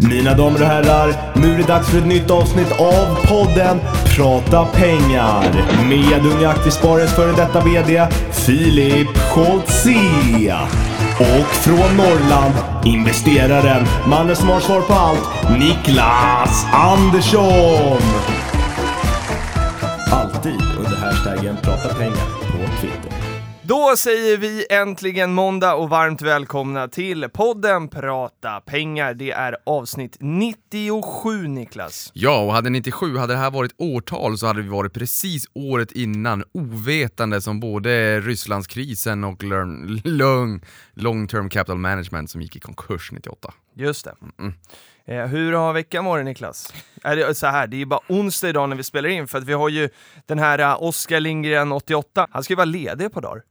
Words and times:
Mina 0.00 0.34
damer 0.34 0.62
och 0.62 0.66
herrar, 0.66 1.14
nu 1.34 1.54
är 1.54 1.58
det 1.58 1.66
dags 1.66 1.88
för 1.88 1.98
ett 1.98 2.06
nytt 2.06 2.30
avsnitt 2.30 2.72
av 2.72 3.26
podden 3.26 3.80
Prata 4.16 4.64
pengar 4.64 5.44
med 5.88 6.26
Unga 6.26 6.48
Aktiesparares 6.48 7.14
före 7.14 7.32
detta 7.32 7.60
VD 7.60 8.06
Filip 8.32 9.18
Scholtze. 9.18 10.56
Och 11.18 11.46
från 11.46 11.96
Norrland, 11.96 12.54
investeraren, 12.84 13.86
mannen 14.06 14.36
som 14.36 14.48
har 14.48 14.60
svar 14.60 14.80
på 14.80 14.92
allt, 14.92 15.58
Niklas 15.58 16.66
Andersson. 16.72 18.02
Alltid 20.12 20.60
under 20.78 20.96
hashtaggen 20.96 21.56
Prata 21.62 21.94
pengar 21.94 22.26
på 22.40 22.80
Twitter. 22.80 23.15
Då 23.68 23.94
säger 23.96 24.36
vi 24.36 24.66
äntligen 24.70 25.32
måndag 25.32 25.74
och 25.74 25.88
varmt 25.90 26.22
välkomna 26.22 26.88
till 26.88 27.28
podden 27.32 27.88
Prata 27.88 28.60
pengar. 28.60 29.14
Det 29.14 29.30
är 29.30 29.56
avsnitt 29.66 30.16
97 30.20 31.48
Niklas. 31.48 32.10
Ja, 32.14 32.44
och 32.44 32.52
hade 32.52 32.70
97, 32.70 33.16
hade 33.16 33.32
det 33.32 33.38
här 33.38 33.50
varit 33.50 33.72
årtal 33.78 34.38
så 34.38 34.46
hade 34.46 34.62
vi 34.62 34.68
varit 34.68 34.92
precis 34.92 35.46
året 35.54 35.92
innan 35.92 36.44
ovetande 36.52 37.40
som 37.40 37.60
både 37.60 38.20
Rysslandskrisen 38.20 39.24
och 39.24 39.42
learn- 39.42 40.00
long, 40.04 40.60
long 40.94 41.28
term 41.28 41.48
capital 41.48 41.78
management 41.78 42.30
som 42.30 42.42
gick 42.42 42.56
i 42.56 42.60
konkurs 42.60 43.12
98. 43.12 43.52
Just 43.74 44.04
det. 44.04 44.14
Eh, 45.14 45.26
hur 45.26 45.52
har 45.52 45.72
veckan 45.72 46.04
varit 46.04 46.24
Niklas? 46.24 46.74
Är 47.02 47.16
det 47.16 47.34
så 47.34 47.46
här, 47.46 47.66
det 47.66 47.76
är 47.76 47.78
ju 47.78 47.86
bara 47.86 48.00
onsdag 48.08 48.48
idag 48.48 48.68
när 48.68 48.76
vi 48.76 48.82
spelar 48.82 49.08
in 49.08 49.26
för 49.26 49.38
att 49.38 49.44
vi 49.44 49.52
har 49.52 49.68
ju 49.68 49.88
den 50.26 50.38
här 50.38 50.60
uh, 50.60 50.82
Oskar 50.82 51.20
Lindgren 51.20 51.72
88. 51.72 52.26
Han 52.30 52.44
ska 52.44 52.52
ju 52.52 52.56
vara 52.56 52.64
ledig 52.64 53.12
på 53.12 53.20
dagar. 53.20 53.42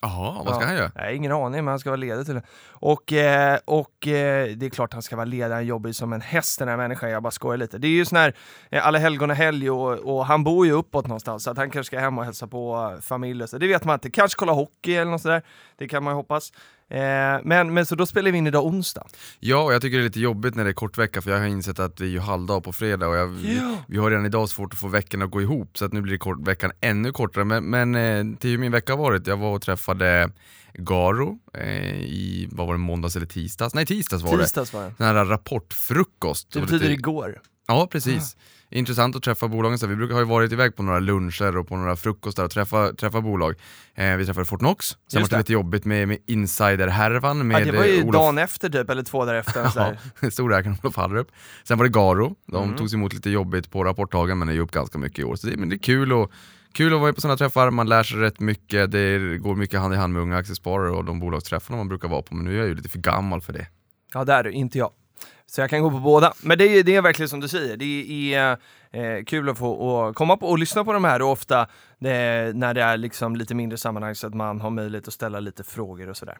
Jaha, 0.00 0.42
vad 0.44 0.54
ska 0.54 0.64
han 0.64 0.76
göra? 0.76 0.90
Nej, 0.94 1.16
ingen 1.16 1.32
aning, 1.32 1.64
men 1.64 1.68
han 1.68 1.78
ska 1.78 1.90
vara 1.90 1.96
ledig 1.96 2.26
till 2.26 2.34
det. 2.34 2.42
Och, 2.70 3.12
eh, 3.12 3.58
och 3.64 4.06
eh, 4.08 4.46
det 4.56 4.66
är 4.66 4.70
klart 4.70 4.92
han 4.92 5.02
ska 5.02 5.16
vara 5.16 5.24
ledig, 5.24 5.54
han 5.54 5.66
jobbar 5.66 5.88
ju 5.88 5.94
som 5.94 6.12
en 6.12 6.20
häst 6.20 6.58
den 6.58 6.68
här 6.68 6.76
människan, 6.76 7.10
jag 7.10 7.22
bara 7.22 7.30
skojar 7.30 7.56
lite. 7.56 7.78
Det 7.78 7.86
är 7.86 7.90
ju 7.90 8.04
sån 8.04 8.18
här 8.18 8.34
eh, 8.70 8.86
alla 8.86 8.98
helgon 8.98 9.30
och 9.30 9.36
helg 9.36 9.70
och, 9.70 10.16
och 10.16 10.26
han 10.26 10.44
bor 10.44 10.66
ju 10.66 10.72
uppåt 10.72 11.06
någonstans 11.06 11.44
så 11.44 11.50
att 11.50 11.56
han 11.56 11.70
kanske 11.70 11.90
ska 11.90 11.98
hem 11.98 12.18
och 12.18 12.24
hälsa 12.24 12.46
på 12.46 12.96
familj 13.02 13.42
och 13.42 13.48
så. 13.48 13.58
Det 13.58 13.68
vet 13.68 13.84
man 13.84 13.94
inte, 13.94 14.10
kanske 14.10 14.38
kolla 14.38 14.52
hockey 14.52 14.94
eller 14.94 15.10
något 15.10 15.22
sådär. 15.22 15.42
Det 15.76 15.88
kan 15.88 16.04
man 16.04 16.12
ju 16.12 16.16
hoppas. 16.16 16.52
Eh, 16.90 16.98
men, 17.44 17.74
men 17.74 17.86
så 17.86 17.94
då 17.94 18.06
spelar 18.06 18.30
vi 18.30 18.38
in 18.38 18.46
idag 18.46 18.66
onsdag. 18.66 19.06
Ja, 19.40 19.62
och 19.62 19.72
jag 19.72 19.82
tycker 19.82 19.96
det 19.98 20.02
är 20.02 20.04
lite 20.04 20.20
jobbigt 20.20 20.54
när 20.54 20.64
det 20.64 20.70
är 20.70 20.74
kort 20.74 20.98
vecka 20.98 21.22
för 21.22 21.30
jag 21.30 21.38
har 21.38 21.46
insett 21.46 21.78
att 21.78 21.96
det 21.96 22.04
är 22.04 22.08
ju 22.08 22.18
halvdag 22.20 22.64
på 22.64 22.72
fredag 22.72 23.08
och 23.08 23.16
jag, 23.16 23.36
Ja. 23.44 23.76
vi 23.88 23.98
har 23.98 24.10
redan 24.10 24.26
idag 24.26 24.48
svårt 24.48 24.72
att 24.72 24.78
få 24.78 24.88
veckan 24.88 25.22
att 25.22 25.30
gå 25.30 25.42
ihop 25.42 25.78
så 25.78 25.84
att 25.84 25.92
nu 25.92 26.00
blir 26.00 26.18
kort, 26.18 26.48
veckan 26.48 26.72
ännu 26.80 27.12
kortare. 27.12 27.44
Men, 27.44 27.64
men 27.64 27.94
eh, 27.94 28.38
till 28.38 28.50
hur 28.50 28.58
min 28.58 28.72
vecka 28.72 28.92
har 28.92 28.98
varit, 28.98 29.26
jag 29.26 29.36
var 29.36 29.54
och 29.54 29.62
träffade 29.62 30.30
Garo 30.74 31.38
eh, 31.54 32.00
i, 32.00 32.48
vad 32.52 32.66
var 32.66 32.74
det, 32.74 32.78
måndags 32.78 33.16
eller 33.16 33.26
tisdags? 33.26 33.74
Nej 33.74 33.86
tisdags 33.86 34.22
var 34.22 34.36
det. 34.36 34.42
Tisdags 34.44 34.72
var 34.72 34.84
det. 34.84 34.94
Den 34.98 35.06
här 35.16 35.24
rapportfrukost. 35.24 36.52
Det 36.52 36.60
betyder 36.60 36.78
lite- 36.88 36.92
igår. 36.92 37.40
Ja, 37.66 37.88
precis. 37.90 38.36
Intressant 38.70 39.16
att 39.16 39.22
träffa 39.22 39.48
bolagen. 39.48 39.78
Så 39.78 39.86
vi 39.86 39.96
brukar 39.96 40.14
ha 40.14 40.20
ju 40.20 40.26
varit 40.28 40.52
iväg 40.52 40.76
på 40.76 40.82
några 40.82 40.98
luncher 40.98 41.56
och 41.56 41.68
på 41.68 41.76
några 41.76 41.96
frukostar 41.96 42.44
och 42.44 42.50
träffa, 42.50 42.92
träffa 42.92 43.20
bolag. 43.20 43.54
Eh, 43.94 44.16
vi 44.16 44.26
träffade 44.26 44.44
Fortnox, 44.46 44.96
sen 45.12 45.22
var 45.22 45.28
det 45.28 45.38
lite 45.38 45.52
jobbigt 45.52 45.84
med, 45.84 46.08
med 46.08 46.18
insider-härvan 46.26 47.50
Ja, 47.50 47.60
det 47.64 47.72
var 47.72 47.84
ju 47.84 47.98
eh, 47.98 48.02
Olof, 48.06 48.12
dagen 48.14 48.38
efter 48.38 48.68
typ, 48.70 48.90
eller 48.90 49.02
två 49.02 49.24
dagar 49.24 49.38
efter. 49.38 49.68
så 49.68 49.78
ja, 50.20 50.30
storägaren 50.30 50.76
Olof 50.82 50.96
Hallrup. 50.96 51.28
Sen 51.64 51.78
var 51.78 51.84
det 51.84 51.90
Garo, 51.90 52.34
de 52.46 52.64
Mm. 52.64 52.76
togs 52.76 52.94
emot 52.94 53.12
lite 53.12 53.30
jobbigt 53.30 53.70
på 53.70 53.84
rapportdagen 53.84 54.38
men 54.38 54.48
är 54.48 54.52
ju 54.52 54.60
upp 54.60 54.70
ganska 54.72 54.98
mycket 54.98 55.18
i 55.18 55.24
år. 55.24 55.36
Så 55.36 55.46
det, 55.46 55.56
men 55.56 55.68
det 55.68 55.74
är 55.76 55.78
kul, 55.78 56.12
och, 56.12 56.30
kul 56.72 56.94
att 56.94 57.00
vara 57.00 57.12
på 57.12 57.20
sådana 57.20 57.36
träffar, 57.36 57.70
man 57.70 57.88
lär 57.88 58.02
sig 58.02 58.18
rätt 58.18 58.40
mycket, 58.40 58.90
det 58.90 59.38
går 59.38 59.56
mycket 59.56 59.80
hand 59.80 59.94
i 59.94 59.96
hand 59.96 60.12
med 60.12 60.22
unga 60.22 60.36
aktiesparare 60.36 60.90
och 60.90 61.04
de 61.04 61.20
bolagsträffarna 61.20 61.76
man 61.76 61.88
brukar 61.88 62.08
vara 62.08 62.22
på, 62.22 62.34
men 62.34 62.44
nu 62.44 62.54
är 62.54 62.58
jag 62.58 62.68
ju 62.68 62.74
lite 62.74 62.88
för 62.88 62.98
gammal 62.98 63.40
för 63.40 63.52
det. 63.52 63.66
Ja, 64.14 64.24
det 64.24 64.32
är 64.32 64.42
du, 64.44 64.50
inte 64.52 64.78
jag. 64.78 64.90
Så 65.50 65.60
jag 65.60 65.70
kan 65.70 65.82
gå 65.82 65.90
på 65.90 65.98
båda. 65.98 66.32
Men 66.42 66.58
det 66.58 66.64
är, 66.64 66.82
det 66.82 66.96
är 66.96 67.02
verkligen 67.02 67.28
som 67.28 67.40
du 67.40 67.48
säger, 67.48 67.76
det 67.76 68.34
är 68.34 68.58
eh, 68.90 69.24
kul 69.24 69.48
att 69.48 69.58
få 69.58 70.06
att 70.06 70.14
komma 70.14 70.36
på 70.36 70.46
och 70.46 70.58
lyssna 70.58 70.84
på 70.84 70.92
de 70.92 71.04
här 71.04 71.22
och 71.22 71.30
ofta 71.30 71.66
det, 71.98 72.52
när 72.54 72.74
det 72.74 72.82
är 72.82 72.96
liksom 72.96 73.36
lite 73.36 73.54
mindre 73.54 73.78
sammanhang 73.78 74.14
så 74.14 74.26
att 74.26 74.34
man 74.34 74.60
har 74.60 74.70
möjlighet 74.70 75.08
att 75.08 75.14
ställa 75.14 75.40
lite 75.40 75.64
frågor 75.64 76.08
och 76.08 76.16
sådär. 76.16 76.38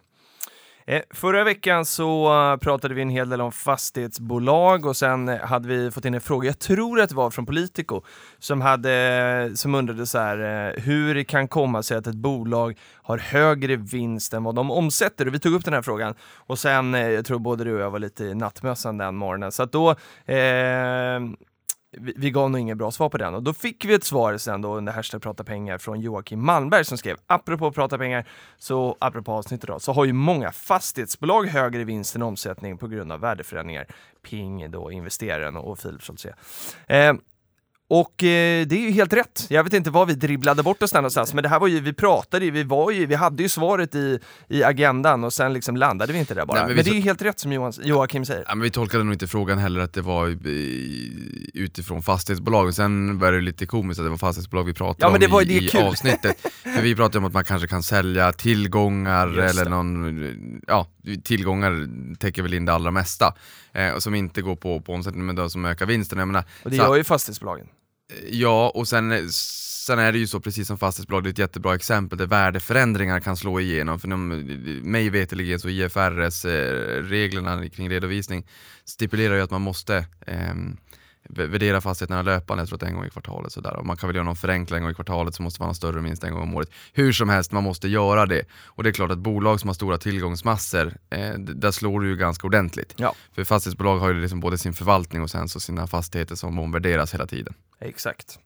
Eh, 0.89 1.03
förra 1.11 1.45
veckan 1.45 1.85
så 1.85 2.41
eh, 2.53 2.57
pratade 2.57 2.95
vi 2.95 3.03
en 3.03 3.09
hel 3.09 3.29
del 3.29 3.41
om 3.41 3.53
fastighetsbolag 3.53 4.87
och 4.87 4.97
sen 4.97 5.29
eh, 5.29 5.39
hade 5.39 5.69
vi 5.69 5.91
fått 5.91 6.05
in 6.05 6.15
en 6.15 6.21
fråga, 6.21 6.47
jag 6.47 6.59
tror 6.59 7.01
att 7.01 7.09
det 7.09 7.15
var 7.15 7.31
från 7.31 7.47
Politico, 7.47 8.03
som, 8.39 8.61
hade, 8.61 9.51
som 9.55 9.75
undrade 9.75 10.07
så 10.07 10.19
här, 10.19 10.75
hur 10.79 11.15
det 11.15 11.25
kan 11.25 11.49
komma 11.49 11.83
sig 11.83 11.97
att 11.97 12.07
ett 12.07 12.15
bolag 12.15 12.79
har 12.95 13.19
högre 13.19 13.77
vinst 13.77 14.35
än 14.35 14.45
vad 14.45 14.55
de 14.55 14.71
omsätter. 14.71 15.27
Och 15.27 15.35
vi 15.35 15.39
tog 15.39 15.55
upp 15.55 15.65
den 15.65 15.75
här 15.75 15.83
frågan 15.83 16.15
och 16.37 16.59
sen, 16.59 16.95
jag 16.95 17.27
tror 17.27 17.39
både 17.39 17.65
du 17.65 17.75
och 17.75 17.81
jag 17.81 17.91
var 17.91 17.99
lite 17.99 18.25
i 18.25 18.35
nattmössan 18.35 18.99
den 18.99 19.17
morgonen, 19.17 19.53
så 19.53 19.63
att 19.63 19.73
då 19.73 19.91
eh, 20.33 21.21
vi, 21.91 22.15
vi 22.17 22.31
gav 22.31 22.51
nog 22.51 22.61
inget 22.61 22.77
bra 22.77 22.91
svar 22.91 23.09
på 23.09 23.19
den 23.19 23.35
och 23.35 23.43
då 23.43 23.53
fick 23.53 23.85
vi 23.85 23.95
ett 23.95 24.05
svar 24.05 24.37
sen 24.37 24.63
då 24.63 24.77
under 24.77 24.93
hashtag 24.93 25.23
prata 25.23 25.45
pengar 25.45 25.79
från 25.79 26.01
Joakim 26.01 26.45
Malmberg 26.45 26.85
som 26.85 26.99
skrev 26.99 27.17
apropå 27.27 27.73
prata 27.73 27.99
pengar, 27.99 28.29
så 28.59 28.97
apropå 28.99 29.33
avsnittet 29.33 29.69
då, 29.69 29.81
så 29.81 29.93
har 29.93 30.05
ju 30.05 30.13
många 30.13 30.53
fastighetsbolag 30.53 31.47
högre 31.47 31.85
vinst 31.85 32.17
än 32.17 32.23
omsättning 32.23 32.79
på 32.79 32.89
grund 32.89 33.13
av 33.13 33.21
värdeförändringar. 33.21 33.87
Ping 34.23 34.71
då, 34.71 34.93
investeraren 34.93 35.57
och 35.57 35.79
Filip 35.79 36.03
Scholtze. 36.03 36.35
Eh, 36.87 37.13
och 37.91 38.25
eh, 38.25 38.67
det 38.67 38.75
är 38.77 38.81
ju 38.81 38.91
helt 38.91 39.13
rätt. 39.13 39.47
Jag 39.51 39.65
vet 39.65 39.73
inte 39.73 39.91
vad 39.91 40.09
vi 40.09 40.15
dribblade 40.15 40.63
bort 40.63 40.83
oss 40.83 40.91
där 40.91 40.99
någonstans, 41.01 41.35
men 41.35 41.43
det 41.43 41.49
här 41.49 41.61
var 41.61 41.69
ju, 41.69 41.81
vi 41.81 41.93
pratade 41.93 42.45
ju, 42.45 42.51
vi 42.51 42.63
var 42.63 42.91
ju, 42.91 43.07
vi 43.07 43.15
hade 43.15 43.43
ju 43.43 43.49
svaret 43.49 43.95
i, 43.95 44.19
i 44.49 44.63
agendan 44.65 45.25
och 45.25 45.33
sen 45.33 45.53
liksom 45.53 45.77
landade 45.77 46.13
vi 46.13 46.19
inte 46.19 46.35
där 46.35 46.47
bara. 46.47 46.55
Nej, 46.59 46.67
men 46.67 46.77
men 46.77 46.85
det 46.85 46.91
är 46.91 46.95
ju 46.95 47.01
helt 47.01 47.23
rätt 47.23 47.41
som 47.41 47.53
Johan, 47.53 47.73
Joakim 47.83 48.25
säger. 48.25 48.45
Ja, 48.49 48.55
men 48.55 48.63
vi 48.63 48.71
tolkade 48.71 49.05
nog 49.05 49.15
inte 49.15 49.27
frågan 49.27 49.59
heller 49.59 49.81
att 49.81 49.93
det 49.93 50.03
var 50.03 50.47
i- 50.47 51.51
utifrån 51.55 52.03
fastighetsbolagen, 52.03 52.73
sen 52.73 53.19
var 53.19 53.33
det 53.33 53.41
lite 53.41 53.67
komiskt 53.67 54.01
att 54.01 54.07
det 54.07 54.11
var 54.11 54.17
fastighetsbolag 54.19 54.65
vi 54.65 54.75
pratade 54.75 55.05
Ja, 55.05 55.09
men 55.09 55.15
om 55.15 55.21
det 55.21 55.27
var- 55.27 55.43
i, 55.43 55.71
i 55.75 55.83
avsnittet. 55.83 56.37
För 56.75 56.83
vi 56.83 56.95
pratade 56.97 57.19
om 57.19 57.25
att 57.25 57.33
man 57.33 57.45
kanske 57.45 57.69
kan 57.69 57.83
sälja 57.83 58.33
tillgångar 58.33 59.29
eller 59.39 59.65
någon, 59.71 60.61
ja 60.67 60.87
tillgångar 61.25 61.89
täcker 62.17 62.43
väl 62.43 62.55
in 62.55 62.65
det 62.65 62.73
allra 62.73 62.91
mesta. 62.91 63.35
Eh, 63.73 63.91
och 63.91 64.03
som 64.03 64.15
inte 64.15 64.43
går 64.43 64.57
på, 64.57 64.81
på 64.81 64.93
omsättning 64.95 65.27
men 65.27 65.37
då 65.37 65.49
som 65.49 65.65
ökar 65.65 65.87
vinsten. 65.87 66.19
Jag 66.19 66.29
menar, 66.29 66.45
Och 66.65 66.71
det 66.71 66.77
så- 66.77 66.83
gör 66.83 66.97
ju 66.97 67.05
fastighetsbolagen. 67.05 67.67
Ja, 68.31 68.71
och 68.75 68.89
sen, 68.89 69.29
sen 69.33 69.99
är 69.99 70.13
det 70.13 70.19
ju 70.19 70.27
så, 70.27 70.41
precis 70.41 70.69
som 70.69 70.79
fastighetsbolag, 70.79 71.23
det 71.25 71.29
är 71.29 71.33
ett 71.33 71.39
jättebra 71.39 71.75
exempel 71.75 72.19
där 72.19 72.27
värdeförändringar 72.27 73.21
kan 73.21 73.37
slå 73.37 73.61
igenom. 73.61 73.99
För 74.01 74.09
de, 74.09 74.29
mig 74.83 75.11
veterligen 75.11 75.61
så 75.61 75.69
IFRS-reglerna 75.69 77.69
kring 77.69 77.91
redovisning 77.91 78.47
stipulerar 78.85 79.35
ju 79.37 79.43
att 79.43 79.51
man 79.51 79.63
måste 79.63 80.07
vä- 81.29 81.47
värdera 81.47 81.81
fastigheterna 81.81 82.23
löpande, 82.23 82.61
jag 82.61 82.69
tror 82.69 82.77
att 82.77 82.81
det 82.81 82.87
är 82.87 82.91
en 82.91 82.97
gång 82.97 83.07
i 83.07 83.11
kvartalet. 83.11 83.53
Sådär. 83.53 83.77
Och 83.77 83.87
man 83.87 83.97
kan 83.97 84.09
väl 84.09 84.17
göra 84.17 84.25
någon 84.25 84.37
förenkling 84.37 84.77
en 84.77 84.83
gång 84.83 84.91
i 84.91 84.95
kvartalet 84.95 85.35
så 85.35 85.43
måste 85.43 85.63
man 85.63 85.69
ha 85.69 85.75
större 85.75 86.01
vinst 86.01 86.25
en 86.25 86.33
gång 86.33 86.43
om 86.43 86.55
året. 86.55 86.71
Hur 86.93 87.13
som 87.13 87.29
helst, 87.29 87.53
man 87.53 87.65
måste 87.65 87.89
göra 87.89 88.27
det. 88.27 88.45
Och 88.65 88.83
det 88.83 88.91
är 88.91 88.93
klart 88.93 89.11
att 89.11 89.19
bolag 89.19 89.61
som 89.61 89.69
har 89.69 89.75
stora 89.75 89.99
tillgångsmassor, 89.99 90.93
eh, 91.11 91.33
där 91.39 91.71
slår 91.71 92.01
det 92.01 92.09
ju 92.09 92.17
ganska 92.17 92.47
ordentligt. 92.47 92.95
Ja. 92.97 93.15
För 93.35 93.45
fastighetsbolag 93.45 93.99
har 93.99 94.09
ju 94.09 94.21
liksom 94.21 94.41
både 94.41 94.59
sin 94.59 94.73
förvaltning 94.73 95.23
och 95.23 95.31
sen 95.31 95.49
så 95.49 95.61
sina 95.61 95.87
fastigheter 95.87 96.35
som 96.35 96.59
omvärderas 96.59 97.15
hela 97.15 97.27
tiden. 97.27 97.55
Exakt. 97.81 98.39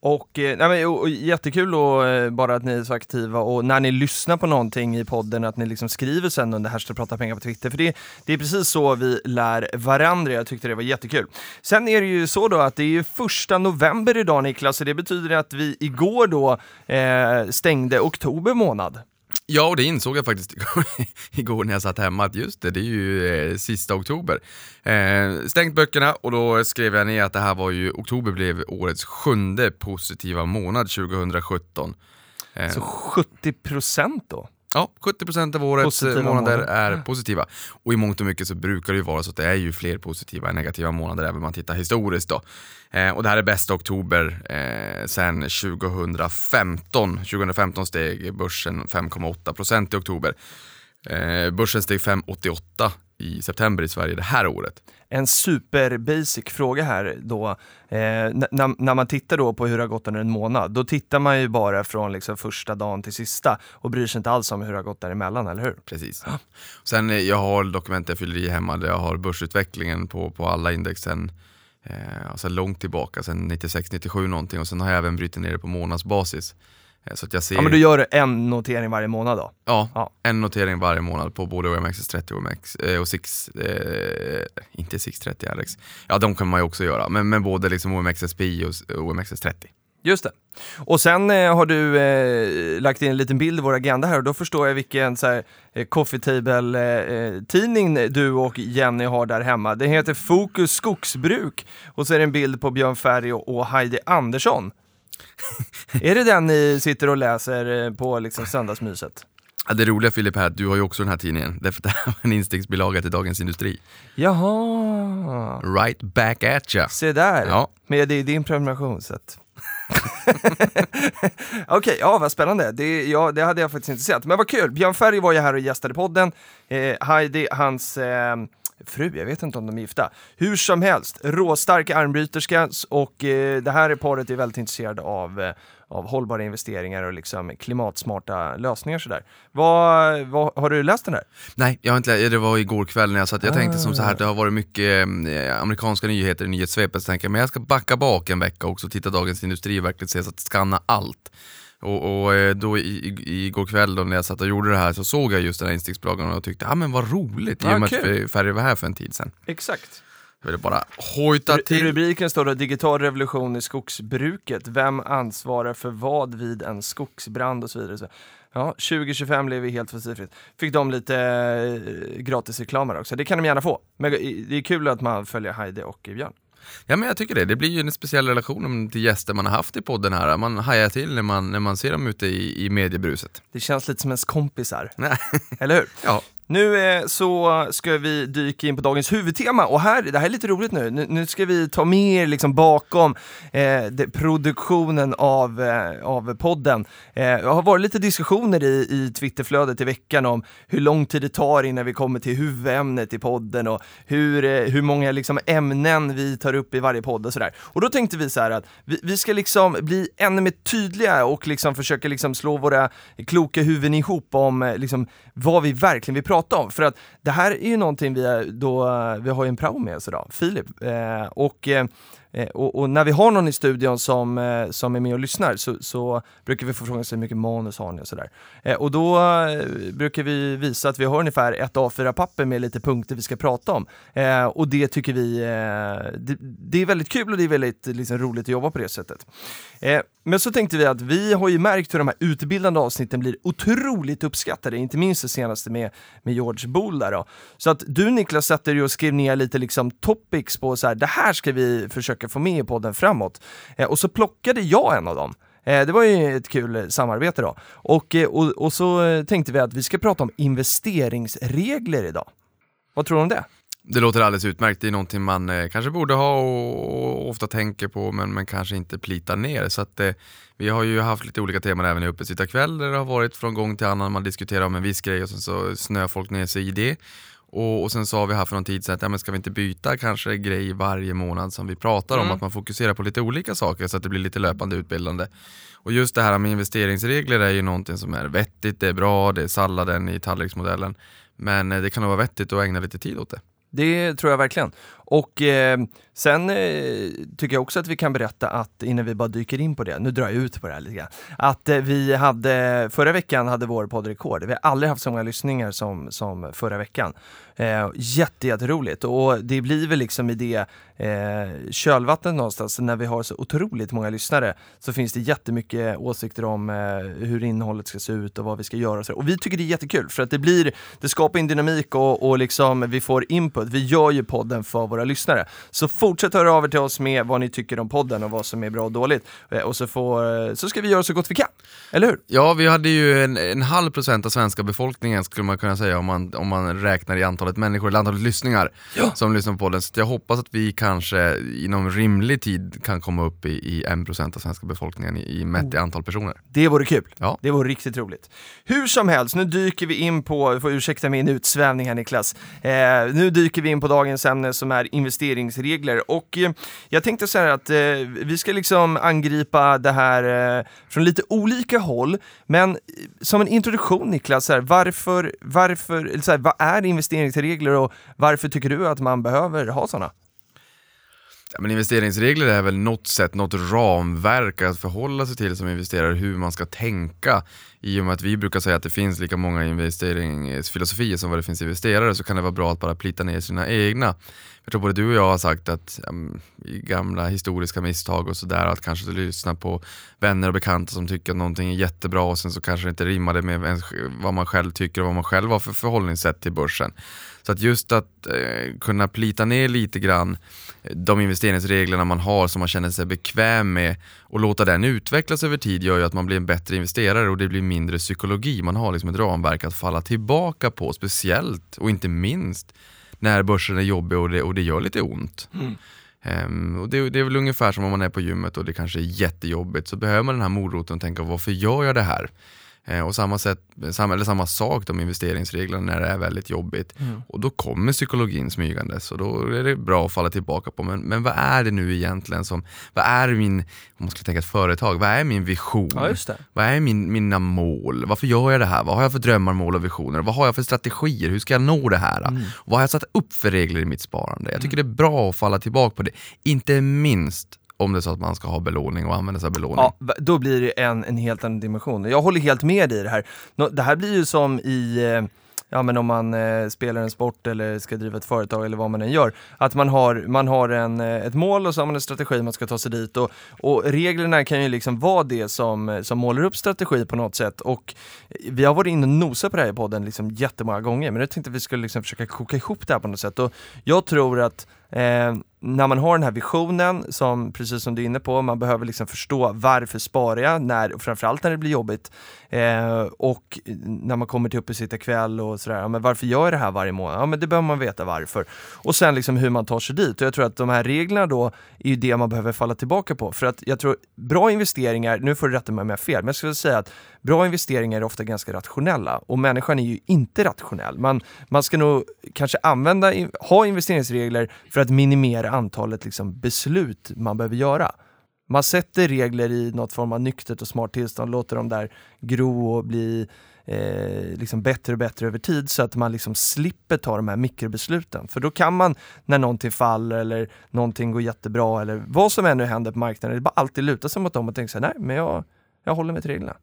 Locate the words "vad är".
366.38-366.84, 431.22-431.64, 432.94-433.28, 434.94-435.24, 436.52-436.80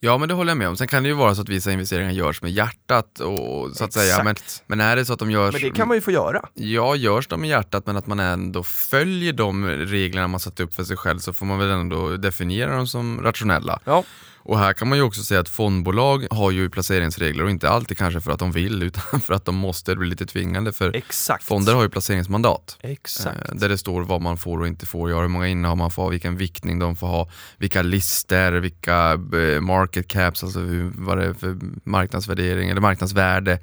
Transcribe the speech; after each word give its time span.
Ja 0.00 0.18
men 0.18 0.28
det 0.28 0.34
håller 0.34 0.50
jag 0.50 0.58
med 0.58 0.68
om. 0.68 0.76
Sen 0.76 0.88
kan 0.88 1.02
det 1.02 1.08
ju 1.08 1.14
vara 1.14 1.34
så 1.34 1.42
att 1.42 1.48
vissa 1.48 1.72
investeringar 1.72 2.10
görs 2.10 2.42
med 2.42 2.50
hjärtat 2.50 3.20
och 3.20 3.76
så 3.76 3.84
att 3.84 3.92
säga. 3.92 4.24
Men, 4.24 4.36
men 4.66 4.80
är 4.80 4.96
det 4.96 5.04
så 5.04 5.12
att 5.12 5.18
de 5.18 5.30
görs 5.30 5.52
Men 5.52 5.62
det 5.62 5.70
kan 5.70 5.88
man 5.88 5.96
ju 5.96 6.00
få 6.00 6.10
göra. 6.10 6.48
Ja, 6.54 6.96
görs 6.96 7.26
de 7.28 7.40
med 7.40 7.50
hjärtat 7.50 7.86
men 7.86 7.96
att 7.96 8.06
man 8.06 8.20
ändå 8.20 8.62
följer 8.62 9.32
de 9.32 9.66
reglerna 9.68 10.28
man 10.28 10.40
satt 10.40 10.60
upp 10.60 10.74
för 10.74 10.84
sig 10.84 10.96
själv 10.96 11.18
så 11.18 11.32
får 11.32 11.46
man 11.46 11.58
väl 11.58 11.70
ändå 11.70 12.16
definiera 12.16 12.76
dem 12.76 12.86
som 12.86 13.22
rationella. 13.22 13.80
Ja. 13.84 14.04
Och 14.44 14.58
här 14.58 14.72
kan 14.72 14.88
man 14.88 14.98
ju 14.98 15.04
också 15.04 15.22
säga 15.22 15.40
att 15.40 15.48
fondbolag 15.48 16.26
har 16.30 16.50
ju 16.50 16.70
placeringsregler 16.70 17.44
och 17.44 17.50
inte 17.50 17.70
alltid 17.70 17.98
kanske 17.98 18.20
för 18.20 18.30
att 18.30 18.38
de 18.38 18.52
vill 18.52 18.82
utan 18.88 19.20
för 19.20 19.34
att 19.34 19.44
de 19.44 19.56
måste, 19.56 19.92
det 19.92 19.96
blir 19.96 20.10
lite 20.10 20.26
tvingande 20.26 20.72
för 20.72 20.96
Exakt. 20.96 21.44
fonder 21.44 21.74
har 21.74 21.82
ju 21.82 21.88
placeringsmandat. 21.88 22.78
Exakt. 22.80 23.48
Eh, 23.48 23.54
Där 23.54 23.68
det 23.68 23.78
står 23.78 24.02
vad 24.02 24.22
man 24.22 24.36
får 24.36 24.60
och 24.60 24.66
inte 24.66 24.86
får 24.86 25.10
göra, 25.10 25.20
hur 25.20 25.28
många 25.28 25.48
innehav 25.48 25.76
man 25.76 25.90
får 25.90 26.02
ha, 26.02 26.08
vilken 26.08 26.36
viktning 26.36 26.78
de 26.78 26.96
får 26.96 27.06
ha, 27.06 27.30
vilka 27.58 27.82
lister, 27.82 28.52
vilka 28.52 29.12
eh, 29.12 29.60
market 29.60 30.08
caps, 30.08 30.44
alltså 30.44 30.60
hur, 30.60 30.92
vad 30.94 31.18
det 31.18 31.24
är 31.24 31.34
för 31.34 31.58
marknadsvärdering 31.84 32.70
eller 32.70 32.80
marknadsvärde, 32.80 33.58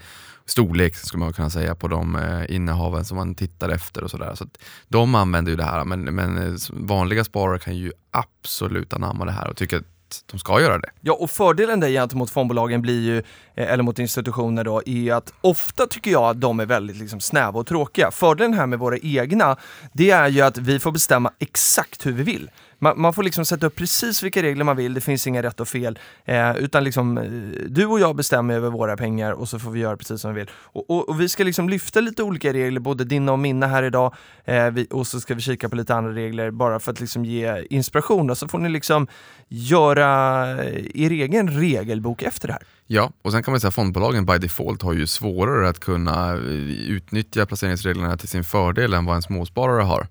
storlek 0.45 0.95
skulle 0.95 1.23
man 1.23 1.33
kunna 1.33 1.49
säga 1.49 1.75
på 1.75 1.87
de 1.87 2.15
eh, 2.15 2.55
innehaven 2.55 3.05
som 3.05 3.17
man 3.17 3.35
tittar 3.35 3.69
efter 3.69 4.03
och 4.03 4.11
sådär. 4.11 4.35
Så 4.35 4.45
de 4.87 5.15
använder 5.15 5.51
ju 5.51 5.55
det 5.55 5.63
här 5.63 5.83
men, 5.83 6.01
men 6.15 6.57
vanliga 6.69 7.23
sparare 7.23 7.59
kan 7.59 7.77
ju 7.77 7.91
absolut 8.11 8.93
anamma 8.93 9.25
det 9.25 9.31
här 9.31 9.47
och 9.47 9.57
tycker 9.57 9.77
att 9.77 9.83
de 10.31 10.39
ska 10.39 10.61
göra 10.61 10.77
det. 10.77 10.89
Ja, 11.01 11.13
och 11.13 11.31
fördelen 11.31 11.79
där 11.79 11.89
gentemot 11.89 12.29
fondbolagen 12.29 12.81
blir 12.81 13.01
ju, 13.01 13.17
eh, 13.55 13.73
eller 13.73 13.83
mot 13.83 13.99
institutioner 13.99 14.63
då, 14.63 14.81
är 14.85 15.13
att 15.13 15.33
ofta 15.41 15.87
tycker 15.87 16.11
jag 16.11 16.23
att 16.23 16.41
de 16.41 16.59
är 16.59 16.65
väldigt 16.65 16.97
liksom 16.97 17.19
snäva 17.19 17.59
och 17.59 17.67
tråkiga. 17.67 18.11
Fördelen 18.11 18.53
här 18.53 18.65
med 18.65 18.79
våra 18.79 18.97
egna, 18.97 19.57
det 19.93 20.11
är 20.11 20.27
ju 20.27 20.41
att 20.41 20.57
vi 20.57 20.79
får 20.79 20.91
bestämma 20.91 21.31
exakt 21.39 22.05
hur 22.05 22.11
vi 22.11 22.23
vill. 22.23 22.49
Man, 22.83 23.01
man 23.01 23.13
får 23.13 23.23
liksom 23.23 23.45
sätta 23.45 23.67
upp 23.67 23.75
precis 23.75 24.23
vilka 24.23 24.43
regler 24.43 24.63
man 24.63 24.77
vill, 24.77 24.93
det 24.93 25.01
finns 25.01 25.27
inga 25.27 25.43
rätt 25.43 25.59
och 25.59 25.67
fel. 25.67 25.99
Eh, 26.25 26.57
utan 26.57 26.83
liksom, 26.83 27.17
eh, 27.17 27.23
du 27.67 27.85
och 27.85 27.99
jag 27.99 28.15
bestämmer 28.15 28.53
över 28.53 28.69
våra 28.69 28.97
pengar 28.97 29.31
och 29.31 29.49
så 29.49 29.59
får 29.59 29.71
vi 29.71 29.79
göra 29.79 29.97
precis 29.97 30.21
som 30.21 30.33
vi 30.33 30.39
vill. 30.39 30.49
Och, 30.55 30.89
och, 30.89 31.09
och 31.09 31.21
vi 31.21 31.29
ska 31.29 31.43
liksom 31.43 31.69
lyfta 31.69 31.99
lite 31.99 32.23
olika 32.23 32.53
regler, 32.53 32.79
både 32.79 33.03
dina 33.03 33.31
och 33.31 33.39
mina 33.39 33.67
här 33.67 33.83
idag. 33.83 34.15
Eh, 34.45 34.69
vi, 34.69 34.87
och 34.89 35.07
så 35.07 35.19
ska 35.19 35.35
vi 35.35 35.41
kika 35.41 35.69
på 35.69 35.75
lite 35.75 35.95
andra 35.95 36.11
regler 36.11 36.51
bara 36.51 36.79
för 36.79 36.91
att 36.91 36.99
liksom 36.99 37.25
ge 37.25 37.65
inspiration. 37.69 38.29
Och 38.29 38.37
så 38.37 38.47
får 38.47 38.59
ni 38.59 38.69
liksom 38.69 39.07
göra 39.47 40.49
eh, 40.63 41.03
er 41.03 41.11
egen 41.11 41.49
regelbok 41.49 42.21
efter 42.21 42.47
det 42.47 42.53
här. 42.53 42.63
Ja, 42.87 43.11
och 43.21 43.31
sen 43.31 43.43
kan 43.43 43.51
man 43.51 43.59
säga 43.59 43.67
att 43.67 43.75
fondbolagen 43.75 44.25
by 44.25 44.37
default 44.37 44.81
har 44.81 44.93
ju 44.93 45.07
svårare 45.07 45.69
att 45.69 45.79
kunna 45.79 46.33
eh, 46.33 46.39
utnyttja 46.89 47.45
placeringsreglerna 47.45 48.17
till 48.17 48.29
sin 48.29 48.43
fördel 48.43 48.93
än 48.93 49.05
vad 49.05 49.15
en 49.15 49.21
småsparare 49.21 49.81
har. 49.81 50.07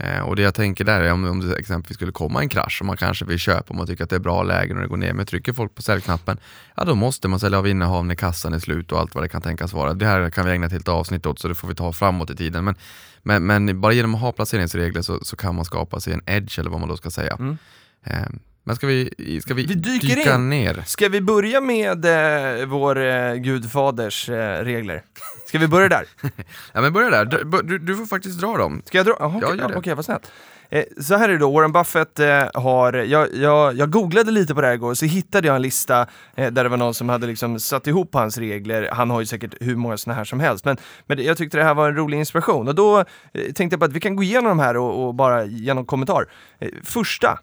Eh, 0.00 0.20
och 0.20 0.36
det 0.36 0.42
jag 0.42 0.54
tänker 0.54 0.84
där 0.84 1.00
är 1.00 1.12
om, 1.12 1.24
om 1.24 1.40
det 1.40 1.56
exempelvis 1.56 1.94
skulle 1.96 2.12
komma 2.12 2.42
en 2.42 2.48
krasch 2.48 2.78
och 2.80 2.86
man 2.86 2.96
kanske 2.96 3.24
vill 3.24 3.38
köpa 3.38 3.64
och 3.68 3.74
man 3.74 3.86
tycker 3.86 4.04
att 4.04 4.10
det 4.10 4.16
är 4.16 4.20
bra 4.20 4.42
lägen 4.42 4.76
och 4.76 4.82
det 4.82 4.88
går 4.88 4.96
ner, 4.96 5.12
men 5.12 5.26
trycker 5.26 5.52
folk 5.52 5.74
på 5.74 5.82
säljknappen, 5.82 6.38
ja 6.76 6.84
då 6.84 6.94
måste 6.94 7.28
man 7.28 7.40
sälja 7.40 7.58
av 7.58 7.68
innehav 7.68 8.06
när 8.06 8.14
kassan 8.14 8.54
är 8.54 8.58
slut 8.58 8.92
och 8.92 8.98
allt 8.98 9.14
vad 9.14 9.24
det 9.24 9.28
kan 9.28 9.42
tänkas 9.42 9.72
vara. 9.72 9.94
Det 9.94 10.06
här 10.06 10.30
kan 10.30 10.46
vi 10.46 10.52
ägna 10.52 10.66
ett 10.66 10.72
helt 10.72 10.88
avsnitt 10.88 11.26
åt 11.26 11.38
så 11.38 11.48
det 11.48 11.54
får 11.54 11.68
vi 11.68 11.74
ta 11.74 11.92
framåt 11.92 12.30
i 12.30 12.36
tiden. 12.36 12.64
Men, 12.64 12.74
men, 13.22 13.46
men 13.46 13.80
bara 13.80 13.92
genom 13.92 14.14
att 14.14 14.20
ha 14.20 14.32
placeringsregler 14.32 15.02
så, 15.02 15.18
så 15.22 15.36
kan 15.36 15.54
man 15.54 15.64
skapa 15.64 16.00
sig 16.00 16.12
en 16.12 16.22
edge 16.26 16.58
eller 16.58 16.70
vad 16.70 16.80
man 16.80 16.88
då 16.88 16.96
ska 16.96 17.10
säga. 17.10 17.36
Mm. 17.38 17.58
Eh, 18.04 18.28
men 18.68 18.76
ska 18.76 18.86
vi, 18.86 19.40
ska 19.42 19.54
vi, 19.54 19.66
Vi 19.66 19.74
dyker 19.74 20.16
dyka 20.16 20.34
in. 20.34 20.50
ner? 20.50 20.82
Ska 20.86 21.08
vi 21.08 21.20
börja 21.20 21.60
med 21.60 22.04
eh, 22.04 22.66
vår 22.66 22.98
eh, 23.04 23.34
gudfaders 23.34 24.28
eh, 24.28 24.64
regler? 24.64 25.02
Ska 25.46 25.58
vi 25.58 25.68
börja 25.68 25.88
där? 25.88 26.04
Ja 26.72 26.80
men 26.80 26.92
börja 26.92 27.10
där, 27.10 27.24
du, 27.24 27.62
du, 27.62 27.78
du 27.78 27.96
får 27.96 28.06
faktiskt 28.06 28.40
dra 28.40 28.56
dem. 28.56 28.82
Ska 28.84 28.98
jag 28.98 29.06
dra? 29.06 29.16
Jaha, 29.18 29.38
Ja, 29.42 29.46
okej, 29.48 29.58
gör 29.60 29.68
det. 29.68 29.76
okej, 29.76 29.94
vad 29.94 30.04
snällt. 30.04 30.30
Eh, 30.70 30.84
så 31.00 31.16
här 31.16 31.28
är 31.28 31.32
det 31.32 31.38
då, 31.38 31.50
Warren 31.52 31.72
Buffett 31.72 32.18
eh, 32.20 32.44
har, 32.54 32.92
jag, 32.92 33.34
jag, 33.34 33.74
jag 33.76 33.90
googlade 33.90 34.30
lite 34.30 34.54
på 34.54 34.60
det 34.60 34.66
här 34.66 34.74
igår, 34.74 34.94
så 34.94 35.06
hittade 35.06 35.46
jag 35.46 35.56
en 35.56 35.62
lista 35.62 36.06
eh, 36.36 36.52
där 36.52 36.64
det 36.64 36.68
var 36.68 36.76
någon 36.76 36.94
som 36.94 37.08
hade 37.08 37.26
liksom 37.26 37.60
satt 37.60 37.86
ihop 37.86 38.14
hans 38.14 38.38
regler. 38.38 38.88
Han 38.92 39.10
har 39.10 39.20
ju 39.20 39.26
säkert 39.26 39.54
hur 39.60 39.76
många 39.76 39.96
sådana 39.96 40.16
här 40.16 40.24
som 40.24 40.40
helst, 40.40 40.64
men, 40.64 40.76
men 41.06 41.24
jag 41.24 41.36
tyckte 41.36 41.56
det 41.58 41.64
här 41.64 41.74
var 41.74 41.88
en 41.88 41.96
rolig 41.96 42.18
inspiration. 42.18 42.68
Och 42.68 42.74
då 42.74 42.98
eh, 42.98 43.04
tänkte 43.54 43.64
jag 43.64 43.78
på 43.80 43.84
att 43.84 43.92
vi 43.92 44.00
kan 44.00 44.16
gå 44.16 44.22
igenom 44.22 44.48
de 44.48 44.58
här 44.58 44.76
och, 44.76 45.06
och 45.08 45.14
bara 45.14 45.44
ge 45.44 45.74
någon 45.74 45.86
kommentar. 45.86 46.26
Eh, 46.60 46.68
första, 46.84 47.38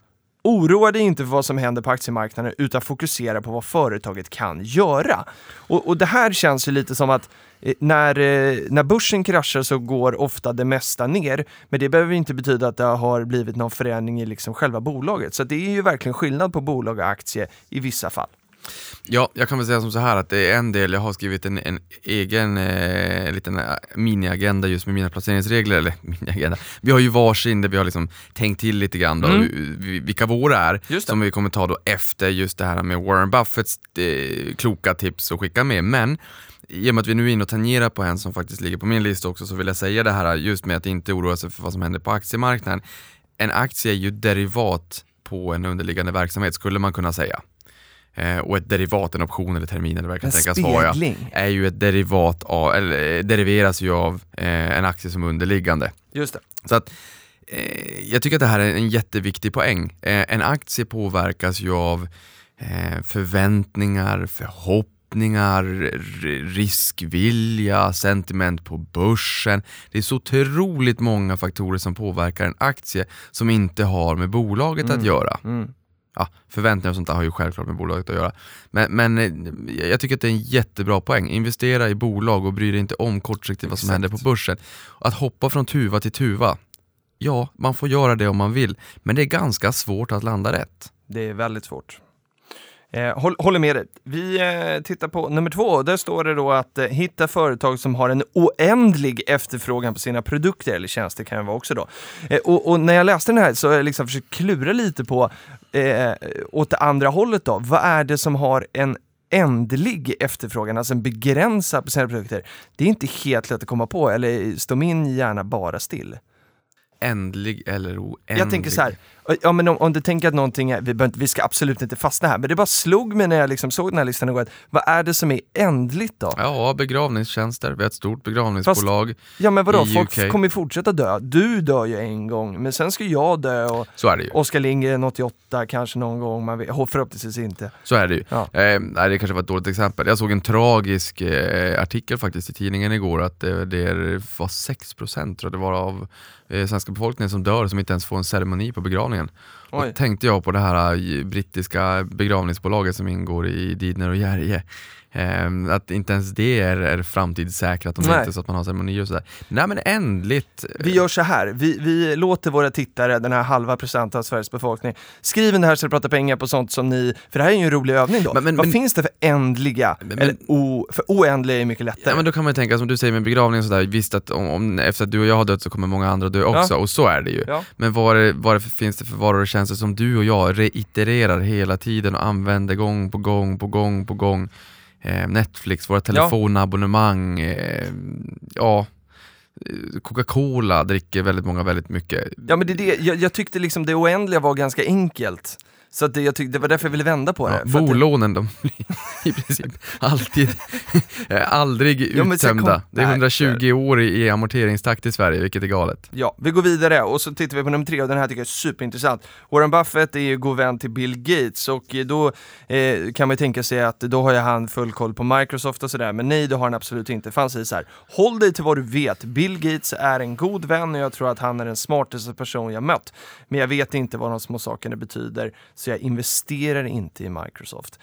Oroa 0.47 0.91
dig 0.91 1.01
inte 1.01 1.23
för 1.23 1.31
vad 1.31 1.45
som 1.45 1.57
händer 1.57 1.81
på 1.81 1.91
aktiemarknaden 1.91 2.53
utan 2.57 2.81
fokusera 2.81 3.41
på 3.41 3.51
vad 3.51 3.63
företaget 3.63 4.29
kan 4.29 4.63
göra. 4.63 5.25
Och, 5.55 5.87
och 5.87 5.97
det 5.97 6.05
här 6.05 6.31
känns 6.31 6.67
ju 6.67 6.71
lite 6.71 6.95
som 6.95 7.09
att 7.09 7.29
eh, 7.61 7.73
när, 7.79 8.19
eh, 8.19 8.57
när 8.69 8.83
börsen 8.83 9.23
kraschar 9.23 9.61
så 9.61 9.79
går 9.79 10.21
ofta 10.21 10.53
det 10.53 10.65
mesta 10.65 11.07
ner, 11.07 11.45
men 11.69 11.79
det 11.79 11.89
behöver 11.89 12.13
inte 12.13 12.33
betyda 12.33 12.67
att 12.67 12.77
det 12.77 12.83
har 12.83 13.25
blivit 13.25 13.55
någon 13.55 13.71
förändring 13.71 14.21
i 14.21 14.25
liksom 14.25 14.53
själva 14.53 14.81
bolaget. 14.81 15.33
Så 15.33 15.43
det 15.43 15.55
är 15.55 15.69
ju 15.69 15.81
verkligen 15.81 16.13
skillnad 16.13 16.53
på 16.53 16.61
bolag 16.61 16.99
och 16.99 17.09
aktie 17.09 17.47
i 17.69 17.79
vissa 17.79 18.09
fall. 18.09 18.29
Ja, 19.07 19.29
jag 19.33 19.49
kan 19.49 19.57
väl 19.57 19.67
säga 19.67 19.81
som 19.81 19.91
så 19.91 19.99
här 19.99 20.15
att 20.17 20.29
det 20.29 20.51
är 20.51 20.57
en 20.57 20.71
del, 20.71 20.93
jag 20.93 20.99
har 20.99 21.13
skrivit 21.13 21.45
en, 21.45 21.57
en 21.57 21.79
egen 22.03 22.57
eh, 22.57 23.31
liten 23.33 23.59
eh, 23.59 23.63
miniagenda 23.95 24.67
just 24.67 24.85
med 24.85 24.95
mina 24.95 25.09
placeringsregler, 25.09 25.77
eller 25.77 25.93
miniagenda. 26.01 26.57
Vi 26.81 26.91
har 26.91 26.99
ju 26.99 27.09
varsin 27.09 27.61
där 27.61 27.69
vi 27.69 27.77
har 27.77 27.83
liksom 27.83 28.09
tänkt 28.33 28.59
till 28.59 28.77
lite 28.77 28.97
grann 28.97 29.21
då, 29.21 29.27
Mm. 29.27 29.75
vi- 29.79 29.99
vilka 29.99 30.25
våra 30.25 30.57
är, 30.57 30.73
Just 30.87 31.07
det. 31.07 31.11
som 31.11 31.19
vi 31.19 31.31
kommer 31.31 31.49
ta 31.49 31.67
då 31.67 31.77
efter 31.85 32.29
just 32.29 32.57
det 32.57 32.65
här 32.65 32.83
med 32.83 32.97
Warren 33.01 33.29
Buffetts 33.29 33.79
eh, 33.97 34.55
kloka 34.55 34.93
tips 34.93 35.31
och 35.31 35.39
skicka 35.39 35.63
med. 35.63 35.83
Men 35.83 36.17
i 36.69 36.91
och 36.91 36.95
med 36.95 37.01
att 37.01 37.07
vi 37.07 37.13
nu 37.15 37.25
är 37.29 37.33
inne 37.33 37.43
och 37.43 37.49
tangerar 37.49 37.89
på 37.89 38.03
en 38.03 38.17
som 38.17 38.33
faktiskt 38.33 38.61
ligger 38.61 38.77
på 38.77 38.85
min 38.85 39.03
lista 39.03 39.27
också 39.27 39.45
så 39.47 39.55
vill 39.55 39.67
jag 39.67 39.75
säga 39.75 40.03
det 40.03 40.11
här 40.11 40.35
just 40.35 40.65
med 40.65 40.77
att 40.77 40.85
inte 40.85 41.13
oroa 41.13 41.37
sig 41.37 41.49
för 41.49 41.63
vad 41.63 41.73
som 41.73 41.81
händer 41.81 41.99
på 41.99 42.11
aktiemarknaden. 42.11 42.81
En 43.37 43.51
aktie 43.51 43.91
är 43.91 43.95
ju 43.95 44.11
derivat 44.11 45.05
på 45.23 45.53
en 45.53 45.65
underliggande 45.65 46.11
verksamhet 46.11 46.53
skulle 46.53 46.79
man 46.79 46.93
kunna 46.93 47.13
säga. 47.13 47.41
Eh, 48.17 48.37
och 48.37 48.57
ett 48.57 48.69
derivat, 48.69 49.15
en 49.15 49.21
option 49.21 49.55
eller 49.55 49.67
termin 49.67 49.97
eller 49.97 50.07
vad 50.07 50.15
det 50.17 50.19
kan 50.21 50.27
En 50.27 50.31
tänkas 50.31 50.57
vara, 50.73 50.93
är 51.31 51.47
ju 51.47 51.67
ett 51.67 51.79
derivat 51.79 52.43
av, 52.43 52.73
eller 52.73 53.17
eh, 53.17 53.23
deriveras 53.23 53.81
ju 53.81 53.91
av 53.93 54.21
eh, 54.37 54.77
en 54.77 54.85
aktie 54.85 55.11
som 55.11 55.23
underliggande. 55.23 55.91
Just 56.13 56.33
det. 56.33 56.39
Så 56.69 56.75
att 56.75 56.93
eh, 57.47 57.99
jag 58.11 58.21
tycker 58.21 58.35
att 58.35 58.39
det 58.39 58.45
här 58.45 58.59
är 58.59 58.73
en 58.75 58.89
jätteviktig 58.89 59.53
poäng. 59.53 59.97
Eh, 60.01 60.25
en 60.33 60.41
aktie 60.41 60.85
påverkas 60.85 61.61
ju 61.61 61.73
av 61.73 62.07
eh, 62.59 63.01
förväntningar, 63.03 64.25
förhoppningar, 64.25 65.63
r- 65.63 66.43
riskvilja, 66.55 67.93
sentiment 67.93 68.65
på 68.65 68.77
börsen. 68.77 69.61
Det 69.91 69.97
är 69.97 70.01
så 70.01 70.15
otroligt 70.15 70.99
många 70.99 71.37
faktorer 71.37 71.77
som 71.77 71.95
påverkar 71.95 72.45
en 72.45 72.55
aktie 72.57 73.05
som 73.31 73.49
inte 73.49 73.83
har 73.83 74.15
med 74.15 74.29
bolaget 74.29 74.89
att 74.89 75.03
göra. 75.03 75.39
Mm. 75.43 75.73
Ja, 76.15 76.27
förväntningar 76.49 76.89
och 76.89 76.95
sånt 76.95 77.07
där 77.07 77.13
har 77.13 77.23
ju 77.23 77.31
självklart 77.31 77.67
med 77.67 77.75
bolaget 77.75 78.09
att 78.09 78.15
göra. 78.15 78.31
Men, 78.71 78.91
men 78.91 79.17
eh, 79.17 79.89
jag 79.89 79.99
tycker 79.99 80.15
att 80.15 80.21
det 80.21 80.27
är 80.27 80.31
en 80.31 80.41
jättebra 80.41 81.01
poäng. 81.01 81.29
Investera 81.29 81.89
i 81.89 81.95
bolag 81.95 82.45
och 82.45 82.53
bry 82.53 82.71
dig 82.71 82.79
inte 82.79 82.95
om 82.95 83.21
kortsiktigt 83.21 83.69
vad 83.69 83.79
som 83.79 83.89
händer 83.89 84.09
på 84.09 84.17
börsen. 84.23 84.57
Att 84.99 85.13
hoppa 85.13 85.49
från 85.49 85.65
tuva 85.65 85.99
till 85.99 86.11
tuva, 86.11 86.57
ja, 87.17 87.49
man 87.53 87.73
får 87.73 87.89
göra 87.89 88.15
det 88.15 88.27
om 88.27 88.37
man 88.37 88.53
vill. 88.53 88.77
Men 89.03 89.15
det 89.15 89.21
är 89.21 89.25
ganska 89.25 89.71
svårt 89.71 90.11
att 90.11 90.23
landa 90.23 90.51
rätt. 90.51 90.91
Det 91.07 91.29
är 91.29 91.33
väldigt 91.33 91.65
svårt. 91.65 92.01
Eh, 92.95 93.19
håll, 93.19 93.35
håller 93.39 93.59
med 93.59 93.75
dig. 93.75 93.85
Vi 94.03 94.39
eh, 94.39 94.81
tittar 94.83 95.07
på 95.07 95.29
nummer 95.29 95.49
två. 95.49 95.83
Där 95.83 95.97
står 95.97 96.23
det 96.23 96.35
då 96.35 96.51
att 96.51 96.77
eh, 96.77 96.85
hitta 96.85 97.27
företag 97.27 97.79
som 97.79 97.95
har 97.95 98.09
en 98.09 98.23
oändlig 98.33 99.21
efterfrågan 99.27 99.93
på 99.93 99.99
sina 99.99 100.21
produkter 100.21 100.75
eller 100.75 100.87
tjänster 100.87 101.23
kan 101.23 101.37
det 101.37 101.43
vara 101.43 101.57
också 101.57 101.73
då. 101.73 101.87
Och, 102.43 102.69
och 102.69 102.79
när 102.79 102.93
jag 102.93 103.05
läste 103.05 103.31
den 103.31 103.43
här 103.43 103.53
så 103.53 103.67
har 103.67 103.75
jag 103.75 103.85
liksom 103.85 104.07
försökt 104.07 104.29
klura 104.29 104.73
lite 104.73 105.05
på 105.05 105.29
eh, 105.71 106.11
åt 106.51 106.69
det 106.69 106.77
andra 106.77 107.09
hållet 107.09 107.45
då. 107.45 107.59
Vad 107.59 107.81
är 107.83 108.03
det 108.03 108.17
som 108.17 108.35
har 108.35 108.67
en 108.73 108.97
ändlig 109.29 110.13
efterfrågan, 110.19 110.77
alltså 110.77 110.93
en 110.93 111.01
begränsad 111.01 111.85
på 111.85 111.91
sina 111.91 112.07
produkter? 112.07 112.43
Det 112.75 112.83
är 112.83 112.87
inte 112.87 113.07
helt 113.07 113.49
lätt 113.49 113.61
att 113.61 113.67
komma 113.67 113.87
på, 113.87 114.09
eller 114.09 114.55
står 114.55 114.75
min 114.75 115.15
hjärna 115.15 115.43
bara 115.43 115.79
still? 115.79 116.17
Ändlig 117.01 117.63
eller 117.67 117.99
oändlig. 117.99 118.17
Jag 118.27 118.49
tänker 118.49 118.69
så 118.69 118.81
här, 118.81 118.97
ja 119.41 119.51
men 119.51 119.67
om, 119.67 119.77
om 119.77 119.93
du 119.93 120.01
tänker 120.01 120.27
att 120.27 120.33
någonting 120.33 120.71
är, 120.71 120.81
vi, 120.81 120.91
inte- 120.91 121.19
vi 121.19 121.27
ska 121.27 121.43
absolut 121.43 121.81
inte 121.81 121.95
fastna 121.95 122.27
här, 122.27 122.37
men 122.37 122.49
det 122.49 122.55
bara 122.55 122.65
slog 122.65 123.15
mig 123.15 123.27
när 123.27 123.35
jag 123.35 123.49
liksom 123.49 123.71
såg 123.71 123.91
den 123.91 123.97
här 123.97 124.05
listan 124.05 124.29
igår, 124.29 124.41
att 124.41 124.49
vad 124.69 124.83
är 124.87 125.03
det 125.03 125.13
som 125.13 125.31
är 125.31 125.39
ändligt 125.53 126.13
då? 126.17 126.33
Ja, 126.37 126.43
Ja, 126.67 126.73
begravningstjänster. 126.73 127.71
Vi 127.71 127.83
har 127.83 127.87
ett 127.87 127.93
stort 127.93 128.23
begravningsbolag. 128.23 129.13
men 129.51 129.65
vadå, 129.65 129.85
folk 129.85 130.17
UK. 130.17 130.31
kommer 130.31 130.49
fortsätta 130.49 130.91
dö. 130.91 131.19
Du 131.19 131.61
dör 131.61 131.85
ju 131.85 131.99
en 131.99 132.27
gång, 132.27 132.63
men 132.63 132.71
sen 132.71 132.91
ska 132.91 133.03
jag 133.03 133.41
dö 133.41 133.65
och 133.65 133.87
Så 133.95 134.07
är 134.07 134.17
det 134.17 134.23
ju. 134.23 134.29
Oskar 134.29 134.59
Lindgren 134.59 135.03
88 135.03 135.65
kanske 135.65 135.99
någon 135.99 136.19
gång, 136.19 136.45
man 136.45 136.57
vet, 136.57 136.67
förhoppningsvis 136.67 137.37
inte. 137.37 137.71
Så 137.83 137.95
är 137.95 138.07
det 138.07 138.15
ju. 138.15 138.23
Ja. 138.29 138.41
Eh, 138.53 138.79
nej, 138.79 139.09
det 139.09 139.17
kanske 139.17 139.33
var 139.33 139.41
ett 139.41 139.47
dåligt 139.47 139.67
exempel. 139.67 140.07
Jag 140.07 140.17
såg 140.17 140.31
en 140.31 140.41
tragisk 140.41 141.21
eh, 141.21 141.81
artikel 141.81 142.17
faktiskt 142.17 142.49
i 142.49 142.53
tidningen 142.53 142.91
igår 142.91 143.21
att 143.21 143.39
det, 143.39 143.65
det 143.65 143.93
var 144.39 144.47
6% 144.47 145.35
tror 145.35 145.35
jag 145.41 145.51
det 145.51 145.57
var 145.57 145.73
av 145.73 146.07
eh, 146.49 146.67
svenska 146.67 146.91
befolkningen 146.91 147.29
som 147.29 147.43
dör 147.43 147.67
som 147.67 147.79
inte 147.79 147.93
ens 147.93 148.05
får 148.05 148.17
en 148.17 148.23
ceremoni 148.23 148.71
på 148.71 148.81
begravningen. 149.15 149.29
Oj. 149.71 149.87
Då 149.87 149.93
tänkte 149.93 150.27
jag 150.27 150.43
på 150.43 150.51
det 150.51 150.59
här 150.59 150.93
eh, 150.93 151.25
brittiska 151.25 152.03
begravningsbolaget 152.11 152.95
som 152.95 153.07
ingår 153.07 153.47
i 153.47 153.73
Didner 153.73 154.09
och 154.09 154.15
Gerge. 154.15 154.63
Eh, 155.15 155.73
att 155.75 155.91
inte 155.91 156.13
ens 156.13 156.31
det 156.31 156.59
är, 156.59 156.77
är 156.77 157.03
framtidssäkrat 157.03 157.97
om 157.97 158.03
det 158.03 158.17
inte 158.17 158.29
är 158.29 158.31
så 158.31 158.39
att 158.39 158.47
man 158.47 158.55
har 158.55 158.63
ceremonier 158.63 159.01
och 159.01 159.07
sådär. 159.07 159.23
Nej 159.47 159.67
men 159.67 159.79
ändligt. 159.85 160.65
Vi 160.79 160.91
gör 160.91 161.07
så 161.07 161.21
här, 161.21 161.47
vi, 161.47 161.77
vi 161.79 162.15
låter 162.15 162.51
våra 162.51 162.71
tittare, 162.71 163.19
den 163.19 163.31
här 163.31 163.43
halva 163.43 163.77
procent 163.77 164.15
av 164.15 164.23
Sveriges 164.23 164.51
befolkning, 164.51 164.93
skriv 165.21 165.55
in 165.55 165.61
det 165.61 165.67
här 165.67 165.75
så 165.75 165.85
det 165.85 165.89
pratar 165.89 166.09
pengar 166.09 166.35
på 166.35 166.47
sånt 166.47 166.71
som 166.71 166.89
ni, 166.89 167.13
för 167.31 167.39
det 167.39 167.43
här 167.45 167.51
är 167.51 167.55
ju 167.55 167.63
en 167.63 167.71
rolig 167.71 167.93
övning 167.93 168.23
då. 168.23 168.33
Men- 168.33 168.43
men- 168.43 168.57
Vad 168.57 168.65
men- 168.65 168.73
finns 168.73 168.93
det 168.93 169.01
för 169.01 169.11
ändliga? 169.19 169.97
Eller 170.17 170.35
o, 170.47 170.87
för 170.91 171.05
oändliga 171.07 171.61
är 171.61 171.65
mycket 171.65 171.85
lättare. 171.85 172.03
Ja 172.05 172.15
men 172.15 172.25
då 172.25 172.31
kan 172.31 172.43
man 172.43 172.51
ju 172.51 172.55
tänka 172.55 172.77
som 172.77 172.87
du 172.87 172.97
säger 172.97 173.13
med 173.13 173.23
begravning 173.23 173.59
och 173.59 173.65
sådär, 173.65 173.83
visst 173.83 174.13
att 174.15 174.29
om, 174.29 174.49
om, 174.49 174.79
efter 174.79 175.03
att 175.03 175.11
du 175.11 175.19
och 175.19 175.25
jag 175.25 175.35
har 175.35 175.45
dött 175.45 175.61
så 175.61 175.69
kommer 175.69 175.87
många 175.87 176.09
andra 176.09 176.29
dö 176.29 176.43
också, 176.43 176.75
och 176.75 176.89
så 176.89 177.07
är 177.07 177.21
det 177.21 177.31
ju. 177.31 177.43
Ja. 177.47 177.63
Men 177.75 177.93
vad, 177.93 178.35
vad 178.35 178.63
finns 178.63 178.97
det 178.97 179.05
för 179.05 179.15
varor 179.15 179.41
och 179.41 179.47
tjänster 179.47 179.75
som 179.75 179.95
du 179.95 180.17
och 180.17 180.23
jag 180.23 180.59
reitererar 180.59 181.39
hela 181.39 181.77
tiden 181.77 182.15
och 182.15 182.25
använder 182.25 182.75
gång 182.75 183.11
på 183.11 183.17
gång 183.17 183.59
på 183.59 183.67
gång 183.67 184.05
på 184.05 184.13
gång? 184.13 184.49
Eh, 185.05 185.27
Netflix, 185.27 185.89
våra 185.89 186.01
telefonabonnemang, 186.01 187.39
eh, 187.39 187.87
ja, 188.55 188.85
eh, 189.65 189.99
Coca-Cola 190.01 190.83
dricker 190.83 191.21
väldigt 191.21 191.45
många 191.45 191.63
väldigt 191.63 191.89
mycket. 191.89 192.33
Ja 192.47 192.55
men 192.55 192.67
det 192.67 192.73
det, 192.73 192.97
jag, 192.99 193.15
jag 193.15 193.33
tyckte 193.33 193.59
liksom 193.59 193.85
det 193.85 193.95
oändliga 193.95 194.39
var 194.39 194.53
ganska 194.53 194.85
enkelt. 194.85 195.57
Så 195.95 196.07
det, 196.07 196.21
jag 196.21 196.35
tyckte, 196.35 196.51
det 196.53 196.59
var 196.59 196.67
därför 196.67 196.85
jag 196.85 196.91
ville 196.91 197.03
vända 197.03 197.33
på 197.33 197.47
det. 197.47 197.53
Ja, 197.53 197.59
att 197.59 197.63
det- 197.73 197.79
bolånen, 197.81 198.33
de 198.33 198.49
i 199.25 199.33
princip 199.33 199.73
alltid, 199.99 200.49
eh, 201.29 201.53
aldrig 201.53 202.01
Ja, 202.01 202.33
uttömda. 202.33 202.73
kom- 202.73 202.81
Det 202.91 203.01
är 203.01 203.05
Nej, 203.05 203.11
120 203.13 203.71
år 203.71 204.01
i, 204.01 204.29
amorteringstakt 204.29 205.05
i 205.05 205.11
Sverige, 205.11 205.39
vilket 205.41 205.63
är 205.63 205.67
galet. 205.67 206.07
Ja, 206.11 206.35
vi 206.37 206.51
går 206.51 206.61
vidare 206.61 207.01
och 207.01 207.21
så 207.21 207.33
tittar 207.33 207.57
vi 207.57 207.63
på 207.63 207.69
nummer 207.69 207.85
tre 207.85 208.01
och 208.01 208.07
den 208.07 208.17
här 208.17 208.27
tycker 208.27 208.39
jag 208.39 208.45
är 208.45 208.49
superintressant. 208.49 209.27
Warren 209.51 209.71
Buffett 209.71 210.15
är 210.15 210.19
ju 210.19 210.37
god 210.37 210.57
vän 210.57 210.79
till 210.79 210.89
Bill 210.89 211.17
Gates 211.17 211.67
och 211.67 211.83
då 212.05 212.31
eh, 212.67 213.11
kan 213.13 213.27
man 213.27 213.33
ju 213.33 213.37
tänka 213.37 213.63
sig 213.63 213.83
att 213.83 213.99
då 213.99 214.21
har 214.21 214.31
ju 214.33 214.37
han 214.39 214.67
full 214.67 214.91
koll 214.91 215.13
på 215.13 215.23
Microsoft 215.23 215.83
och 215.83 215.91
sådär, 215.91 216.13
men 216.13 216.29
nej 216.29 216.47
det 216.47 216.55
har 216.55 216.63
han 216.63 216.73
absolut 216.73 217.09
inte. 217.09 217.31
För 217.31 217.41
han 217.41 217.49
säger 217.49 217.65
så 217.65 217.75
här, 217.75 217.85
håll 218.09 218.39
dig 218.39 218.53
till 218.53 218.63
vad 218.63 218.77
du 218.77 218.81
vet. 218.83 219.23
Bill 219.23 219.59
Gates 219.59 219.93
är 219.99 220.19
en 220.19 220.35
god 220.35 220.65
vän 220.65 220.95
och 220.95 221.01
jag 221.01 221.13
tror 221.13 221.29
att 221.29 221.39
han 221.39 221.59
är 221.59 221.65
den 221.65 221.75
smartaste 221.75 222.33
person 222.33 222.73
jag 222.73 222.83
mött. 222.83 223.13
Men 223.47 223.59
jag 223.59 223.67
vet 223.67 223.93
inte 223.93 224.17
vad 224.17 224.31
de 224.31 224.39
små 224.39 224.59
sakerna 224.59 224.95
betyder, 224.95 225.51
så 225.85 225.91
jag 225.91 225.99
investerar 225.99 226.83
inte 226.83 227.23
i 227.23 227.29
Microsoft. 227.29 227.99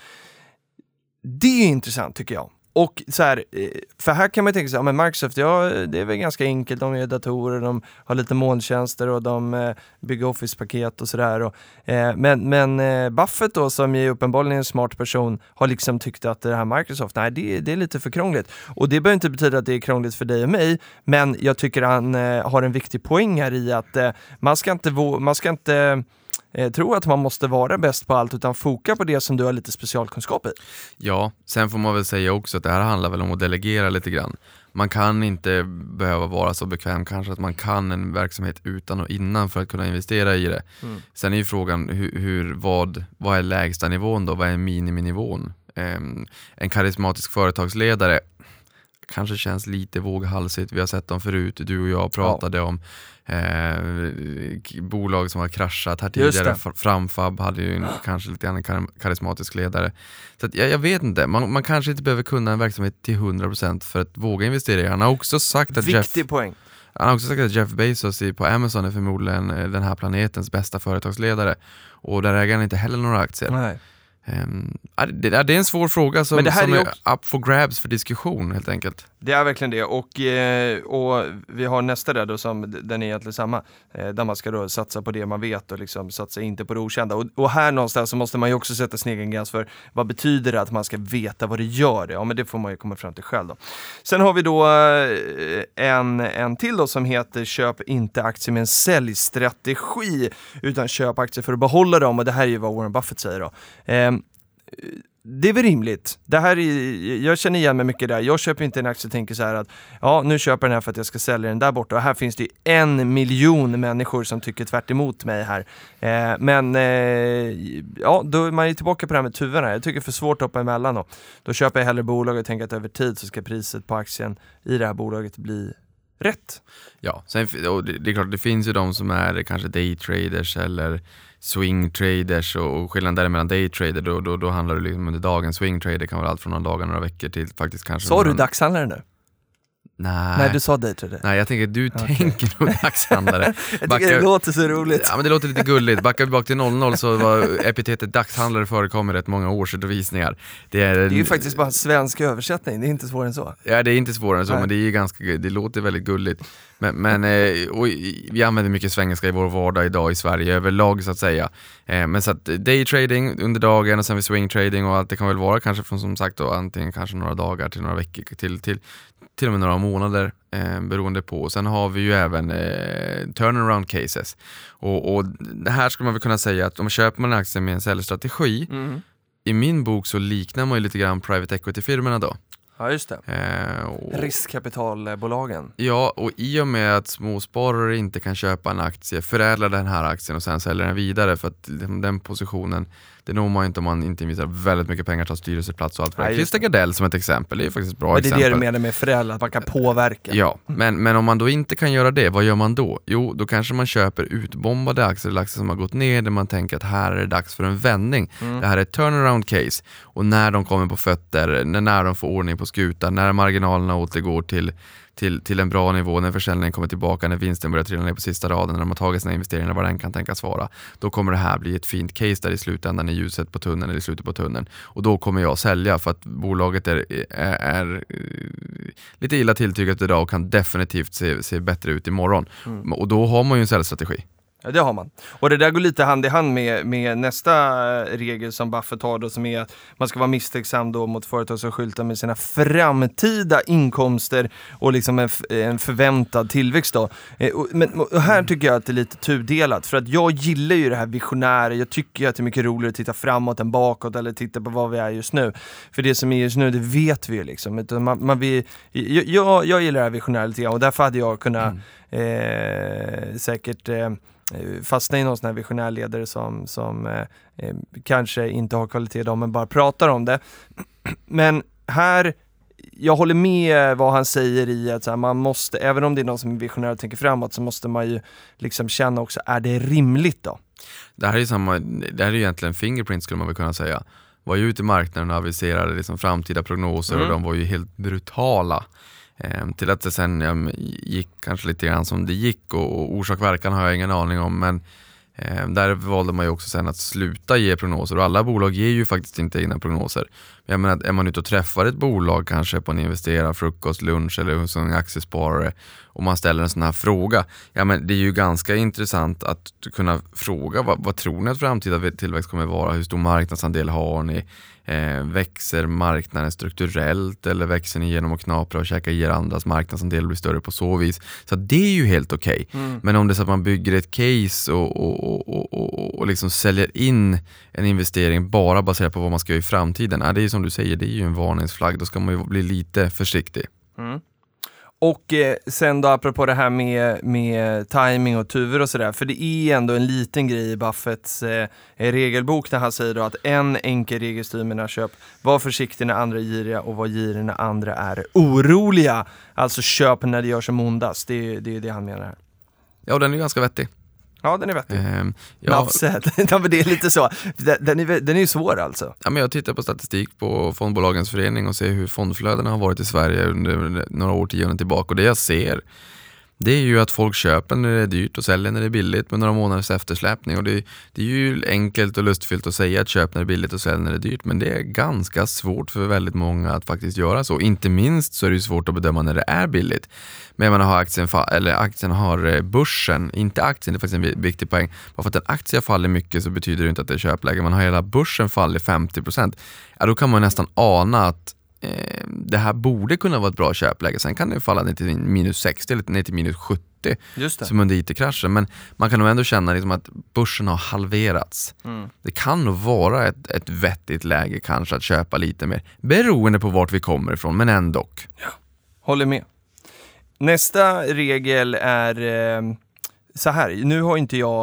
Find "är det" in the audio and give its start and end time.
150.82-151.04, 198.46-198.56, 207.12-207.26, 279.46-279.78, 351.54-351.76, 351.76-351.88, 378.46-378.60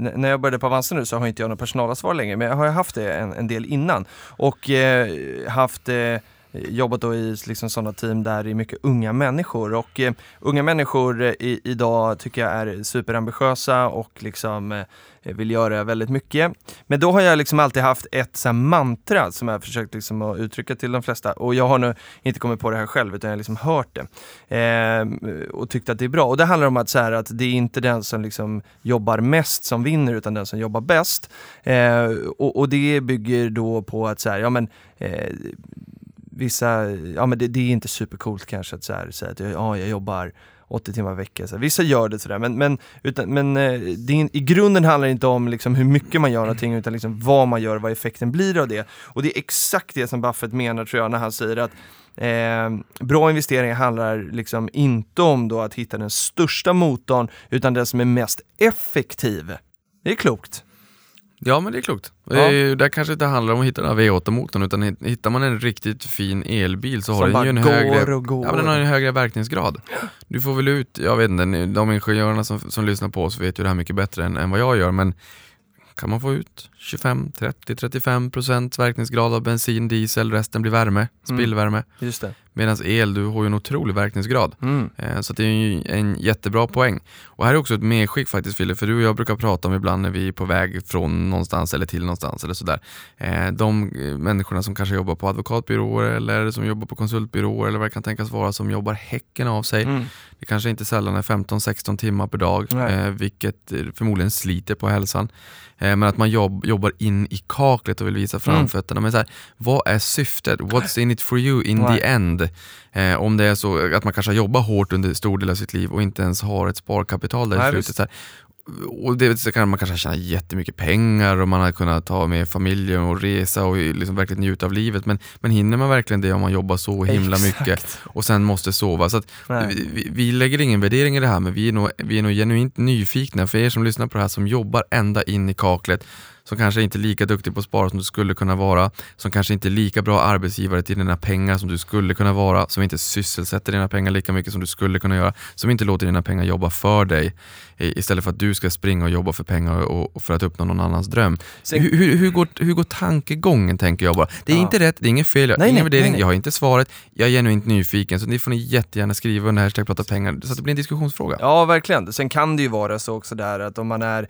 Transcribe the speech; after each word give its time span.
när 0.00 0.28
jag 0.28 0.40
började 0.40 0.58
på 0.58 0.66
Avanza 0.66 0.94
nu 0.94 1.06
så 1.06 1.18
har 1.18 1.26
inte 1.26 1.42
jag 1.42 1.48
någon 1.48 1.58
personalansvar 1.58 2.14
längre, 2.14 2.36
men 2.36 2.48
jag 2.48 2.56
har 2.56 2.68
haft 2.68 2.94
det 2.94 3.12
en, 3.12 3.32
en 3.32 3.46
del 3.46 3.64
innan 3.64 4.04
och 4.28 4.70
eh, 4.70 5.08
haft 5.48 5.88
eh, 5.88 6.16
Eh, 6.54 6.70
jobbat 6.70 7.00
då 7.00 7.14
i 7.14 7.36
liksom 7.46 7.70
sådana 7.70 7.92
team 7.92 8.22
där 8.22 8.44
det 8.44 8.50
är 8.50 8.54
mycket 8.54 8.78
unga 8.82 9.12
människor 9.12 9.74
och 9.74 10.00
eh, 10.00 10.12
unga 10.40 10.62
människor 10.62 11.22
eh, 11.22 11.28
i, 11.28 11.60
idag 11.64 12.18
tycker 12.18 12.40
jag 12.40 12.50
är 12.52 12.82
superambitiösa 12.82 13.88
och 13.88 14.10
liksom 14.22 14.72
eh, 14.72 14.84
vill 15.22 15.50
göra 15.50 15.84
väldigt 15.84 16.08
mycket. 16.08 16.52
Men 16.86 17.00
då 17.00 17.12
har 17.12 17.20
jag 17.20 17.38
liksom 17.38 17.60
alltid 17.60 17.82
haft 17.82 18.06
ett 18.12 18.36
så 18.36 18.52
mantra 18.52 19.32
som 19.32 19.48
jag 19.48 19.62
försökt 19.62 19.94
liksom 19.94 20.22
att 20.22 20.38
uttrycka 20.38 20.74
till 20.74 20.92
de 20.92 21.02
flesta 21.02 21.32
och 21.32 21.54
jag 21.54 21.68
har 21.68 21.78
nu 21.78 21.94
inte 22.22 22.40
kommit 22.40 22.60
på 22.60 22.70
det 22.70 22.76
här 22.76 22.86
själv 22.86 23.14
utan 23.14 23.28
jag 23.28 23.32
har 23.32 23.36
liksom 23.36 23.56
hört 23.56 23.98
det 24.48 24.56
eh, 24.56 25.28
och 25.50 25.70
tyckt 25.70 25.88
att 25.88 25.98
det 25.98 26.04
är 26.04 26.08
bra. 26.08 26.24
Och 26.24 26.36
det 26.36 26.44
handlar 26.44 26.66
om 26.66 26.76
att, 26.76 26.88
så 26.88 26.98
här, 26.98 27.12
att 27.12 27.38
det 27.38 27.44
är 27.44 27.52
inte 27.52 27.80
den 27.80 28.04
som 28.04 28.22
liksom 28.22 28.62
jobbar 28.82 29.18
mest 29.18 29.64
som 29.64 29.82
vinner 29.82 30.14
utan 30.14 30.34
den 30.34 30.46
som 30.46 30.58
jobbar 30.58 30.80
bäst. 30.80 31.30
Eh, 31.62 32.06
och, 32.38 32.56
och, 32.56 32.68
det 32.68 33.00
bygger 33.00 33.50
då 33.50 33.82
på 33.82 34.08
att 34.08 34.20
så 34.20 34.30
här, 34.30 34.38
ja 34.38 34.50
men 34.50 34.68
eh, 34.98 35.32
vissa, 36.36 36.90
ja 36.90 37.26
men 37.26 37.38
det, 37.38 37.48
det 37.48 37.60
är 37.60 37.70
inte 37.70 37.88
supercoolt 37.88 38.46
kanske 38.46 38.76
att 38.76 38.84
säga 38.84 39.30
att 39.30 39.40
ja, 39.40 39.78
jag 39.78 39.88
jobbar 39.88 40.32
80 40.68 40.92
timmar 40.92 41.12
i 41.12 41.16
veckan. 41.16 41.48
Så 41.48 41.58
vissa 41.58 41.82
gör 41.82 42.08
det 42.08 42.18
sådär, 42.18 42.38
men, 42.38 42.58
men, 42.58 42.78
utan, 43.02 43.34
men 43.34 43.56
eh, 43.56 43.72
i 44.32 44.40
grunden 44.40 44.84
handlar 44.84 45.06
det 45.06 45.12
inte 45.12 45.26
om 45.26 45.48
liksom 45.48 45.74
hur 45.74 45.84
mycket 45.84 46.20
man 46.20 46.32
gör 46.32 46.40
någonting, 46.40 46.74
utan 46.74 46.92
liksom 46.92 47.20
vad 47.20 47.48
man 47.48 47.62
gör 47.62 47.76
och 47.76 47.82
vad 47.82 47.92
effekten 47.92 48.32
blir 48.32 48.58
av 48.58 48.68
det. 48.68 48.88
Och 48.92 49.22
det 49.22 49.36
är 49.36 49.38
exakt 49.38 49.94
det 49.94 50.08
som 50.08 50.20
Buffett 50.20 50.52
menar 50.52 50.84
tror 50.84 51.02
jag, 51.02 51.10
när 51.10 51.18
han 51.18 51.32
säger 51.32 51.56
att 51.56 51.70
Eh, 52.16 52.70
bra 53.00 53.30
investeringar 53.30 53.74
handlar 53.74 54.32
liksom 54.32 54.68
inte 54.72 55.22
om 55.22 55.48
då 55.48 55.60
att 55.60 55.74
hitta 55.74 55.98
den 55.98 56.10
största 56.10 56.72
motorn, 56.72 57.28
utan 57.50 57.74
den 57.74 57.86
som 57.86 58.00
är 58.00 58.04
mest 58.04 58.40
effektiv. 58.58 59.52
Det 60.04 60.10
är 60.10 60.14
klokt. 60.14 60.64
Ja 61.46 61.60
men 61.60 61.72
det 61.72 61.78
är 61.78 61.82
klokt. 61.82 62.12
Ja. 62.30 62.34
Det, 62.34 62.74
där 62.74 62.88
kanske 62.88 63.12
inte 63.12 63.24
handlar 63.24 63.54
om 63.54 63.60
att 63.60 63.66
hitta 63.66 63.82
den 63.82 63.90
här 63.90 64.04
V8-motorn 64.04 64.62
utan 64.62 64.82
hittar 65.00 65.30
man 65.30 65.42
en 65.42 65.60
riktigt 65.60 66.04
fin 66.04 66.42
elbil 66.42 67.02
så 67.02 67.12
har 67.12 67.28
den 67.28 67.42
ju 67.42 67.48
en 67.48 67.56
högre, 67.58 68.10
Ja, 68.10 68.42
men 68.42 68.56
den 68.56 68.66
har 68.66 68.78
en 68.78 68.86
högre 68.86 69.12
verkningsgrad. 69.12 69.80
Du 70.28 70.40
får 70.40 70.54
väl 70.54 70.68
ut, 70.68 70.98
jag 71.02 71.16
vet 71.16 71.30
inte, 71.30 71.66
de 71.66 71.92
ingenjörerna 71.92 72.44
som, 72.44 72.60
som 72.60 72.84
lyssnar 72.84 73.08
på 73.08 73.24
oss 73.24 73.40
vet 73.40 73.58
ju 73.58 73.62
det 73.62 73.68
här 73.68 73.76
mycket 73.76 73.96
bättre 73.96 74.24
än, 74.24 74.36
än 74.36 74.50
vad 74.50 74.60
jag 74.60 74.76
gör 74.76 74.92
men 74.92 75.14
kan 75.94 76.10
man 76.10 76.20
få 76.20 76.32
ut 76.32 76.70
25, 76.84 77.32
30, 77.38 77.76
35 77.76 78.30
procent 78.30 78.78
verkningsgrad 78.78 79.34
av 79.34 79.42
bensin, 79.42 79.88
diesel, 79.88 80.32
resten 80.32 80.62
blir 80.62 80.72
värme, 80.72 81.00
mm. 81.00 81.38
spillvärme. 81.38 81.82
Mm. 82.00 82.34
Medan 82.56 82.76
el, 82.84 83.14
du 83.14 83.24
har 83.24 83.42
ju 83.42 83.46
en 83.46 83.54
otrolig 83.54 83.94
verkningsgrad. 83.94 84.54
Mm. 84.62 84.90
Eh, 84.96 85.20
så 85.20 85.32
det 85.32 85.44
är 85.44 85.48
ju 85.48 85.82
en 85.86 86.16
jättebra 86.20 86.66
poäng. 86.66 87.00
Och 87.24 87.44
här 87.44 87.54
är 87.54 87.58
också 87.58 87.74
ett 87.74 87.82
medskick 87.82 88.28
faktiskt 88.28 88.56
Fille, 88.56 88.74
för 88.74 88.86
du 88.86 88.96
och 88.96 89.02
jag 89.02 89.16
brukar 89.16 89.36
prata 89.36 89.68
om 89.68 89.74
ibland 89.74 90.02
när 90.02 90.10
vi 90.10 90.28
är 90.28 90.32
på 90.32 90.44
väg 90.44 90.86
från 90.86 91.30
någonstans 91.30 91.74
eller 91.74 91.86
till 91.86 92.00
någonstans 92.00 92.44
eller 92.44 92.54
sådär. 92.54 92.80
Eh, 93.16 93.52
de 93.52 93.92
eh, 93.92 94.18
människorna 94.18 94.62
som 94.62 94.74
kanske 94.74 94.94
jobbar 94.94 95.14
på 95.14 95.28
advokatbyråer 95.28 96.10
eller 96.10 96.50
som 96.50 96.66
jobbar 96.66 96.86
på 96.86 96.96
konsultbyråer 96.96 97.68
eller 97.68 97.78
vad 97.78 97.86
det 97.86 97.92
kan 97.92 98.02
tänkas 98.02 98.30
vara 98.30 98.52
som 98.52 98.70
jobbar 98.70 98.92
häcken 98.92 99.48
av 99.48 99.62
sig. 99.62 99.82
Mm. 99.82 100.04
Det 100.38 100.46
kanske 100.46 100.70
inte 100.70 100.84
sällan 100.84 101.16
är 101.16 101.22
15-16 101.22 101.96
timmar 101.96 102.26
per 102.26 102.38
dag, 102.38 102.68
vilket 103.10 103.72
förmodligen 103.94 104.30
sliter 104.30 104.74
på 104.74 104.88
hälsan. 104.88 105.28
Men 105.78 106.02
att 106.02 106.16
man 106.16 106.30
jobb, 106.30 106.66
jobbar 106.74 106.92
in 106.98 107.26
i 107.30 107.36
kaklet 107.46 108.00
och 108.00 108.06
vill 108.06 108.14
visa 108.14 108.38
framfötterna. 108.38 108.98
Mm. 108.98 109.02
Men 109.02 109.12
så 109.12 109.18
här, 109.18 109.26
vad 109.56 109.82
är 109.86 109.98
syftet? 109.98 110.60
What's 110.60 110.98
in 110.98 111.10
it 111.10 111.20
for 111.20 111.38
you 111.38 111.62
in 111.62 111.78
right. 111.78 112.00
the 112.00 112.06
end? 112.06 112.48
Eh, 112.92 113.14
om 113.14 113.36
det 113.36 113.44
är 113.44 113.54
så 113.54 113.94
att 113.96 114.04
man 114.04 114.12
kanske 114.12 114.32
jobbar 114.32 114.60
hårt 114.60 114.92
under 114.92 115.14
stor 115.14 115.38
del 115.38 115.50
av 115.50 115.54
sitt 115.54 115.74
liv 115.74 115.90
och 115.90 116.02
inte 116.02 116.22
ens 116.22 116.42
har 116.42 116.68
ett 116.68 116.76
sparkapital 116.76 117.50
där 117.50 117.68
i 117.68 117.72
slutet. 117.72 117.96
Så 117.96 118.02
här, 118.02 118.10
och 118.88 119.16
det 119.16 119.36
så 119.36 119.52
kan 119.52 119.68
man 119.68 119.78
kanske 119.78 119.96
tjäna 119.96 120.16
jättemycket 120.16 120.76
pengar 120.76 121.36
och 121.36 121.48
man 121.48 121.60
har 121.60 121.72
kunnat 121.72 122.06
ta 122.06 122.26
med 122.26 122.48
familjen 122.48 123.02
och 123.02 123.20
resa 123.20 123.64
och 123.64 123.76
liksom 123.76 124.16
verkligen 124.16 124.40
njuta 124.40 124.66
av 124.66 124.72
livet. 124.72 125.06
Men, 125.06 125.18
men 125.40 125.50
hinner 125.50 125.76
man 125.76 125.88
verkligen 125.88 126.20
det 126.20 126.32
om 126.32 126.40
man 126.40 126.52
jobbar 126.52 126.76
så 126.76 127.04
himla 127.04 127.36
Exakt. 127.36 127.60
mycket 127.60 127.98
och 128.04 128.24
sen 128.24 128.44
måste 128.44 128.72
sova? 128.72 129.08
Så 129.08 129.22
vi, 129.68 129.88
vi, 129.94 130.08
vi, 130.12 130.32
lägger 130.32 130.60
ingen 130.60 130.80
värdering 130.80 131.16
i 131.16 131.20
det 131.20 131.26
här 131.26 131.40
men 131.40 131.52
vi 131.52 131.68
är, 131.68 131.72
nog, 131.72 131.90
vi 131.98 132.18
är 132.18 132.22
nog 132.22 132.32
genuint 132.32 132.76
nyfikna 132.76 133.46
för 133.46 133.58
er 133.58 133.70
som 133.70 133.84
lyssnar 133.84 134.06
på 134.06 134.18
det 134.18 134.22
här 134.22 134.28
som 134.28 134.46
jobbar 134.46 134.84
ända 134.90 135.22
in 135.22 135.48
i 135.48 135.54
kaklet 135.54 136.04
som 136.48 136.58
kanske 136.58 136.82
inte 136.82 136.98
är 136.98 137.00
lika 137.00 137.26
duktig 137.26 137.54
på 137.54 137.60
att 137.60 137.64
spara 137.64 137.88
som 137.90 137.98
du 137.98 138.04
skulle 138.04 138.34
kunna 138.34 138.56
vara, 138.56 138.90
som 139.16 139.30
kanske 139.30 139.52
inte 139.52 139.68
är 139.68 139.70
lika 139.70 140.02
bra 140.02 140.20
arbetsgivare 140.20 140.82
till 140.82 140.98
dina 140.98 141.16
pengar 141.16 141.58
som 141.58 141.68
du 141.68 141.78
skulle 141.78 142.14
kunna 142.14 142.32
vara, 142.32 142.68
som 142.68 142.82
inte 142.82 142.98
sysselsätter 142.98 143.72
dina 143.72 143.88
pengar 143.88 144.10
lika 144.10 144.32
mycket 144.32 144.52
som 144.52 144.60
du 144.60 144.66
skulle 144.66 144.98
kunna 144.98 145.16
göra, 145.16 145.34
som 145.54 145.70
inte 145.70 145.84
låter 145.84 146.06
dina 146.06 146.22
pengar 146.22 146.44
jobba 146.44 146.70
för 146.70 147.04
dig 147.04 147.34
istället 147.78 148.24
för 148.24 148.30
att 148.30 148.38
du 148.38 148.54
ska 148.54 148.70
springa 148.70 149.04
och 149.04 149.10
jobba 149.10 149.32
för 149.32 149.44
pengar 149.44 149.80
och, 149.82 150.22
för 150.22 150.34
att 150.34 150.42
uppnå 150.42 150.64
någon 150.64 150.80
annans 150.80 151.06
dröm. 151.06 151.38
Sen, 151.62 151.82
hur, 151.82 151.96
hur, 151.96 152.16
hur, 152.16 152.30
går, 152.30 152.48
hur 152.60 152.74
går 152.74 152.84
tankegången 152.84 153.78
tänker 153.78 154.06
jag 154.06 154.16
bara? 154.16 154.28
Det 154.44 154.52
är 154.52 154.56
ja. 154.56 154.62
inte 154.62 154.78
rätt, 154.78 154.96
det 154.98 155.06
är 155.06 155.10
inget 155.10 155.26
fel, 155.26 155.50
jag 155.50 155.58
har 155.58 155.66
ingen 155.66 155.84
värdering, 155.84 156.02
nej, 156.02 156.10
nej. 156.10 156.20
jag 156.20 156.26
har 156.26 156.32
inte 156.32 156.50
svaret, 156.50 156.92
jag 157.14 157.28
är 157.28 157.32
genuint 157.32 157.66
nyfiken 157.66 158.20
så 158.20 158.26
ni 158.26 158.38
får 158.38 158.50
ni 158.50 158.56
jättegärna 158.56 159.14
skriva 159.14 159.48
under 159.48 159.62
hashtag 159.62 159.86
prata 159.86 160.04
pengar 160.04 160.40
så 160.42 160.52
att 160.52 160.56
det 160.56 160.62
blir 160.62 160.72
en 160.72 160.76
diskussionsfråga. 160.76 161.36
Ja 161.40 161.64
verkligen, 161.64 162.12
sen 162.12 162.28
kan 162.28 162.56
det 162.56 162.62
ju 162.62 162.68
vara 162.68 162.98
så 162.98 163.16
också 163.16 163.34
där 163.34 163.60
att 163.60 163.78
om 163.78 163.86
man 163.86 164.02
är, 164.02 164.28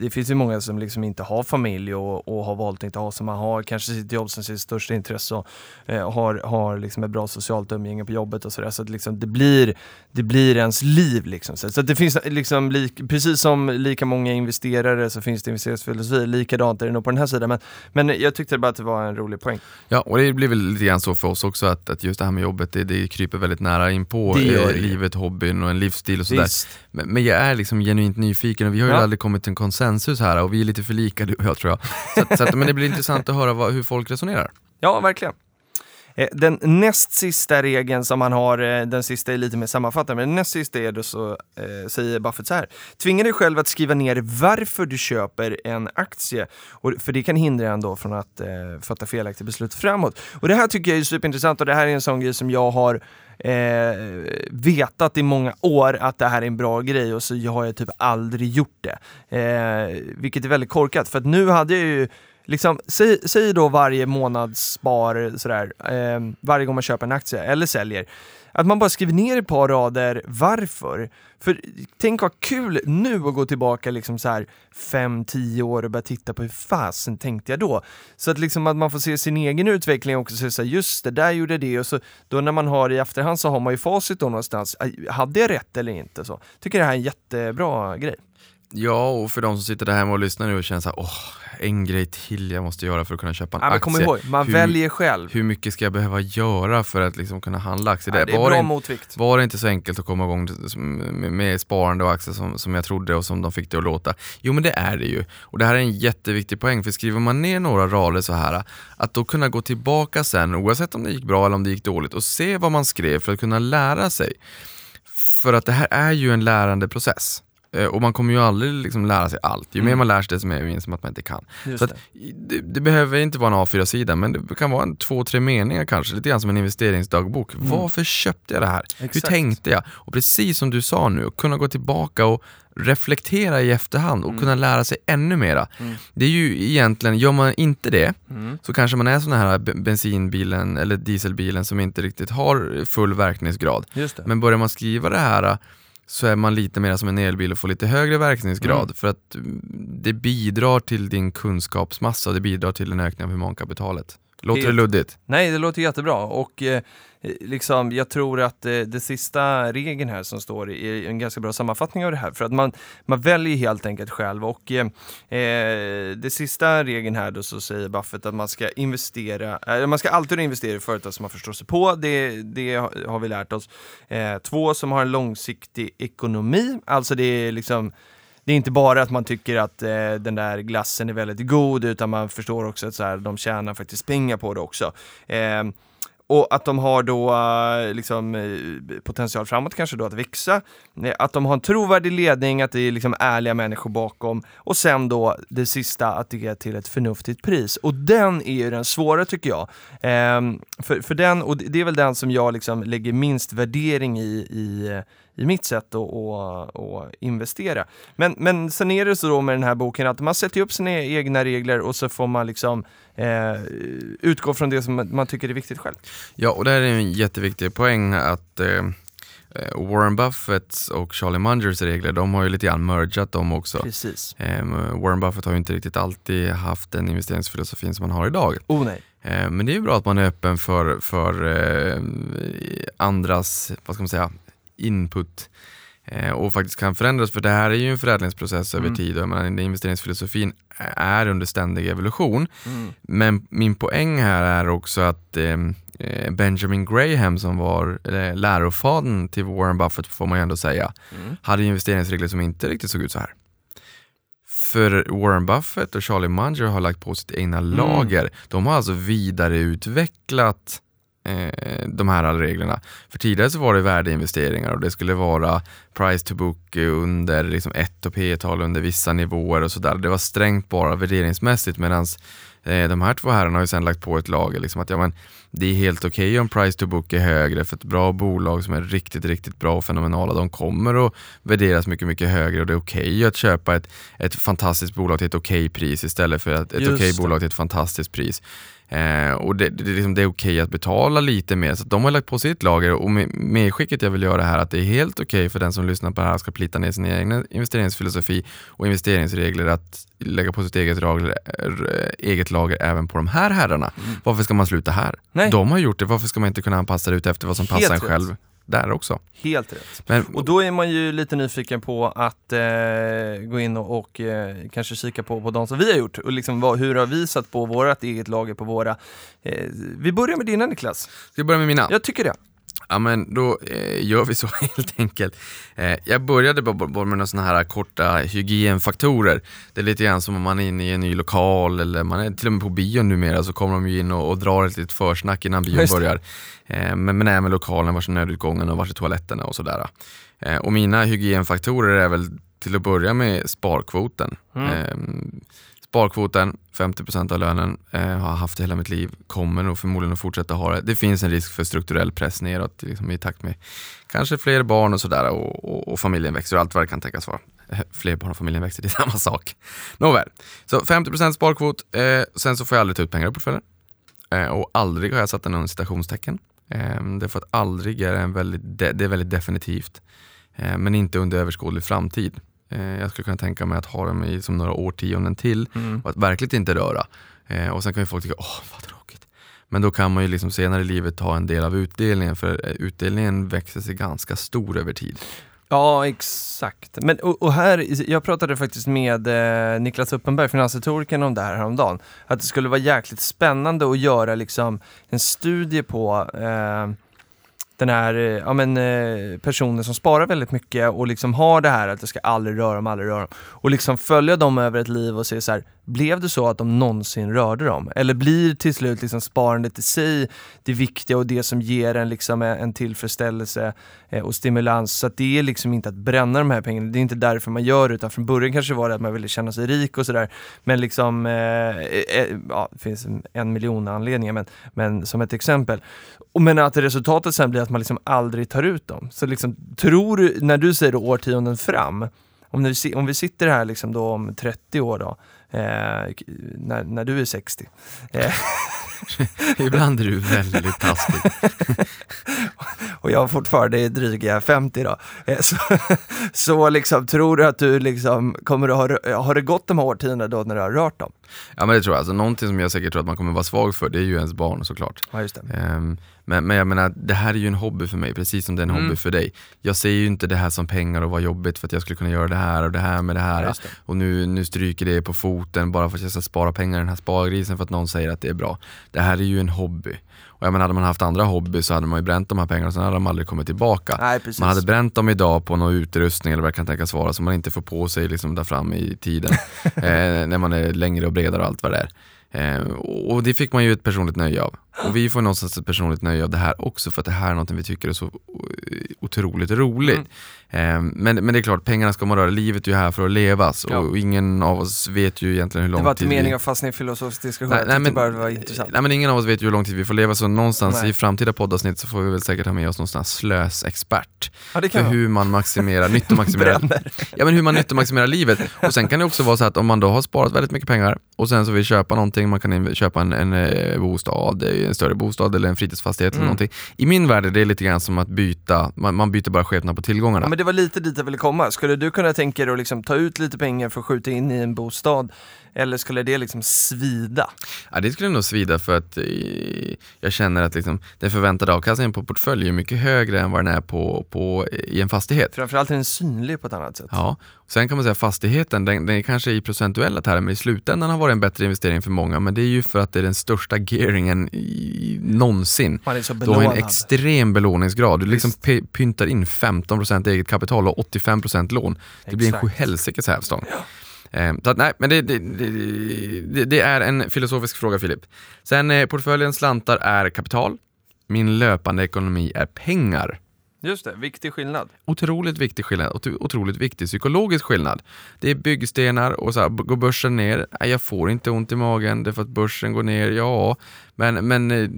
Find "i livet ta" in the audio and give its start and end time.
380.80-381.36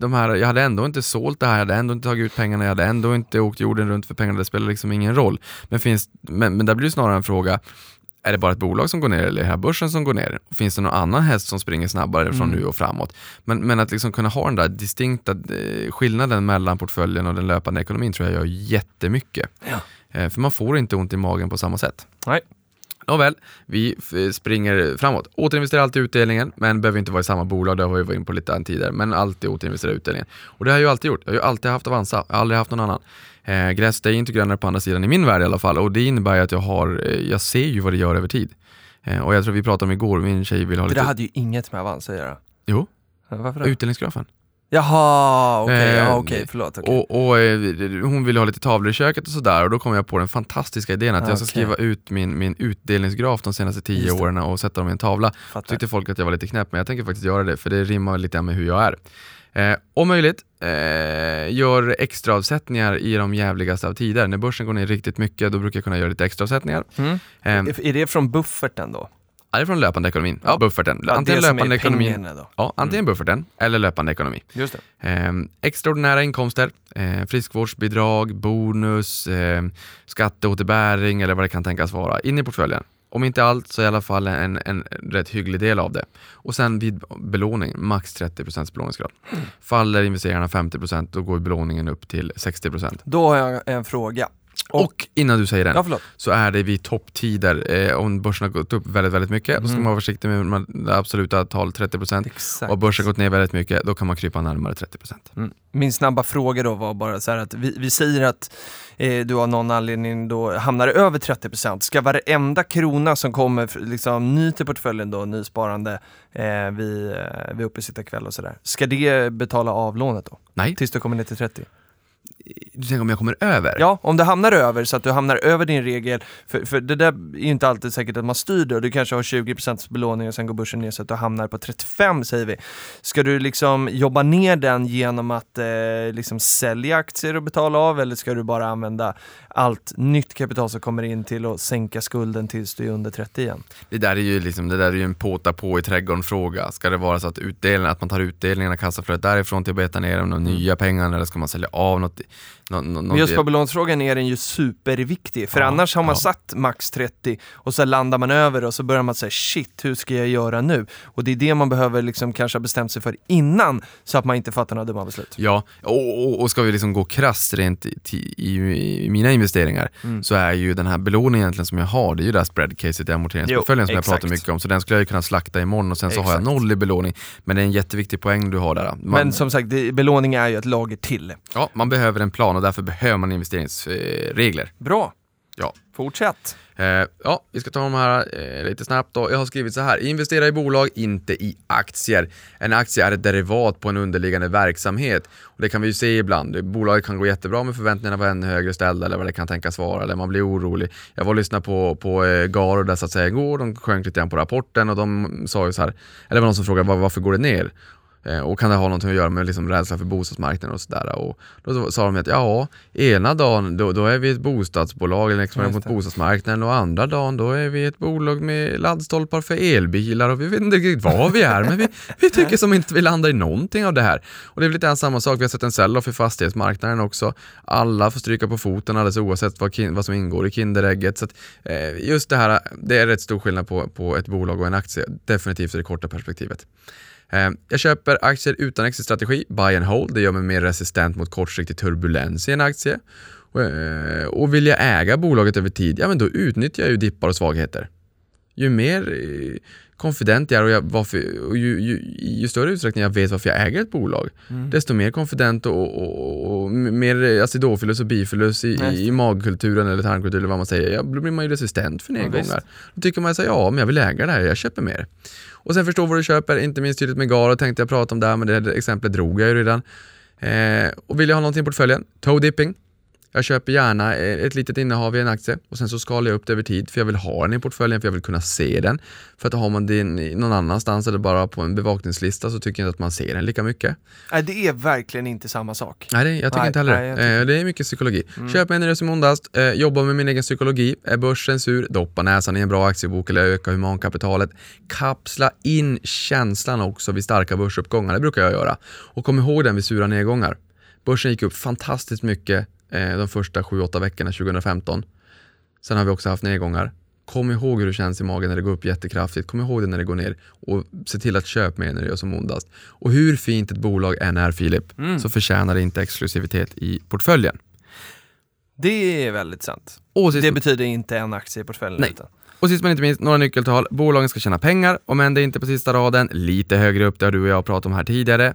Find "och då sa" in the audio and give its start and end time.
211.18-212.04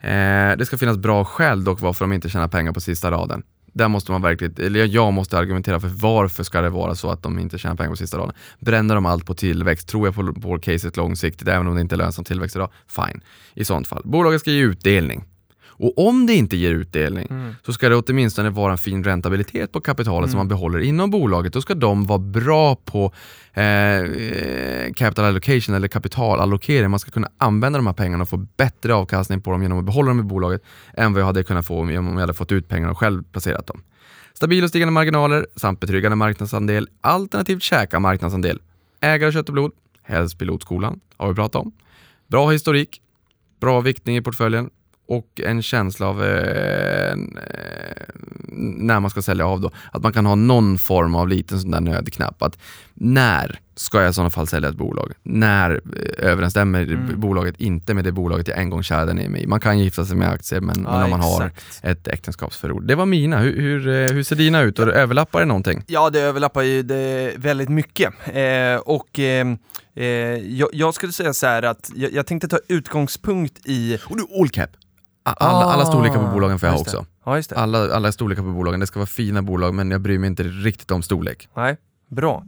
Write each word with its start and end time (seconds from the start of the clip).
Eh, 0.00 0.56
det 0.58 0.66
ska 0.66 0.76
finnas 0.78 0.96
bra 0.96 1.24
skäl 1.24 1.64
dock 1.64 1.80
varför 1.80 2.04
de 2.04 2.12
inte 2.12 2.28
tjänar 2.28 2.48
pengar 2.48 2.72
på 2.72 2.80
sista 2.80 3.10
raden. 3.10 3.42
Där 3.74 3.88
måste 3.88 4.12
man 4.12 4.22
verkligen, 4.22 4.54
eller 4.58 4.86
jag 4.86 5.12
måste 5.12 5.38
argumentera 5.38 5.80
för 5.80 5.88
varför 5.88 6.44
ska 6.44 6.60
det 6.60 6.70
vara 6.70 6.94
så 6.94 7.10
att 7.10 7.22
de 7.22 7.38
inte 7.38 7.58
tjänar 7.58 7.76
pengar 7.76 7.90
på 7.90 7.96
sista 7.96 8.18
raden. 8.18 8.34
Bränner 8.58 8.94
de 8.94 9.06
allt 9.06 9.26
på 9.26 9.34
tillväxt, 9.34 9.88
tror 9.88 10.06
jag 10.06 10.14
på, 10.14 10.40
på 10.40 10.58
caset 10.58 10.96
långsiktigt, 10.96 11.48
även 11.48 11.66
om 11.66 11.74
det 11.74 11.80
inte 11.80 11.94
är 11.94 11.96
lönsam 11.96 12.24
tillväxt 12.24 12.56
idag, 12.56 12.70
fine. 12.88 13.20
I 13.54 13.64
sånt 13.64 13.86
fall. 13.86 14.02
Bolaget 14.04 14.40
ska 14.40 14.50
ge 14.50 14.62
utdelning. 14.62 15.24
Och 15.76 16.08
om 16.08 16.26
det 16.26 16.34
inte 16.34 16.56
ger 16.56 16.70
utdelning 16.74 17.26
Mm. 17.30 17.54
så 17.66 17.72
ska 17.72 17.88
det 17.88 17.96
åtminstone 17.96 18.50
vara 18.50 18.72
en 18.72 18.78
fin 18.78 19.04
räntabilitet 19.04 19.72
på 19.72 19.80
kapitalet 19.80 20.30
som 20.30 20.38
man 20.38 20.48
behåller 20.48 20.78
inom 20.78 21.10
bolaget. 21.10 21.52
Då 21.52 21.60
ska 21.60 21.74
de 21.74 22.06
vara 22.06 22.18
bra 22.18 22.76
på 22.76 23.12
eh, 23.52 24.92
capital 24.96 25.24
allocation 25.24 25.74
eller 25.74 25.88
kapitalallokering. 25.88 26.90
Man 26.90 27.00
ska 27.00 27.10
kunna 27.10 27.28
använda 27.38 27.78
de 27.78 27.86
här 27.86 27.94
pengarna 27.94 28.22
och 28.22 28.28
få 28.28 28.36
bättre 28.36 28.94
avkastning 28.94 29.40
på 29.40 29.50
dem 29.50 29.62
genom 29.62 29.78
att 29.78 29.84
behålla 29.84 30.08
dem 30.08 30.20
i 30.20 30.22
bolaget 30.22 30.62
än 30.96 31.12
vad 31.12 31.20
jag 31.22 31.26
hade 31.26 31.44
kunnat 31.44 31.66
få 31.66 31.80
om 31.80 31.90
jag 31.90 32.02
hade 32.02 32.34
fått 32.34 32.52
ut 32.52 32.68
pengarna 32.68 32.90
och 32.92 32.98
själv 32.98 33.22
placerat 33.32 33.66
dem. 33.66 33.82
Stabila 34.34 34.64
och 34.64 34.68
stigande 34.68 34.92
marginaler 34.92 35.46
samt 35.56 35.80
betryggande 35.80 36.16
marknadsandel 36.16 36.88
alternativt 37.00 37.62
käka 37.62 38.00
marknadsandel. 38.00 38.60
Ägare 39.00 39.32
kött 39.32 39.48
och 39.48 39.52
blod, 39.52 39.72
helst 40.02 40.38
pilotskolan, 40.38 41.00
har 41.16 41.28
vi 41.28 41.34
pratat 41.34 41.62
om. 41.62 41.72
Bra 42.28 42.50
historik, 42.50 43.00
bra 43.60 43.80
viktning 43.80 44.16
i 44.16 44.22
portföljen 44.22 44.70
och 45.08 45.40
en 45.44 45.62
känsla 45.62 46.06
av 46.06 46.24
eh, 46.24 47.12
eh, 47.12 47.16
när 48.76 49.00
man 49.00 49.10
ska 49.10 49.22
sälja 49.22 49.46
av 49.46 49.60
då, 49.60 49.70
att 49.92 50.02
man 50.02 50.12
kan 50.12 50.26
ha 50.26 50.34
någon 50.34 50.78
form 50.78 51.14
av 51.14 51.28
liten 51.28 51.60
sån 51.60 51.70
där 51.70 51.80
nödknapp. 51.80 52.42
Att 52.42 52.58
när 52.94 53.60
ska 53.76 54.00
jag 54.00 54.10
i 54.10 54.12
sådana 54.12 54.30
fall 54.30 54.46
sälja 54.46 54.68
ett 54.68 54.76
bolag? 54.76 55.12
När 55.22 55.70
eh, 55.70 56.28
överensstämmer 56.30 56.82
Mm. 56.84 57.20
bolaget 57.20 57.54
inte 57.60 57.94
med 57.94 58.04
det 58.04 58.12
bolaget 58.12 58.48
jag 58.48 58.58
en 58.58 58.70
gång 58.70 58.82
kärade 58.82 59.14
ner 59.14 59.28
mig 59.28 59.42
i? 59.42 59.46
Man 59.46 59.60
kan 59.60 59.78
gifta 59.78 60.04
sig 60.04 60.16
med 60.16 60.28
aktier 60.30 60.60
men, 60.60 60.82
men 60.82 60.92
Ja, 60.92 61.04
om 61.04 61.10
man 61.10 61.20
har 61.20 61.50
ett 61.82 62.08
äktenskapsförord. 62.08 62.86
Det 62.86 62.94
var 62.94 63.06
mina. 63.06 63.38
Hur, 63.38 63.60
hur, 63.60 63.88
eh, 63.88 64.12
hur 64.12 64.22
ser 64.22 64.36
dina 64.36 64.60
ut? 64.62 64.78
Och 64.78 64.88
överlappar 64.88 65.40
det 65.40 65.46
någonting? 65.46 65.82
Ja, 65.86 66.10
det 66.10 66.20
överlappar 66.20 66.62
ju 66.62 66.82
det 66.82 67.32
väldigt 67.36 67.68
mycket. 67.68 68.14
Eh, 68.26 68.76
och 68.84 69.18
eh, 69.18 69.46
eh, 69.94 70.04
jag, 70.36 70.68
jag 70.72 70.94
skulle 70.94 71.12
säga 71.12 71.32
så 71.32 71.46
här 71.46 71.62
att 71.62 71.90
jag, 71.94 72.12
jag 72.12 72.26
tänkte 72.26 72.48
ta 72.48 72.58
utgångspunkt 72.68 73.60
i... 73.64 73.98
Och 74.04 74.16
du, 74.16 74.26
all 74.40 74.48
cap! 74.48 74.70
Alla, 75.26 75.64
alla 75.64 75.86
storlekar 75.86 76.18
på 76.18 76.26
bolagen 76.32 76.58
får 76.58 76.66
jag 76.68 76.72
ha 76.72 76.76
Ah, 76.76 76.80
Just 76.80 76.92
det. 76.92 76.98
också. 76.98 77.10
Ja, 77.24 77.36
just 77.36 77.50
det. 77.50 77.56
Alla, 77.56 77.94
alla 77.94 78.12
storlekar 78.12 78.42
på 78.42 78.48
bolagen. 78.52 78.80
Det 78.80 78.86
ska 78.86 78.98
vara 78.98 79.06
fina 79.06 79.42
bolag 79.42 79.74
men 79.74 79.90
jag 79.90 80.00
bryr 80.00 80.18
mig 80.18 80.26
inte 80.28 80.42
riktigt 80.42 80.90
om 80.90 81.02
storlek. 81.02 81.48
Nej, 81.56 81.76
bra. 82.10 82.44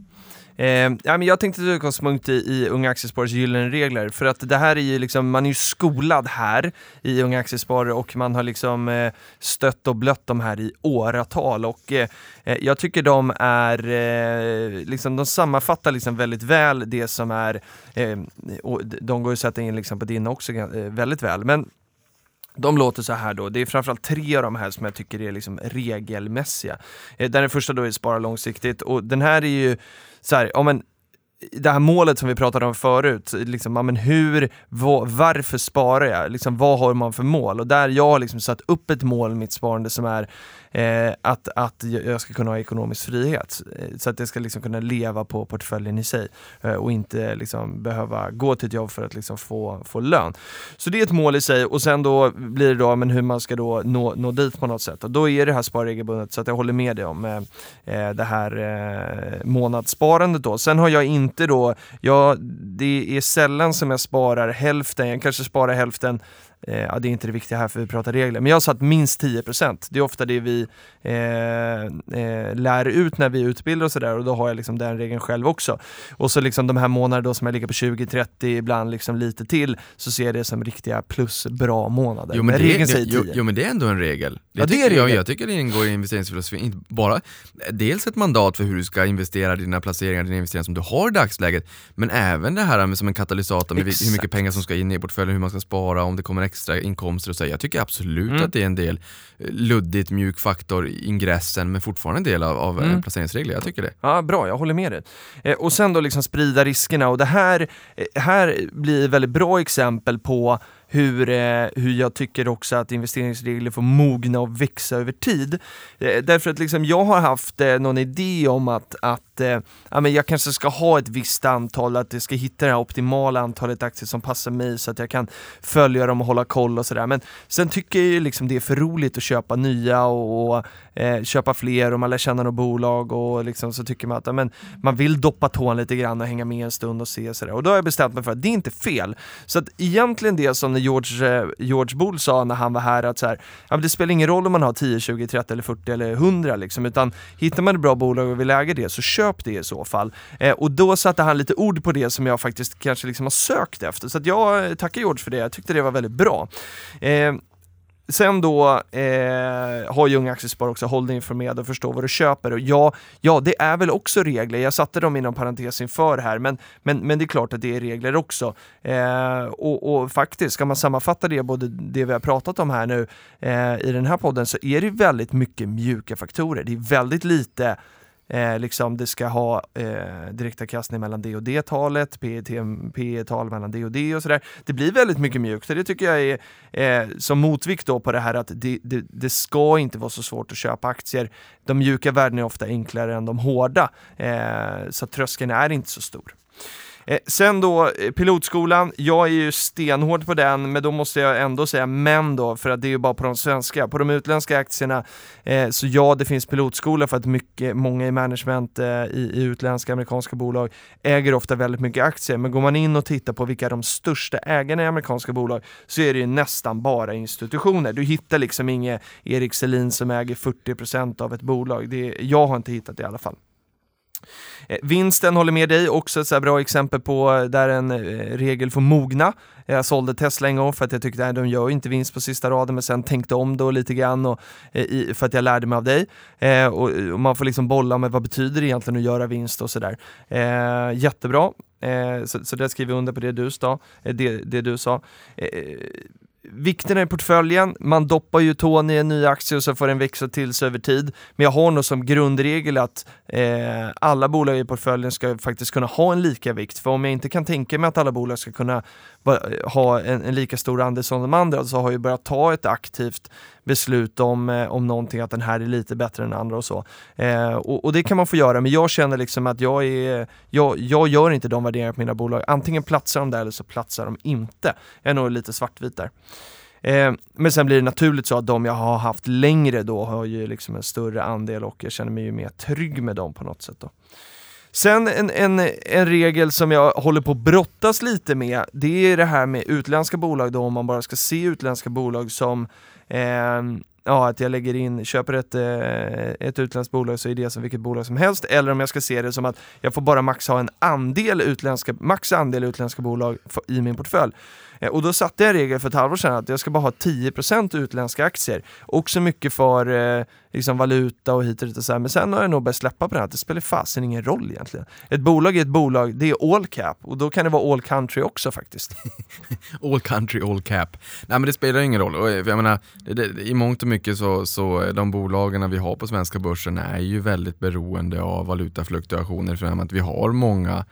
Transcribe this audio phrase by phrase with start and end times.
[0.59, 4.49] Eh, ja, men jag tänkte ta utgångspunkt i, i Unga Aktiesparares gyllene regler, för att
[4.49, 6.71] det här är ju liksom, man är ju skolad här
[7.01, 11.65] i Unga Aktiesparare och man har liksom eh, stött och blött de här i åratal
[11.65, 12.09] och eh,
[12.43, 17.61] eh, jag tycker de är, eh, liksom, de sammanfattar liksom väldigt väl det som är,
[17.93, 18.17] eh,
[18.63, 21.69] och de går ju att sätta in liksom på din också eh, väldigt väl, men
[22.57, 25.21] de låter så här då, det är framförallt tre av de här som jag tycker
[25.21, 26.77] är liksom regelmässiga.
[27.17, 29.77] Eh, den första då är spara långsiktigt och den här är ju
[30.21, 30.83] så här, ja men
[31.51, 36.05] det här målet som vi pratade om förut, liksom, ja, men hur, vad, varför sparar
[36.05, 36.31] jag?
[36.31, 37.59] Liksom, vad har man för mål?
[37.59, 40.29] Och där jag har liksom satt upp ett mål i mitt sparande som är
[40.71, 43.61] eh, att, att jag ska kunna ha ekonomisk frihet.
[43.79, 46.27] Eh, så att jag ska liksom kunna leva på portföljen i sig
[46.61, 50.33] eh, och inte liksom behöva gå till ett jobb för att liksom få, få lön.
[50.77, 53.21] Så det är ett mål i sig och sen då blir det då men hur
[53.21, 55.03] man ska då nå, nå dit på något sätt.
[55.03, 57.37] Och då är det här sparregelbundet så att jag håller med dig om eh,
[57.85, 60.57] eh det här eh, månadssparandet då.
[60.57, 65.43] Sen har jag inte då, jag, det är sällan som jag sparar hälften, jag kanske
[65.43, 66.19] sparar hälften
[66.67, 68.59] Eh, ja, det är inte det viktiga här för vi pratar regler, men jag har
[68.61, 69.87] satt minst 10%.
[69.89, 70.67] Det är ofta det vi
[71.01, 71.13] eh,
[72.21, 75.19] eh, lär ut när vi utbildar och sådär och då har jag liksom den regeln
[75.19, 75.79] själv också.
[76.11, 79.45] Och så liksom de här månaderna då som jag ligger på 20-30, ibland liksom lite
[79.45, 82.35] till, så ser jag det som riktiga plus bra månader.
[82.35, 83.31] Jo men, det, regeln det, säger jo, 10.
[83.35, 84.39] jo men det är ändå en regel.
[84.51, 87.21] Ja, det är jag, jag tycker det ingår i investeringsfilosofin, inte bara
[87.71, 91.07] dels ett mandat för hur du ska investera dina placeringar, dina investeringar som du har
[91.09, 94.31] i dagsläget, men även det här med som en katalysator med vil- hur mycket Exakt.
[94.31, 97.29] pengar som ska in i portföljen, hur man ska spara, om det kommer extra inkomster
[97.31, 97.45] och så.
[97.45, 98.43] Jag tycker absolut Mm.
[98.43, 98.99] att det är en del
[99.39, 102.89] eh, luddigt, mjuk faktor i ingressen, men fortfarande en del av, av Mm.
[102.89, 103.01] mm.
[103.01, 103.53] placeringsregler.
[103.53, 103.91] Jag tycker det.
[104.01, 105.01] Ja, bra, jag håller med dig.
[105.43, 109.61] Eh, och sen då liksom sprida riskerna och det här, eh, här blir väldigt bra
[109.61, 115.11] exempel på hur, eh, hur jag tycker också att investeringsregler får mogna och växa över
[115.11, 115.59] tid.
[115.99, 119.59] Eh, därför att liksom jag har haft eh, någon idé om att, att eh,
[119.89, 122.79] ja, men jag kanske ska ha ett visst antal, att jag ska hitta det här
[122.79, 125.27] optimala antalet aktier som passar mig så att jag kan
[125.61, 127.07] följa dem och hålla koll och sådär.
[127.07, 130.65] Men sen tycker jag ju liksom det är för roligt att köpa nya och, och
[130.93, 134.27] eh, köpa fler och man lär känna något bolag och liksom så tycker man att
[134.27, 134.51] ja, men,
[134.83, 137.53] man vill doppa tån lite grann och hänga med en stund och se sådär.
[137.53, 139.15] Och då har jag bestämt mig för att det är inte fel.
[139.45, 143.17] Så att egentligen det som George, eh, George Bull sa när han var här att
[143.17, 145.91] så här, ja, det spelar ingen roll om man har 10, 20, 30 eller 40
[145.91, 149.43] eller 100 liksom, utan hittar man ett bra bolag och vill äga det så köp
[149.43, 150.13] det i så fall.
[150.39, 153.31] Eh, och då satte han lite ord på det som jag faktiskt kanske liksom har
[153.31, 154.07] sökt efter.
[154.07, 156.47] Så att jag eh, tackar George för det, jag tyckte det var väldigt bra.
[157.01, 157.33] Eh,
[158.09, 162.07] Sen då eh, har ju Unga Aktiespar också håll dig informerad och förstå vad du
[162.07, 162.53] köper.
[162.53, 164.59] Och ja, ja, det är väl också regler.
[164.59, 167.75] Jag satte dem inom parentes inför här, men, men, men det är klart att det
[167.75, 168.55] är regler också.
[168.81, 172.85] Eh, och, och faktiskt, ska man sammanfatta det, både det vi har pratat om här
[172.85, 173.07] nu
[173.39, 176.63] eh, i den här podden, så är det väldigt mycket mjuka faktorer.
[176.63, 177.77] Det är väldigt lite
[178.29, 183.71] Eh, liksom det ska ha eh, direktavkastning mellan det och det talet, P tal mellan
[183.71, 184.41] det och det och sådär.
[184.65, 186.39] Det blir väldigt mycket mjukt och det tycker jag är
[186.71, 190.23] eh, som motvikt då på det här att det, det, det, ska inte vara så
[190.23, 191.29] svårt att köpa aktier.
[191.65, 196.01] De mjuka värdena är ofta enklare än de hårda, eh, så tröskeln är inte så
[196.01, 196.35] stor.
[197.09, 201.41] Eh, sen då eh, pilotskolan, jag är ju stenhård på den, men då måste jag
[201.41, 203.87] ändå säga men då, för att det är ju bara på de svenska.
[203.87, 205.03] På de utländska aktierna,
[205.43, 209.43] eh, så ja, det finns pilotskola för att mycket, många i management eh, i, i
[209.43, 213.45] utländska amerikanska bolag äger ofta väldigt mycket aktier, men går man in och tittar på
[213.45, 217.93] vilka de största ägarna i amerikanska bolag så är det ju nästan bara institutioner.
[217.93, 221.89] Du hittar liksom inget Erik Selin som äger 40% av ett bolag.
[221.89, 223.35] Det, jag har inte hittat det i alla fall.
[224.69, 227.97] Eh, vinsten håller med dig, också ett så bra exempel på eh, där en eh,
[228.37, 229.33] regel får mogna.
[229.65, 232.21] Jag sålde Tesla en gång för att jag tyckte att de gör inte vinst på
[232.21, 234.39] sista raden men sen tänkte om då lite grann och,
[235.13, 236.05] för att jag lärde mig av dig.
[236.71, 239.97] och, man får liksom bolla med vad betyder det egentligen att göra vinst och sådär.
[240.93, 241.51] jättebra.
[242.25, 243.79] så, så där skriver jag under på det du sa.
[244.03, 245.01] det, det du sa
[246.51, 249.97] vikterna i portföljen, man doppar ju tån i en ny aktie och så får den
[249.97, 251.11] växa till sig över tid.
[251.35, 255.87] Men jag har nog som grundregel att eh, alla bolag i portföljen ska faktiskt kunna
[255.87, 256.79] ha en lika vikt.
[256.79, 258.83] För om jag inte kan tänka mig att alla bolag ska kunna
[259.63, 262.65] ha en, en, lika stor andel som de andra så har jag börjat ta ett
[262.65, 263.31] aktivt
[263.67, 266.85] beslut om, eh, om någonting, att den här är lite bättre än andra och så.
[267.15, 270.27] Eh, och, och, det kan man få göra, men jag känner liksom att jag, är,
[270.49, 272.43] jag, jag gör inte de värderingarna på mina bolag.
[272.47, 274.73] Antingen platsar de där eller så platsar de inte.
[275.01, 276.09] Jag är nog lite svartvit där.
[276.81, 280.25] Eh, men sen blir det naturligt så att de jag har haft längre då har
[280.25, 283.43] ju liksom en större andel och jag känner mig ju mer trygg med dem på
[283.43, 283.77] något sätt.
[283.79, 283.89] Då.
[284.71, 289.17] Sen en, en, en regel som jag håller på att brottas lite med, det är
[289.17, 292.67] det här med utländska bolag då, om man bara ska se utländska bolag som
[293.09, 297.49] Ehm, ja, att jag lägger in, köper ett, eh, ett utländskt bolag så är det
[297.49, 300.01] som vilket bolag som helst, eller om jag ska se det som att jag får
[300.01, 303.37] bara max ha en andel utländska, max andel utländska bolag
[303.67, 304.33] i min portfölj.
[304.79, 306.79] Eh, och då satte jag en regel för ett halvår sedan att jag ska bara
[306.79, 308.61] ha 10% utländska aktier.
[308.85, 311.99] Också mycket för eh, liksom valuta och hit och dit och så här.
[311.99, 314.51] Men sen har jag nog börjat släppa på det här, det spelar fasen ingen roll
[314.51, 314.85] egentligen.
[315.09, 317.81] Ett bolag är ett bolag, det är all cap och då kan det vara all
[317.81, 318.95] country också faktiskt.
[319.83, 320.97] all country, all cap.
[321.27, 322.15] Nej men det spelar ingen roll.
[322.15, 325.69] Och eh, jag menar, det, det, I mångt och mycket så, så eh, de bolagen
[325.69, 330.31] vi har på svenska börsen är ju väldigt beroende av valutafluktuationer för att vi har
[330.31, 330.85] många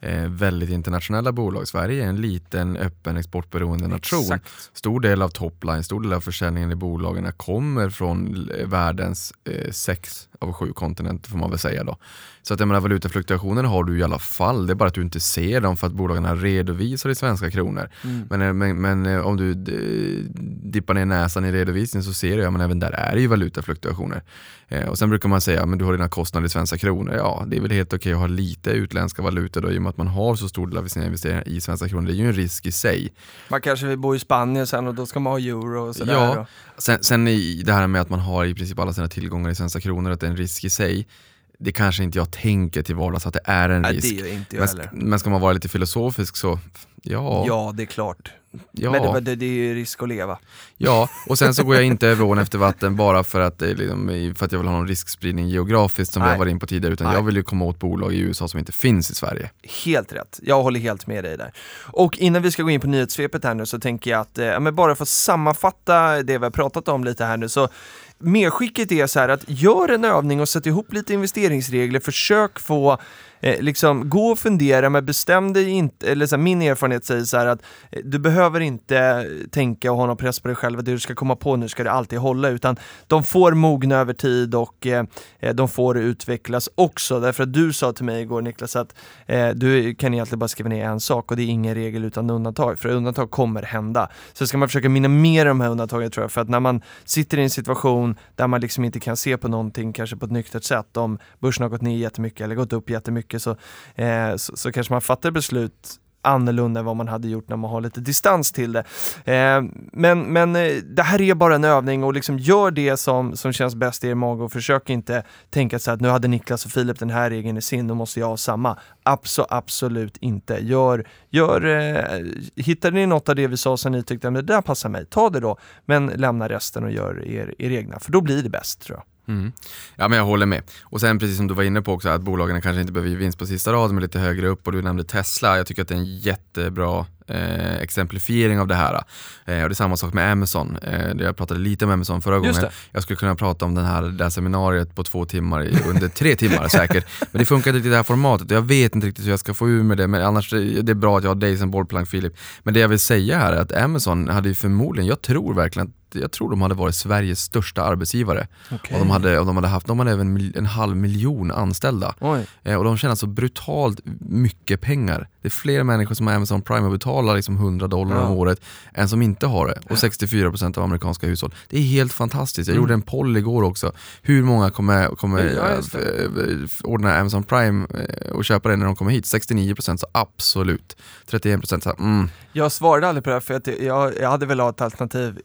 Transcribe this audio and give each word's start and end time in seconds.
eh, 0.00 0.28
väldigt 0.28 0.70
internationella 0.70 1.32
bolag. 1.32 1.68
Sverige 1.68 2.04
är 2.04 2.08
en 2.08 2.20
liten 2.20 2.76
öppen 2.76 3.16
exportberoende 3.16 3.88
nation. 3.88 4.20
Exakt. 4.20 4.48
Stor 4.72 5.00
del 5.00 5.22
av 5.22 5.28
topline, 5.28 5.84
stor 5.84 6.00
del 6.00 6.12
av 6.12 6.20
försäljningen 6.20 6.70
i 6.70 6.74
bolagen 6.74 7.32
kommer 7.36 7.90
från 7.90 8.48
världens 8.64 9.32
eh, 9.44 9.70
sex 9.70 10.28
av 10.38 10.52
sju 10.52 10.72
kontinenter 10.72 11.30
får 11.30 11.38
man 11.38 11.50
väl 11.50 11.58
säga 11.58 11.84
då. 11.84 11.96
Så 12.42 12.54
att 12.54 12.60
jag 12.60 12.66
menar, 12.66 12.80
valutafluktuationerna 12.80 13.68
har 13.68 13.84
du 13.84 13.98
i 13.98 14.02
alla 14.02 14.18
fall, 14.18 14.66
det 14.66 14.72
är 14.72 14.74
bara 14.74 14.88
att 14.88 14.94
du 14.94 15.02
inte 15.02 15.20
ser 15.20 15.60
dem 15.60 15.76
för 15.76 15.86
att 15.86 15.92
bolagen 15.92 16.40
redovisar 16.40 17.10
i 17.10 17.14
svenska 17.14 17.50
kronor. 17.50 17.90
Mm. 18.04 18.26
Men, 18.30 18.42
eh, 18.42 18.52
men, 18.52 18.80
men, 18.80 19.06
eh, 19.06 19.26
om 19.26 19.36
du 19.36 19.54
dippar 20.62 20.94
ner 20.94 21.04
näsan 21.04 21.44
i 21.44 21.52
redovisningen 21.52 22.04
så 22.04 22.12
ser 22.12 22.36
du, 22.36 22.42
ja 22.42 22.50
men 22.50 22.60
även 22.60 22.78
där 22.78 22.90
är 22.90 23.14
det 23.14 23.20
ju 23.20 23.26
valutafluktuationer. 23.26 24.22
Eh, 24.68 24.88
och 24.88 24.98
sen 24.98 25.10
brukar 25.10 25.28
man 25.28 25.40
säga, 25.40 25.66
men 25.66 25.78
du 25.78 25.84
har 25.84 25.92
dina 25.92 26.08
kostnader 26.08 26.46
i 26.46 26.50
svenska 26.50 26.78
kronor. 26.78 27.14
Ja, 27.14 27.44
det 27.46 27.56
är 27.56 27.60
väl 27.60 27.70
helt 27.70 27.92
okej 27.92 27.98
okay 27.98 28.12
att 28.12 28.18
ha 28.18 28.26
lite 28.26 28.70
utländska 28.70 29.22
valutor 29.22 29.60
då, 29.60 29.72
i 29.72 29.78
och 29.78 29.82
med 29.82 29.89
att 29.90 29.96
man 29.96 30.06
har 30.06 30.34
så 30.34 30.48
stor 30.48 30.66
del 30.66 30.78
av 30.78 30.88
sina 30.88 31.06
investeringar 31.06 31.48
i 31.48 31.60
svenska 31.60 31.88
kronor. 31.88 32.06
Det 32.06 32.12
är 32.12 32.16
ju 32.16 32.26
en 32.26 32.32
risk 32.32 32.66
i 32.66 32.72
sig. 32.72 33.12
Man 33.48 33.60
kanske 33.60 33.86
vill 33.86 33.98
bo 33.98 34.14
i 34.14 34.18
Spanien 34.18 34.66
sen 34.66 34.86
och 34.86 34.94
då 34.94 35.06
ska 35.06 35.20
man 35.20 35.32
ha 35.32 35.40
euro 35.40 35.88
och 35.88 35.96
sådär. 35.96 36.12
Ja, 36.12 36.46
sen, 36.78 37.02
sen 37.02 37.28
i 37.28 37.62
det 37.66 37.72
här 37.72 37.86
med 37.86 38.00
att 38.00 38.10
man 38.10 38.20
har 38.20 38.44
i 38.44 38.54
princip 38.54 38.78
alla 38.78 38.92
sina 38.92 39.08
tillgångar 39.08 39.50
i 39.50 39.54
svenska 39.54 39.80
kronor, 39.80 40.10
att 40.10 40.20
det 40.20 40.26
är 40.26 40.30
en 40.30 40.36
risk 40.36 40.64
i 40.64 40.70
sig 40.70 41.06
det 41.62 41.72
kanske 41.72 42.04
inte 42.04 42.18
jag 42.18 42.30
tänker 42.30 42.82
till 42.82 42.94
vardags 42.94 43.26
att 43.26 43.34
det 43.34 43.40
är 43.44 43.68
en 43.68 43.84
risk. 43.84 44.22
Nej, 44.22 44.46
jag 44.50 44.68
men, 44.76 45.08
men 45.08 45.18
ska 45.18 45.30
man 45.30 45.40
vara 45.40 45.52
lite 45.52 45.68
filosofisk 45.68 46.36
så, 46.36 46.58
ja. 47.02 47.44
Ja, 47.46 47.72
det 47.76 47.82
är 47.82 47.86
klart. 47.86 48.32
Ja. 48.72 48.90
Men 48.90 49.02
det, 49.02 49.20
det, 49.20 49.34
det 49.34 49.46
är 49.46 49.50
ju 49.50 49.74
risk 49.74 50.02
att 50.02 50.08
leva. 50.08 50.38
Ja, 50.76 51.08
och 51.26 51.38
sen 51.38 51.54
så 51.54 51.64
går 51.64 51.74
jag 51.74 51.84
inte 51.84 52.06
över 52.08 52.24
ån 52.24 52.38
efter 52.38 52.58
vatten 52.58 52.96
bara 52.96 53.24
för 53.24 53.40
att, 53.40 53.60
liksom, 53.60 54.34
för 54.36 54.46
att 54.46 54.52
jag 54.52 54.58
vill 54.58 54.68
ha 54.68 54.76
någon 54.76 54.88
riskspridning 54.88 55.48
geografiskt 55.48 56.12
som 56.12 56.20
Nej. 56.20 56.28
vi 56.28 56.32
har 56.32 56.38
varit 56.38 56.50
in 56.50 56.58
på 56.58 56.66
tidigare, 56.66 56.92
utan 56.92 57.06
Nej. 57.06 57.16
jag 57.16 57.22
vill 57.22 57.36
ju 57.36 57.42
komma 57.42 57.64
åt 57.64 57.78
bolag 57.78 58.14
i 58.14 58.18
USA 58.18 58.48
som 58.48 58.58
inte 58.58 58.72
finns 58.72 59.10
i 59.10 59.14
Sverige. 59.14 59.50
Helt 59.84 60.12
rätt, 60.12 60.40
jag 60.42 60.62
håller 60.62 60.80
helt 60.80 61.06
med 61.06 61.24
dig 61.24 61.36
där. 61.36 61.52
Och 61.82 62.18
innan 62.18 62.42
vi 62.42 62.50
ska 62.50 62.62
gå 62.62 62.70
in 62.70 62.80
på 62.80 62.86
nyhetssvepet 62.86 63.44
här 63.44 63.54
nu 63.54 63.66
så 63.66 63.80
tänker 63.80 64.10
jag 64.10 64.20
att, 64.20 64.38
eh, 64.38 64.60
men 64.60 64.74
bara 64.74 64.94
för 64.94 65.02
att 65.02 65.08
sammanfatta 65.08 66.22
det 66.22 66.38
vi 66.38 66.44
har 66.44 66.50
pratat 66.50 66.88
om 66.88 67.04
lite 67.04 67.24
här 67.24 67.36
nu, 67.36 67.48
så 67.48 67.68
medskicket 68.18 68.92
är 68.92 69.06
så 69.06 69.20
här 69.20 69.28
att 69.28 69.44
gör 69.46 69.88
en 69.88 70.04
övning 70.04 70.40
och 70.40 70.48
sätt 70.48 70.66
ihop 70.66 70.92
lite 70.92 71.14
investeringsregler, 71.14 72.00
försök 72.00 72.58
få 72.58 72.98
eh, 73.40 73.60
liksom, 73.60 74.08
gå 74.08 74.26
och 74.26 74.38
fundera 74.38 74.90
men 74.90 75.06
bestäm 75.06 75.52
dig 75.52 75.70
inte, 75.70 76.10
eller 76.10 76.26
så 76.26 76.36
här, 76.36 76.42
min 76.42 76.62
erfarenhet 76.62 77.04
säger 77.04 77.24
så 77.24 77.36
här 77.36 77.46
att 77.46 77.62
eh, 77.90 78.02
du 78.04 78.18
behöver 78.18 78.60
inte 78.60 79.26
tänka 79.50 79.92
och 79.92 79.98
ha 79.98 80.06
någon 80.06 80.16
press 80.16 80.40
på 80.40 80.48
dig 80.48 80.56
själv 80.56 80.78
att 80.78 80.84
det 80.84 80.92
du 80.92 80.98
ska 80.98 81.14
komma 81.14 81.36
på 81.36 81.56
nu 81.56 81.68
ska 81.68 81.84
det 81.84 81.90
alltid 81.90 82.18
hålla, 82.18 82.48
utan 82.48 82.76
de 83.06 83.24
får 83.24 83.52
mogna 83.52 83.96
över 83.96 84.12
tid 84.12 84.54
och 84.54 84.86
eh, 84.86 85.04
eh, 85.38 85.54
de 85.54 85.68
får 85.68 85.98
utvecklas 85.98 86.68
också. 86.74 87.20
Därför 87.20 87.42
att 87.42 87.52
du 87.52 87.72
sa 87.72 87.92
till 87.92 88.04
mig 88.04 88.22
igår 88.22 88.42
Niklas 88.42 88.76
att 88.76 88.94
eh, 89.26 89.48
du 89.48 89.94
kan 89.94 90.14
egentligen 90.14 90.38
bara 90.38 90.48
skriva 90.48 90.68
ner 90.68 90.84
en 90.84 91.00
sak 91.00 91.30
och 91.30 91.36
det 91.36 91.42
är 91.42 91.46
ingen 91.46 91.74
regel 91.74 92.04
utan 92.04 92.30
undantag, 92.30 92.78
för 92.78 92.88
undantag 92.88 93.30
kommer 93.30 93.62
hända. 93.62 94.08
Så 94.32 94.46
ska 94.46 94.58
man 94.58 94.68
försöka 94.68 94.88
minimera 94.88 95.48
de 95.48 95.60
här 95.60 95.68
undantagen 95.68 96.10
tror 96.10 96.24
jag, 96.24 96.32
för 96.32 96.40
att 96.40 96.48
när 96.48 96.60
man 96.60 96.82
sitter 97.04 97.38
i 97.38 97.42
en 97.42 97.50
situation 97.50 98.16
där 98.36 98.46
man 98.46 98.60
liksom 98.60 98.84
inte 98.84 99.00
kan 99.00 99.16
se 99.16 99.36
på 99.36 99.48
någonting 99.48 99.92
kanske 99.92 100.16
på 100.16 100.26
ett 100.26 100.32
nyktert 100.32 100.64
sätt, 100.64 100.96
om 100.96 101.18
börsen 101.38 101.62
har 101.62 101.70
gått 101.70 101.82
ner 101.82 101.96
jättemycket 101.96 102.40
eller 102.40 102.54
gått 102.54 102.72
upp 102.72 102.90
jättemycket 102.90 103.29
mycket 103.30 103.42
så, 103.42 103.56
eh, 104.02 104.36
så, 104.36 104.56
så, 104.56 104.72
kanske 104.72 104.92
man 104.92 105.00
fattar 105.00 105.30
beslut 105.30 105.96
annorlunda 106.22 106.80
än 106.80 106.86
vad 106.86 106.96
man 106.96 107.08
hade 107.08 107.28
gjort 107.28 107.48
när 107.48 107.56
man 107.56 107.70
har 107.70 107.80
lite 107.80 108.00
distans 108.00 108.52
till 108.52 108.72
det. 108.72 108.84
Eh, 109.24 109.62
men 109.92 110.20
men 110.20 110.56
eh, 110.56 110.76
det 110.82 111.02
här 111.02 111.20
är 111.20 111.34
bara 111.34 111.54
en 111.54 111.64
övning 111.64 112.04
och 112.04 112.14
liksom 112.14 112.38
gör 112.38 112.70
det 112.70 112.96
som, 112.96 113.36
som 113.36 113.52
känns 113.52 113.74
bäst 113.74 114.04
i 114.04 114.08
er 114.08 114.14
mage 114.14 114.42
och 114.42 114.52
försök 114.52 114.90
inte 114.90 115.22
tänka 115.50 115.78
så 115.78 115.90
att 115.90 116.00
nu 116.00 116.08
hade 116.08 116.28
Niklas 116.28 116.64
och 116.64 116.70
Filip 116.70 116.98
den 116.98 117.10
här 117.10 117.30
regeln 117.30 117.56
i 117.56 117.62
sin, 117.62 117.86
då 117.86 117.94
måste 117.94 118.20
jag 118.20 118.26
ha 118.26 118.36
samma. 118.36 118.78
Abso, 119.02 119.46
absolut 119.48 120.16
inte. 120.16 120.58
Gör, 120.60 121.06
gör, 121.30 121.66
eh, 121.66 122.26
hittade 122.56 122.96
ni 122.96 123.06
något 123.06 123.28
av 123.28 123.36
det 123.36 123.46
vi 123.46 123.56
sa 123.56 123.76
som 123.76 123.92
ni 123.92 124.02
tyckte, 124.02 124.30
det 124.30 124.42
där 124.42 124.62
passar 124.62 124.88
mig, 124.88 125.06
ta 125.06 125.30
det 125.30 125.40
då, 125.40 125.56
men 125.86 126.06
lämna 126.06 126.48
resten 126.48 126.84
och 126.84 126.92
gör 126.92 127.26
er, 127.26 127.54
er 127.58 127.70
egna, 127.70 128.00
för 128.00 128.12
då 128.12 128.20
blir 128.20 128.42
det 128.42 128.50
bäst 128.50 128.80
tror 128.80 128.98
jag. 128.98 129.04
Mm. 129.30 129.52
Ja 129.96 130.08
men 130.08 130.18
jag 130.18 130.24
håller 130.24 130.46
med. 130.46 130.62
Och 130.82 131.00
sen 131.00 131.18
precis 131.18 131.36
som 131.36 131.46
du 131.46 131.54
var 131.54 131.62
inne 131.62 131.82
på 131.82 131.92
också 131.92 132.08
att 132.08 132.22
bolagen 132.22 132.62
kanske 132.62 132.80
inte 132.80 132.92
behöver 132.92 133.10
ge 133.10 133.16
vinst 133.16 133.38
på 133.38 133.46
sista 133.46 133.72
raden 133.72 133.94
men 133.94 134.02
lite 134.02 134.18
högre 134.18 134.48
upp 134.48 134.66
och 134.66 134.72
du 134.72 134.82
nämnde 134.82 135.04
Tesla. 135.04 135.56
Jag 135.56 135.66
tycker 135.66 135.82
att 135.82 135.88
det 135.88 135.94
är 135.94 135.98
en 135.98 136.18
jättebra 136.18 137.06
eh, 137.26 137.76
exemplifiering 137.76 138.60
av 138.60 138.66
det 138.66 138.74
här. 138.74 138.94
Eh, 138.94 139.62
och 139.62 139.68
det 139.68 139.72
är 139.72 139.74
samma 139.74 139.96
sak 139.96 140.12
med 140.12 140.32
Amazon. 140.32 140.76
Eh, 140.82 141.10
jag 141.18 141.36
pratade 141.36 141.60
lite 141.60 141.84
om 141.84 141.90
Amazon 141.90 142.22
förra 142.22 142.38
gången. 142.38 142.54
Jag 142.92 143.02
skulle 143.02 143.16
kunna 143.16 143.34
prata 143.34 143.64
om 143.64 143.74
den 143.74 143.84
här, 143.84 144.02
det 144.02 144.24
här 144.24 144.30
seminariet 144.30 144.94
på 144.94 145.04
två 145.04 145.24
timmar 145.24 145.62
i, 145.62 145.78
under 145.88 146.08
tre 146.08 146.36
timmar 146.36 146.68
säkert. 146.68 147.06
Men 147.32 147.38
det 147.38 147.46
funkar 147.46 147.70
inte 147.70 147.78
riktigt 147.78 147.86
i 147.86 147.90
det 147.90 147.96
här 147.96 148.02
formatet. 148.02 148.50
Jag 148.50 148.62
vet 148.62 148.94
inte 148.94 149.06
riktigt 149.06 149.26
hur 149.26 149.30
jag 149.30 149.40
ska 149.40 149.54
få 149.54 149.68
ur 149.68 149.82
med 149.82 149.96
det 149.96 150.06
men 150.06 150.22
annars 150.22 150.50
det 150.50 150.92
är 150.92 150.94
bra 150.94 151.18
att 151.18 151.24
jag 151.24 151.30
har 151.30 151.34
dig 151.34 151.58
som 151.58 151.70
bollplank 151.70 152.08
Filip. 152.08 152.36
Men 152.62 152.74
det 152.74 152.80
jag 152.80 152.88
vill 152.88 152.98
säga 152.98 153.38
här 153.38 153.52
är 153.52 153.60
att 153.60 153.72
Amazon 153.72 154.28
hade 154.28 154.48
ju 154.48 154.54
förmodligen, 154.54 155.08
jag 155.08 155.22
tror 155.22 155.54
verkligen 155.54 155.92
jag 156.12 156.32
tror 156.32 156.50
de 156.50 156.62
hade 156.62 156.74
varit 156.74 156.94
Sveriges 156.94 157.40
största 157.40 157.82
arbetsgivare. 157.82 158.46
Okay. 158.70 158.94
Och 158.94 158.98
de 158.98 159.10
hade, 159.10 159.38
och 159.38 159.46
de 159.46 159.56
hade 159.56 159.68
haft 159.68 159.86
de 159.86 159.98
hade 159.98 160.10
även 160.10 160.52
en, 160.56 160.66
halv 160.66 160.96
miljon 160.96 161.50
anställda. 161.50 162.14
Eh, 162.62 162.76
och 162.76 162.84
de 162.84 162.96
tjänar 162.96 163.14
så 163.14 163.26
brutalt 163.26 164.00
mycket 164.20 164.80
pengar. 164.80 165.28
Det 165.42 165.48
är 165.48 165.50
fler 165.50 165.82
människor 165.82 166.14
som 166.14 166.26
har 166.26 166.34
Amazon 166.34 166.62
Prime 166.62 166.86
och 166.86 166.92
betalar 166.92 167.34
liksom 167.34 167.56
100 167.56 167.86
dollar 167.86 168.16
ja. 168.16 168.22
om 168.22 168.32
året 168.32 168.60
än 168.94 169.08
som 169.08 169.22
inte 169.22 169.46
har 169.46 169.66
det. 169.66 169.80
Och 169.90 169.96
64% 169.96 170.78
av 170.78 170.84
amerikanska 170.84 171.26
hushåll. 171.26 171.54
Det 171.68 171.78
är 171.78 171.82
helt 171.82 172.12
fantastiskt. 172.12 172.68
Jag 172.68 172.74
mm. 172.74 172.82
gjorde 172.82 172.94
en 172.94 173.02
poll 173.02 173.36
igår 173.36 173.62
också. 173.62 173.92
Hur 174.22 174.42
många 174.42 174.70
kommer, 174.70 175.08
kommer 175.08 175.44
ja, 175.44 175.80
ordna 176.84 177.18
Amazon 177.18 177.42
Prime 177.42 177.86
eh, 177.94 178.30
och 178.32 178.44
köpa 178.44 178.68
det 178.68 178.76
när 178.76 178.86
de 178.86 178.96
kommer 178.96 179.10
hit? 179.10 179.24
69% 179.24 179.96
så 179.96 180.06
absolut. 180.12 180.96
31% 181.30 181.80
så 181.80 181.94
mm. 181.98 182.28
Jag 182.52 182.72
svarade 182.72 183.08
aldrig 183.08 183.24
på 183.24 183.30
det 183.30 183.34
här 183.34 183.40
för 183.40 183.54
att 183.54 183.66
jag, 183.66 184.12
jag 184.20 184.30
hade 184.30 184.46
velat 184.46 184.64
ha 184.64 184.70
ett 184.70 184.80
alternativ 184.80 185.40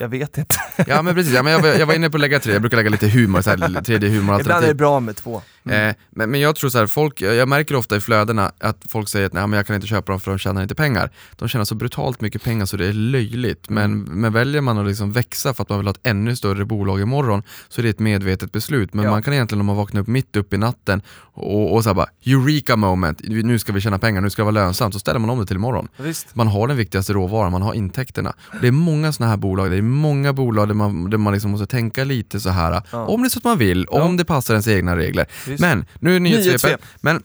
jag 0.00 0.08
vet 0.08 0.38
inte. 0.38 0.54
Ja 0.86 1.02
men 1.02 1.14
precis, 1.14 1.34
ja, 1.34 1.42
men 1.42 1.52
jag, 1.52 1.78
jag 1.78 1.86
var 1.86 1.94
inne 1.94 2.10
på 2.10 2.16
att 2.16 2.20
lägga 2.20 2.40
tre, 2.40 2.52
jag 2.52 2.62
brukar 2.62 2.76
lägga 2.76 2.90
lite 2.90 3.08
humor, 3.08 3.42
så 3.42 3.50
här, 3.50 3.82
tredje 3.82 4.08
humor 4.08 4.40
Ibland 4.40 4.64
är 4.64 4.68
det 4.68 4.74
bra 4.74 5.00
med 5.00 5.16
två. 5.16 5.42
Mm. 5.64 5.88
Eh, 5.88 5.94
men, 6.10 6.30
men 6.30 6.40
jag 6.40 6.56
tror 6.56 6.70
så 6.70 6.78
här, 6.78 6.86
folk, 6.86 7.20
jag 7.20 7.48
märker 7.48 7.74
ofta 7.74 7.96
i 7.96 8.00
flödena 8.00 8.52
att 8.58 8.84
folk 8.88 9.08
säger 9.08 9.26
att 9.26 9.32
Nej, 9.32 9.46
men 9.46 9.56
jag 9.56 9.66
kan 9.66 9.76
inte 9.76 9.86
köpa 9.86 10.12
dem 10.12 10.20
för 10.20 10.30
de 10.30 10.38
tjänar 10.38 10.62
inte 10.62 10.74
pengar. 10.74 11.10
De 11.36 11.48
tjänar 11.48 11.64
så 11.64 11.74
brutalt 11.74 12.20
mycket 12.20 12.42
pengar 12.42 12.66
så 12.66 12.76
det 12.76 12.86
är 12.86 12.92
löjligt. 12.92 13.68
Men, 13.68 13.84
mm. 13.84 14.20
men 14.20 14.32
väljer 14.32 14.60
man 14.60 14.78
att 14.78 14.86
liksom 14.86 15.12
växa 15.12 15.54
för 15.54 15.62
att 15.62 15.68
man 15.68 15.78
vill 15.78 15.86
ha 15.86 15.92
ett 15.92 16.00
ännu 16.02 16.36
större 16.36 16.64
bolag 16.64 17.00
imorgon 17.00 17.42
så 17.68 17.80
är 17.80 17.82
det 17.82 17.88
ett 17.88 17.98
medvetet 17.98 18.52
beslut. 18.52 18.94
Men 18.94 19.04
ja. 19.04 19.10
man 19.10 19.22
kan 19.22 19.34
egentligen 19.34 19.60
om 19.60 19.66
man 19.66 19.76
vaknar 19.76 20.00
upp 20.00 20.06
mitt 20.06 20.36
upp 20.36 20.52
i 20.52 20.58
natten 20.58 21.02
och, 21.32 21.74
och 21.74 21.84
så 21.84 21.94
bara 21.94 22.06
Eureka 22.26 22.76
moment, 22.76 23.20
nu 23.24 23.58
ska 23.58 23.72
vi 23.72 23.80
tjäna 23.80 23.98
pengar, 23.98 24.20
nu 24.20 24.30
ska 24.30 24.42
det 24.42 24.52
vara 24.52 24.64
lönsamt. 24.64 24.94
Så 24.94 25.00
ställer 25.00 25.18
man 25.18 25.30
om 25.30 25.38
det 25.38 25.46
till 25.46 25.56
imorgon. 25.56 25.88
Visst. 25.96 26.34
Man 26.34 26.46
har 26.46 26.68
den 26.68 26.76
viktigaste 26.76 27.12
råvaran, 27.12 27.52
man 27.52 27.62
har 27.62 27.74
intäkterna. 27.74 28.32
Det 28.60 28.68
är 28.68 28.72
många 28.72 29.12
sådana 29.12 29.30
här 29.30 29.36
bolag, 29.36 29.70
det 29.70 29.76
är 29.76 29.82
många 29.82 30.32
bolag 30.32 30.68
där 30.68 30.74
man, 30.74 31.10
där 31.10 31.18
man 31.18 31.32
liksom 31.32 31.50
måste 31.50 31.66
tänka 31.66 32.04
lite 32.04 32.40
så 32.40 32.50
här. 32.50 32.82
Ja. 32.90 33.06
om 33.06 33.22
det 33.22 33.26
är 33.26 33.30
så 33.30 33.38
att 33.38 33.44
man 33.44 33.58
vill, 33.58 33.86
ja. 33.90 34.02
om 34.02 34.16
det 34.16 34.24
passar 34.24 34.54
ens 34.54 34.68
egna 34.68 34.96
regler. 34.96 35.26
Visst. 35.50 35.60
Men 35.60 35.84
nu 35.98 36.16
är 36.16 36.20
nyhetssvepet. 36.20 36.80
Men 37.00 37.22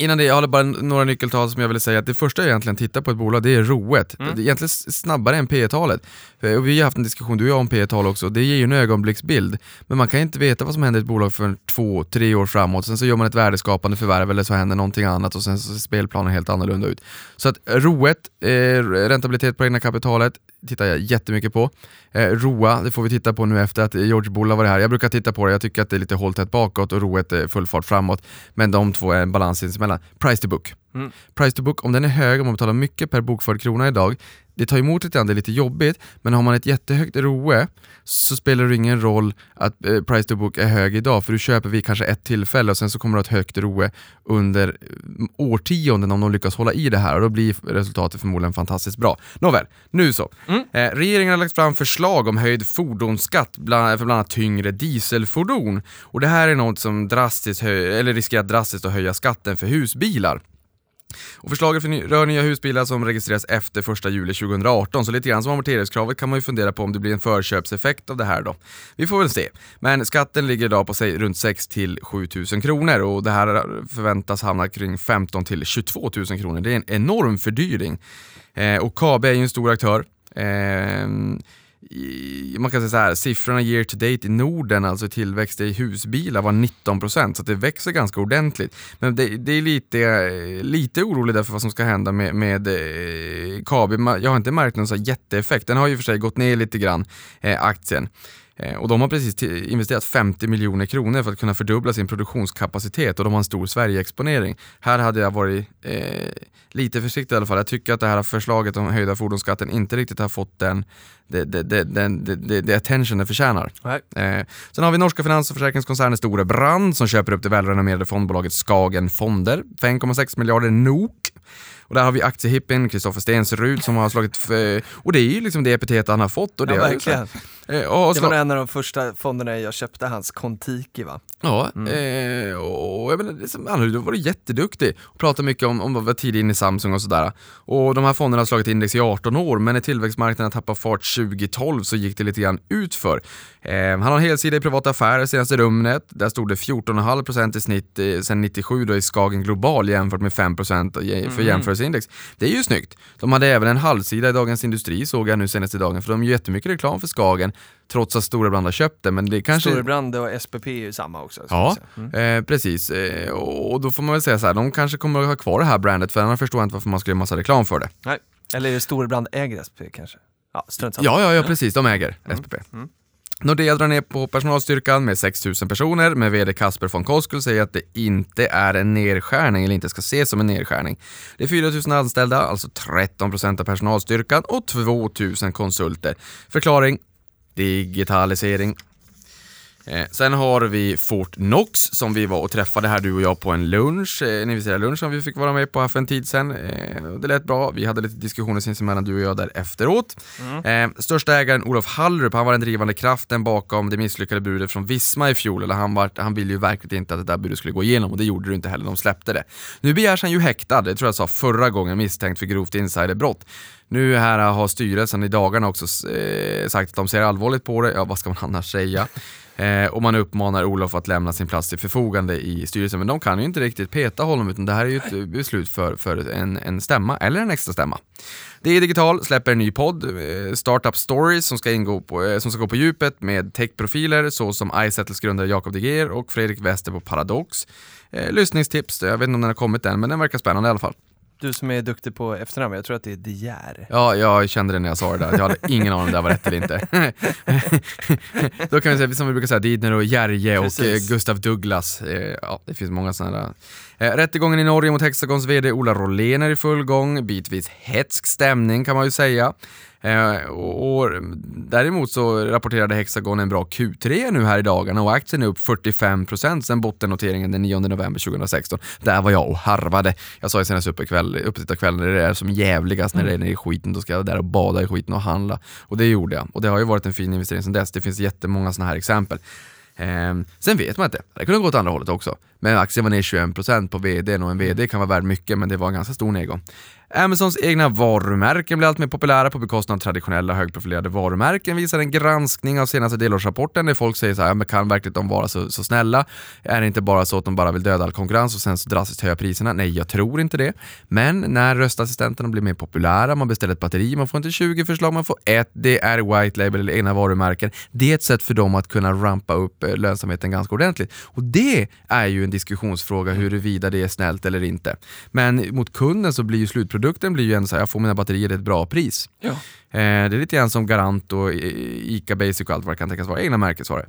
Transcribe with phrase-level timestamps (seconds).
[0.00, 2.02] Innan det, jag har bara några nyckeltal som jag vill säga.
[2.02, 4.18] Det första jag egentligen tittar på ett bolag, det är roet.
[4.18, 4.34] Mm.
[4.34, 6.06] Det är egentligen snabbare än P talet
[6.40, 8.28] Och vi har haft en diskussion, du och jag, om P tal också.
[8.28, 9.58] Det ger ju en ögonblicksbild.
[9.80, 12.46] Men man kan inte veta vad som händer i ett bolag för två, tre år
[12.46, 12.86] framåt.
[12.86, 15.72] Sen så gör man ett värdeskapande förvärv eller så händer någonting annat och sen så
[15.72, 17.00] ser spelplanen helt annorlunda ut.
[17.36, 18.48] Så att roet, eh,
[19.08, 20.32] räntabilitet på egna kapitalet,
[20.68, 21.70] tittar jag jättemycket på.
[22.12, 24.78] Eh, Roa, det får vi titta på nu efter att George Bull har varit här.
[24.78, 27.32] Jag brukar titta på det, jag tycker att det är lite hålltätt bakåt och roet
[27.32, 28.22] är full fart framåt.
[28.54, 29.98] Men de två är en balans sinsemellan.
[30.18, 30.74] Price to book.
[30.94, 31.10] Mm.
[31.34, 34.16] Price to book, om den är hög, om man betalar mycket per bokförd krona idag,
[34.58, 37.66] det tar emot lite grann, det är lite jobbigt, men har man ett jättehögt ROE
[38.04, 41.38] så spelar det ingen roll att eh, price to book är hög idag, för du
[41.38, 43.90] köper vid kanske ett tillfälle och sen så kommer du ha ett högt ROE
[44.24, 48.52] under mm, årtionden om de lyckas hålla i det här och då blir resultatet förmodligen
[48.52, 49.18] fantastiskt bra.
[49.40, 50.30] Nåväl, nu så.
[50.48, 50.64] Mm.
[50.72, 55.82] Eh, regeringen har lagt fram förslag om höjd fordonsskatt bland, för bland annat tyngre dieselfordon
[56.00, 60.40] och det här är något som drastiskt eller riskerar drastiskt att höja skatten för husbilar.
[61.36, 65.52] Och förslaget rör nya husbilar som registreras efter 1 juli 2018, så lite grann som
[65.52, 68.56] amorteringskravet kan man ju fundera på om det blir en förköpseffekt av det här då.
[68.96, 69.48] Vi får väl se.
[69.80, 73.46] Men skatten ligger idag på sig runt 6 till 7 000 kronor och det här
[73.88, 76.60] förväntas hamna kring 15 till 22 000 kronor.
[76.60, 77.98] Det är en enorm fördyring.
[78.54, 80.04] Eh, och KB är ju en stor aktör.
[80.34, 81.08] Eh,
[82.58, 86.42] man kan säga så här, siffrorna year to date i Norden, alltså tillväxt i husbilar
[86.42, 88.76] var 19 procent, så det växer ganska ordentligt.
[88.98, 90.30] Men det, det, är lite,
[90.62, 93.96] lite orolig därför vad som ska hända med, med eh, Kabi.
[94.22, 96.78] Jag har inte märkt någon så jätteeffekt, den har ju för sig gått ner lite
[96.78, 97.04] grann,
[97.40, 98.08] eh, aktien.
[98.58, 103.18] Eh, och de har precis investerat 50 miljoner kronor för att kunna fördubbla sin produktionskapacitet
[103.18, 104.56] och de har en stor Sverige-exponering.
[104.80, 106.28] Här hade jag varit eh,
[106.70, 107.56] lite försiktig i alla fall.
[107.56, 110.84] Jag tycker att det här förslaget om höjda fordonsskatten inte riktigt har fått den
[111.28, 113.72] det, det, det, det, det attention det förtjänar.
[114.16, 118.52] Eh, sen har vi norska finans och försäkringskoncernen Storebrand som köper upp det välrenommerade fondbolaget
[118.52, 121.12] Skagen Fonder för 1,6 miljarder NOK.
[121.88, 124.48] Och där har vi aktiehippen Kristoffer Stensrud som har slagit,
[124.92, 126.60] och det är ju liksom det epitet han har fått.
[126.60, 127.28] Och det ja, verkligen.
[127.68, 131.20] Eh, och det var en av de första fonderna jag köpte, hans Kontiki va?
[131.40, 131.88] Ja, mm.
[132.50, 136.14] eh, och jag menar, liksom, han har varit jätteduktig och pratat mycket om, om var
[136.14, 137.32] tidig i Samsung och sådär.
[137.48, 141.14] Och de här fonderna har slagit index i 18 år, men när tillväxtmarknaden tappade fart
[141.16, 143.22] 2012 så gick det lite grann utför.
[143.62, 146.04] Eh, han har en helsida i privata affärer senaste rummet.
[146.08, 150.32] Där stod det 14,5% i snitt eh, sen 97 då i Skagen Global jämfört med
[150.32, 150.92] 5%
[151.30, 151.46] för mm.
[151.80, 152.08] Jämförelseindex.
[152.36, 152.98] Det är ju snyggt.
[153.20, 156.24] De hade även en halvsida i Dagens Industri såg jag nu senaste dagen, för de
[156.24, 157.52] gör jättemycket reklam för Skagen
[157.88, 159.10] trots att Storebrand har köpt det.
[159.10, 159.70] Men det kanske...
[159.70, 161.46] Storebrand och SPP är ju samma också.
[161.50, 162.14] Ja, mm.
[162.14, 162.90] eh, precis.
[162.90, 165.58] Eh, och då får man väl säga så här, de kanske kommer att ha kvar
[165.60, 167.78] det här brandet för annars förstår jag inte varför man skulle göra massa reklam för
[167.78, 167.88] det.
[168.04, 168.18] Nej,
[168.54, 170.18] eller är det Storebrand äger SPP kanske?
[170.54, 172.36] Ja, strunt Ja, ja, ja precis, de äger mm.
[172.38, 172.54] SPP.
[172.72, 172.88] Mm.
[173.40, 177.72] Nordea drar ner på personalstyrkan med 6000 personer, men VD Kasper von Koskull säger att
[177.72, 180.98] det inte är en nedskärning, eller inte ska ses som en nedskärning.
[181.36, 186.14] Det är 4000 anställda, alltså 13 procent av personalstyrkan och 2000 konsulter.
[186.48, 186.98] Förklaring?
[187.54, 188.76] Digitalisering.
[189.88, 193.40] Eh, sen har vi Fort Knox som vi var och träffade här du och jag
[193.40, 195.98] på en lunch, eh, en inviterad lunch som vi fick vara med på här för
[195.98, 196.50] en tid sedan.
[196.50, 200.16] Eh, det lät bra, vi hade lite diskussioner sinsemellan du och jag där efteråt.
[200.64, 204.86] Eh, största ägaren Olof Hallrup, han var den drivande kraften bakom det misslyckade budet från
[204.86, 205.62] Visma i fjol.
[205.62, 208.10] Eller han, var, han ville ju verkligen inte att det där budet skulle gå igenom
[208.10, 209.44] och det gjorde det inte heller, de släppte det.
[209.80, 213.44] Nu begärs han ju häktad, det tror jag sa förra gången, misstänkt för grovt insiderbrott.
[213.88, 217.92] Nu här har styrelsen i dagarna också eh, sagt att de ser allvarligt på det,
[217.92, 219.08] ja vad ska man annars säga?
[219.58, 223.00] Eh, och man uppmanar Olof att lämna sin plats till förfogande i styrelsen.
[223.00, 225.24] Men de kan ju inte riktigt peta honom utan det här är ju ett eh,
[225.24, 227.98] beslut för, för en, en stämma eller en extra stämma.
[228.60, 232.38] Det är Digital släpper en ny podd, eh, Startup Stories, som ska, ingå på, eh,
[232.38, 236.60] som ska gå på djupet med techprofiler såsom iSettles grundare Jakob De Geer och Fredrik
[236.60, 237.66] Wester på Paradox.
[238.10, 240.70] Eh, lyssningstips, jag vet inte om den har kommit än men den verkar spännande i
[240.70, 240.94] alla fall.
[241.40, 243.86] Du som är duktig på efternamn, jag tror att det är De Geer.
[243.90, 245.32] Ja, jag kände det när jag sa det där.
[245.32, 246.86] Jag hade ingen aning om det var rätt eller inte.
[248.70, 251.02] Då kan vi säga, som vi brukar säga, Didner och Järje och Precis.
[251.10, 252.02] eh, Gustav Douglas.
[252.02, 253.52] Eh, Ja, det finns många sådana där.
[254.00, 257.26] Eh, rättegången i Norge mot Hexagons VD Ola Rolén är i full gång.
[257.26, 259.52] Bitvis hetsk stämning kan man ju säga.
[260.00, 261.10] Eh, och, och
[261.56, 265.58] däremot så rapporterade Hexagon en bra Q3 nu här i dagarna och aktien är upp
[265.58, 268.78] 45% sen bottennoteringen den 9 november 2016.
[269.00, 270.14] Där var jag och harvade.
[270.40, 273.56] Jag sa ju senast uppe när det är som jävligast när det är nere i
[273.56, 275.60] skiten, då ska jag där och bada i skiten och handla.
[275.80, 276.48] Och det gjorde jag.
[276.52, 277.92] Och det har ju varit en fin investering sedan dess.
[277.92, 279.38] Det finns jättemånga sådana här exempel.
[279.98, 282.36] Ehm, sen vet man inte, det kunde gå åt andra hållet också.
[282.60, 285.68] Men aktien var ner 21% på vdn och en vd kan vara värd mycket men
[285.68, 286.62] det var en ganska stor nedgång.
[287.14, 292.10] Amazons egna varumärken blir allt mer populära på bekostnad av traditionella högprofilerade varumärken visar en
[292.10, 295.70] granskning av senaste delårsrapporten där folk säger så här, men kan verkligen de vara så,
[295.70, 296.24] så snälla?
[296.62, 298.88] Är det inte bara så att de bara vill döda all konkurrens och sen så
[298.88, 299.72] drastiskt höja priserna?
[299.72, 300.72] Nej, jag tror inte det.
[301.08, 305.12] Men när röstassistenterna blir mer populära, man beställer ett batteri, man får inte 20 förslag,
[305.12, 307.70] man får ett, det är white label eller egna varumärken.
[307.90, 311.12] Det är ett sätt för dem att kunna rampa upp eh, lönsamheten ganska ordentligt.
[311.24, 314.96] Och det är ju en diskussionsfråga huruvida det är snällt eller inte.
[315.30, 318.14] Men mot kunden så blir ju slutprodukten blir ju ändå så här, jag får mina
[318.14, 319.30] batterier till ett bra pris.
[319.40, 319.50] Ja.
[319.50, 319.56] Eh,
[319.90, 323.26] det är lite grann som Garant och Ica Basic och allt vad det kan tänkas
[323.28, 324.06] vara, egna märkesvaror.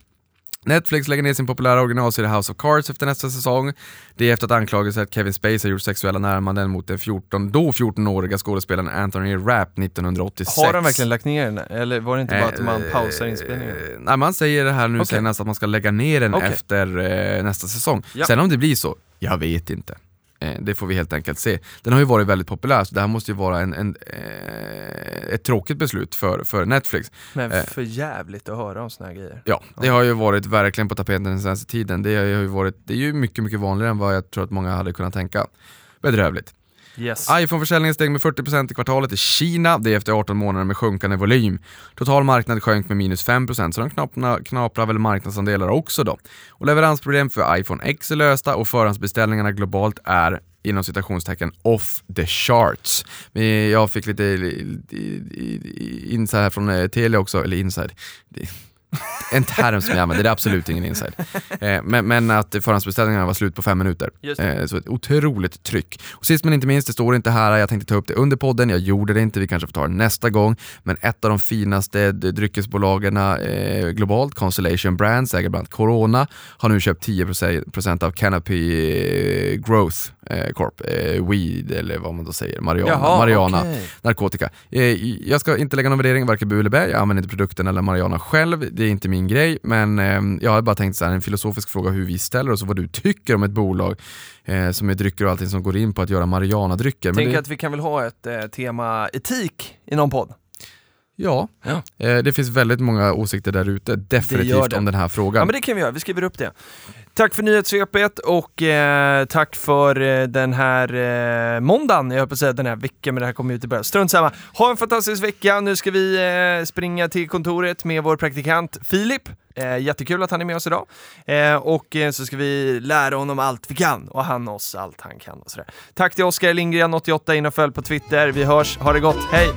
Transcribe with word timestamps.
Netflix 0.66 1.08
lägger 1.08 1.24
ner 1.24 1.34
sin 1.34 1.48
populära 1.48 1.82
originalserie 1.82 2.30
House 2.30 2.52
of 2.52 2.58
Cards 2.58 2.90
efter 2.90 3.06
nästa 3.06 3.30
säsong. 3.30 3.74
Det 4.16 4.30
är 4.30 4.34
efter 4.34 4.46
att 4.46 4.52
anklagelser 4.52 5.02
att 5.02 5.14
Kevin 5.14 5.34
Spacey 5.34 5.60
har 5.64 5.70
gjort 5.70 5.82
sexuella 5.82 6.20
närmanden 6.20 6.70
mot 6.70 6.88
den 6.88 7.00
14, 7.00 7.52
då 7.52 7.72
14-åriga 7.72 8.38
skådespelaren 8.38 8.90
Anthony 8.90 9.36
Rapp 9.36 9.80
1986. 9.80 10.58
Har 10.58 10.74
de 10.74 10.84
verkligen 10.84 11.10
lagt 11.10 11.26
ner 11.26 11.46
den? 11.46 11.58
Eller 11.58 12.00
var 12.00 12.16
det 12.16 12.22
inte 12.22 12.36
bara 12.42 12.46
att 12.54 12.64
man 12.66 12.84
Eh, 12.84 12.92
pausar 12.92 13.26
inspelningen? 13.28 13.70
eh, 13.76 14.00
Nej, 14.00 14.18
man 14.18 14.34
säger 14.34 14.66
det 14.66 14.72
här 14.72 14.88
nu 14.88 14.98
Okej. 15.00 15.06
senast 15.18 15.40
att 15.40 15.46
man 15.46 15.56
ska 15.56 15.66
lägga 15.66 15.92
ner 15.92 16.20
den 16.20 16.34
Okej. 16.34 16.50
efter 16.54 16.98
eh, 17.38 17.44
nästa 17.44 17.68
säsong. 17.68 18.04
Ja. 18.14 18.26
Sen 18.26 18.40
om 18.40 18.50
det 18.50 18.58
blir 18.58 18.76
så, 18.76 18.96
jag 19.20 19.38
vet 19.38 19.70
inte. 19.70 19.98
Eh, 20.40 20.56
det 20.60 20.76
får 20.76 20.88
vi 20.88 20.96
helt 20.96 21.14
enkelt 21.14 21.40
se. 21.40 21.60
Den 21.82 21.94
har 21.94 22.00
ju 22.00 22.06
varit 22.06 22.28
väldigt 22.28 22.48
populär, 22.48 22.84
så 22.84 22.96
det 22.96 23.02
här 23.02 23.08
måste 23.08 23.32
ju 23.32 23.38
vara 23.38 23.60
en, 23.60 23.74
en, 23.74 23.96
eh, 24.08 25.34
ett 25.34 25.44
tråkigt 25.44 25.78
beslut 25.78 26.16
för, 26.16 26.44
för 26.44 26.66
Netflix. 26.66 27.12
Men 27.34 27.52
eh. 27.52 27.64
för 27.64 27.82
jävligt 27.82 28.50
att 28.50 28.58
höra 28.58 28.84
om 28.84 28.90
såna 28.90 29.10
här 29.10 29.16
grejer. 29.16 29.42
Ja, 29.46 29.64
det 29.82 29.88
har 29.88 30.04
ju 30.04 30.14
varit 30.14 30.46
verkligen 30.46 30.88
på 30.88 30.96
tapeten 30.96 31.24
den 31.24 31.40
senaste 31.40 31.72
tiden. 31.72 32.04
Det, 32.04 32.16
har 32.16 32.24
ju 32.24 32.46
varit, 32.46 32.76
det 32.84 32.94
är 32.94 32.98
ju 32.98 33.14
mycket, 33.14 33.44
mycket 33.44 33.60
vanligare 33.60 33.92
än 33.92 33.98
vad 33.98 34.16
jag 34.16 34.32
tror 34.32 34.44
att 34.44 34.52
många 34.52 34.72
hade 34.72 34.94
kunnat 34.94 35.14
tänka. 35.14 35.48
Bedrövligt. 36.02 36.54
Yes. 36.98 37.28
iPhone-försäljningen 37.32 37.94
steg 37.94 38.12
med 38.12 38.22
40% 38.22 38.72
i 38.72 38.74
kvartalet 38.74 39.14
i 39.14 39.18
Kina, 39.18 39.78
det 39.78 39.94
är 39.94 39.98
efter 39.98 40.12
18 40.12 40.38
månader 40.38 40.66
med 40.66 40.78
sjunkande 40.78 41.16
volym. 41.16 41.60
Total 41.96 42.24
marknad 42.24 42.64
sjönk 42.64 42.88
med 42.88 42.98
minus 42.98 43.28
5% 43.28 43.72
så 43.72 43.82
de 43.82 43.90
knapna, 43.90 44.40
knaprar 44.46 44.86
väl 44.86 45.00
marknadsandelar 45.00 45.68
också 45.68 46.04
då. 46.04 46.18
Och 46.50 46.66
leveransproblem 46.66 47.30
för 47.30 47.58
iPhone 47.60 47.84
X 47.84 48.12
är 48.12 48.16
lösta 48.16 48.56
och 48.56 48.68
förhandsbeställningarna 48.68 49.52
globalt 49.52 50.00
är 50.04 50.40
inom 50.64 50.84
citationstecken 50.84 51.52
off 51.62 52.04
the 52.16 52.26
charts. 52.26 53.06
Jag 53.72 53.92
fick 53.92 54.06
lite 54.06 54.24
inside 56.06 56.42
här 56.42 56.50
från 56.50 56.70
eh, 56.70 56.88
Telia 56.88 57.20
också, 57.20 57.44
eller 57.44 57.58
inside. 57.58 57.92
En 59.32 59.44
term 59.44 59.82
som 59.82 59.96
jag 59.96 60.02
använder, 60.02 60.24
det 60.24 60.30
är 60.30 60.32
absolut 60.32 60.70
ingen 60.70 60.86
inside. 60.86 61.14
Eh, 61.60 61.84
men, 61.84 62.08
men 62.08 62.32
att 62.32 62.56
förhandsbeställningarna 62.62 63.26
var 63.26 63.34
slut 63.34 63.56
på 63.56 63.62
fem 63.62 63.78
minuter. 63.78 64.10
Eh, 64.40 64.66
så 64.66 64.78
ett 64.78 64.88
otroligt 64.88 65.64
tryck. 65.64 66.02
Och 66.12 66.26
sist 66.26 66.44
men 66.44 66.54
inte 66.54 66.68
minst, 66.68 66.88
det 66.88 66.94
står 66.94 67.16
inte 67.16 67.32
här, 67.32 67.58
jag 67.58 67.70
tänkte 67.70 67.88
ta 67.88 67.96
upp 67.96 68.08
det 68.08 68.14
under 68.14 68.38
podden, 68.38 68.70
jag 68.70 68.80
gjorde 68.80 69.14
det 69.14 69.22
inte, 69.22 69.40
vi 69.40 69.48
kanske 69.48 69.68
får 69.68 69.74
ta 69.74 69.88
det 69.88 69.94
nästa 69.94 70.30
gång. 70.30 70.56
Men 70.84 70.98
ett 71.02 71.26
av 71.26 71.30
de 71.30 71.40
finaste 71.40 72.12
dryckesbolagen 72.12 73.18
eh, 73.18 73.90
globalt, 73.90 74.36
Constellation 74.36 74.98
Brands, 74.98 75.34
äger 75.34 75.50
bland 75.50 75.62
annat 75.62 75.72
Corona, 75.72 76.28
har 76.34 76.70
nu 76.70 76.80
köpt 76.80 77.08
10% 77.08 78.04
av 78.04 78.12
Canopy 78.12 79.58
Growth 79.58 79.98
eh, 80.30 80.54
Corp, 80.54 80.82
eh, 80.86 81.28
Weed 81.30 81.72
eller 81.72 81.98
vad 81.98 82.14
man 82.14 82.26
då 82.26 82.34
säger, 82.34 82.62
Mariana. 82.62 82.92
Jaha, 82.92 83.18
Mariana 83.18 83.60
okej. 83.60 83.90
narkotika. 84.02 84.50
Eh, 84.70 84.84
jag 85.30 85.42
ska 85.42 85.58
inte 85.58 85.76
lägga 85.76 85.90
någon 85.90 85.98
värdering, 85.98 86.26
varken 86.26 86.50
bu 86.50 86.60
eller 86.60 86.70
bä. 86.70 86.88
Jag 86.88 87.02
använder 87.02 87.24
inte 87.24 87.36
produkten 87.36 87.68
eller 87.68 87.82
Mariana 87.82 88.20
själv. 88.20 88.68
Det 88.72 88.84
är 88.84 88.88
inte 88.88 89.10
min 89.10 89.28
grej, 89.28 89.60
men 89.64 90.00
eh, 90.00 90.22
jag 90.42 90.52
har 90.52 90.62
bara 90.62 90.76
tänkt 90.76 90.96
så 90.96 91.06
här, 91.06 91.12
en 91.12 91.22
filosofisk 91.22 91.70
fråga 91.70 91.90
hur 91.92 92.06
vi 92.06 92.18
ställer 92.18 92.52
oss 92.52 92.62
och 92.62 92.68
vad 92.68 92.78
du 92.78 92.88
tycker 92.88 93.36
om 93.36 93.44
ett 93.44 93.52
bolag 93.52 94.00
eh, 94.46 94.72
som 94.72 94.90
är 94.90 94.94
drycker 94.94 95.26
och 95.26 95.32
allting 95.32 95.48
som 95.48 95.64
går 95.64 95.78
in 95.78 95.94
på 95.94 96.02
att 96.02 96.10
göra 96.10 96.26
Mariana-drycker. 96.26 97.10
Men 97.10 97.16
Tänk 97.16 97.32
det, 97.32 97.40
att 97.40 97.48
vi 97.48 97.58
kan 97.58 97.72
väl 97.72 97.80
ha 97.80 98.06
ett 98.06 98.28
eh, 98.28 98.42
tema 98.42 99.10
etik 99.14 99.76
i 99.92 99.96
någon 99.96 100.10
podd? 100.10 100.34
Ja, 101.22 101.48
Ja. 101.64 101.82
eh, 102.08 102.18
det 102.18 102.34
finns 102.34 102.50
väldigt 102.50 102.80
många 102.80 103.14
åsikter 103.14 103.52
där 103.52 103.70
ute, 103.70 103.96
Det 103.96 104.10
definitivt 104.10 104.70
det. 104.70 104.78
om 104.78 104.86
den 104.86 104.96
här 104.96 105.08
frågan. 105.08 105.42
Ja 105.42 105.46
men 105.46 105.54
det 105.54 105.62
kan 105.62 105.76
vi 105.76 105.82
göra, 105.82 105.92
vi 105.92 106.00
skriver 106.00 106.24
upp 106.24 106.38
det. 106.38 106.52
Tack 107.14 107.34
för 107.34 107.44
nyhetssvepet 107.44 108.20
och 108.20 108.62
eh, 108.62 109.26
tack 109.26 109.56
för 109.56 110.02
eh, 110.02 110.28
den 110.28 110.54
här 110.54 110.94
eh, 111.56 111.60
måndagen, 111.60 112.12
jag 112.12 112.18
höll 112.20 112.28
på 112.28 112.34
att 112.34 112.40
säga 112.40 112.54
den 112.54 112.66
här 112.66 112.76
veckan, 112.76 113.14
men 113.14 113.22
det 113.22 113.26
här 113.26 113.34
kommer 113.34 113.54
ut 113.54 113.64
i 113.64 113.68
början. 113.68 113.84
Strunt 113.84 114.12
samma. 114.12 114.32
Ha 114.54 114.72
en 114.72 114.78
fantastisk 114.78 115.24
vecka, 115.24 115.60
nu 115.60 115.76
ska 115.76 115.92
vi 115.92 116.16
eh, 116.60 116.66
springa 116.66 117.08
till 117.10 117.30
kontoret 117.30 117.84
med 117.84 118.04
vår 118.04 118.18
praktikant 118.18 118.78
Filip. 118.84 119.22
Eh, 119.56 119.78
jättekul 119.78 120.24
att 120.24 120.32
han 120.32 120.42
är 120.42 120.46
med 120.46 120.56
oss 120.56 120.68
idag. 120.68 120.86
Eh, 121.26 121.56
och 121.56 121.96
eh, 121.96 122.12
så 122.12 122.26
ska 122.26 122.38
vi 122.38 122.80
lära 122.80 123.16
honom 123.16 123.40
allt 123.40 123.72
vi 123.72 123.76
kan 123.76 124.08
och 124.08 124.24
han 124.26 124.48
oss 124.48 124.76
allt 124.76 125.02
han 125.02 125.20
kan 125.20 125.40
och 125.40 125.52
sådär. 125.52 125.68
Tack 125.94 126.16
till 126.16 126.24
Oskar 126.24 126.54
Lindgren, 126.54 126.94
88 126.94 127.36
in 127.36 127.46
och 127.46 127.54
följ 127.54 127.74
på 127.74 127.82
Twitter. 127.82 128.28
Vi 128.32 128.44
hörs, 128.44 128.78
ha 128.78 128.94
det 128.94 129.00
gott, 129.00 129.24
hej! 129.32 129.50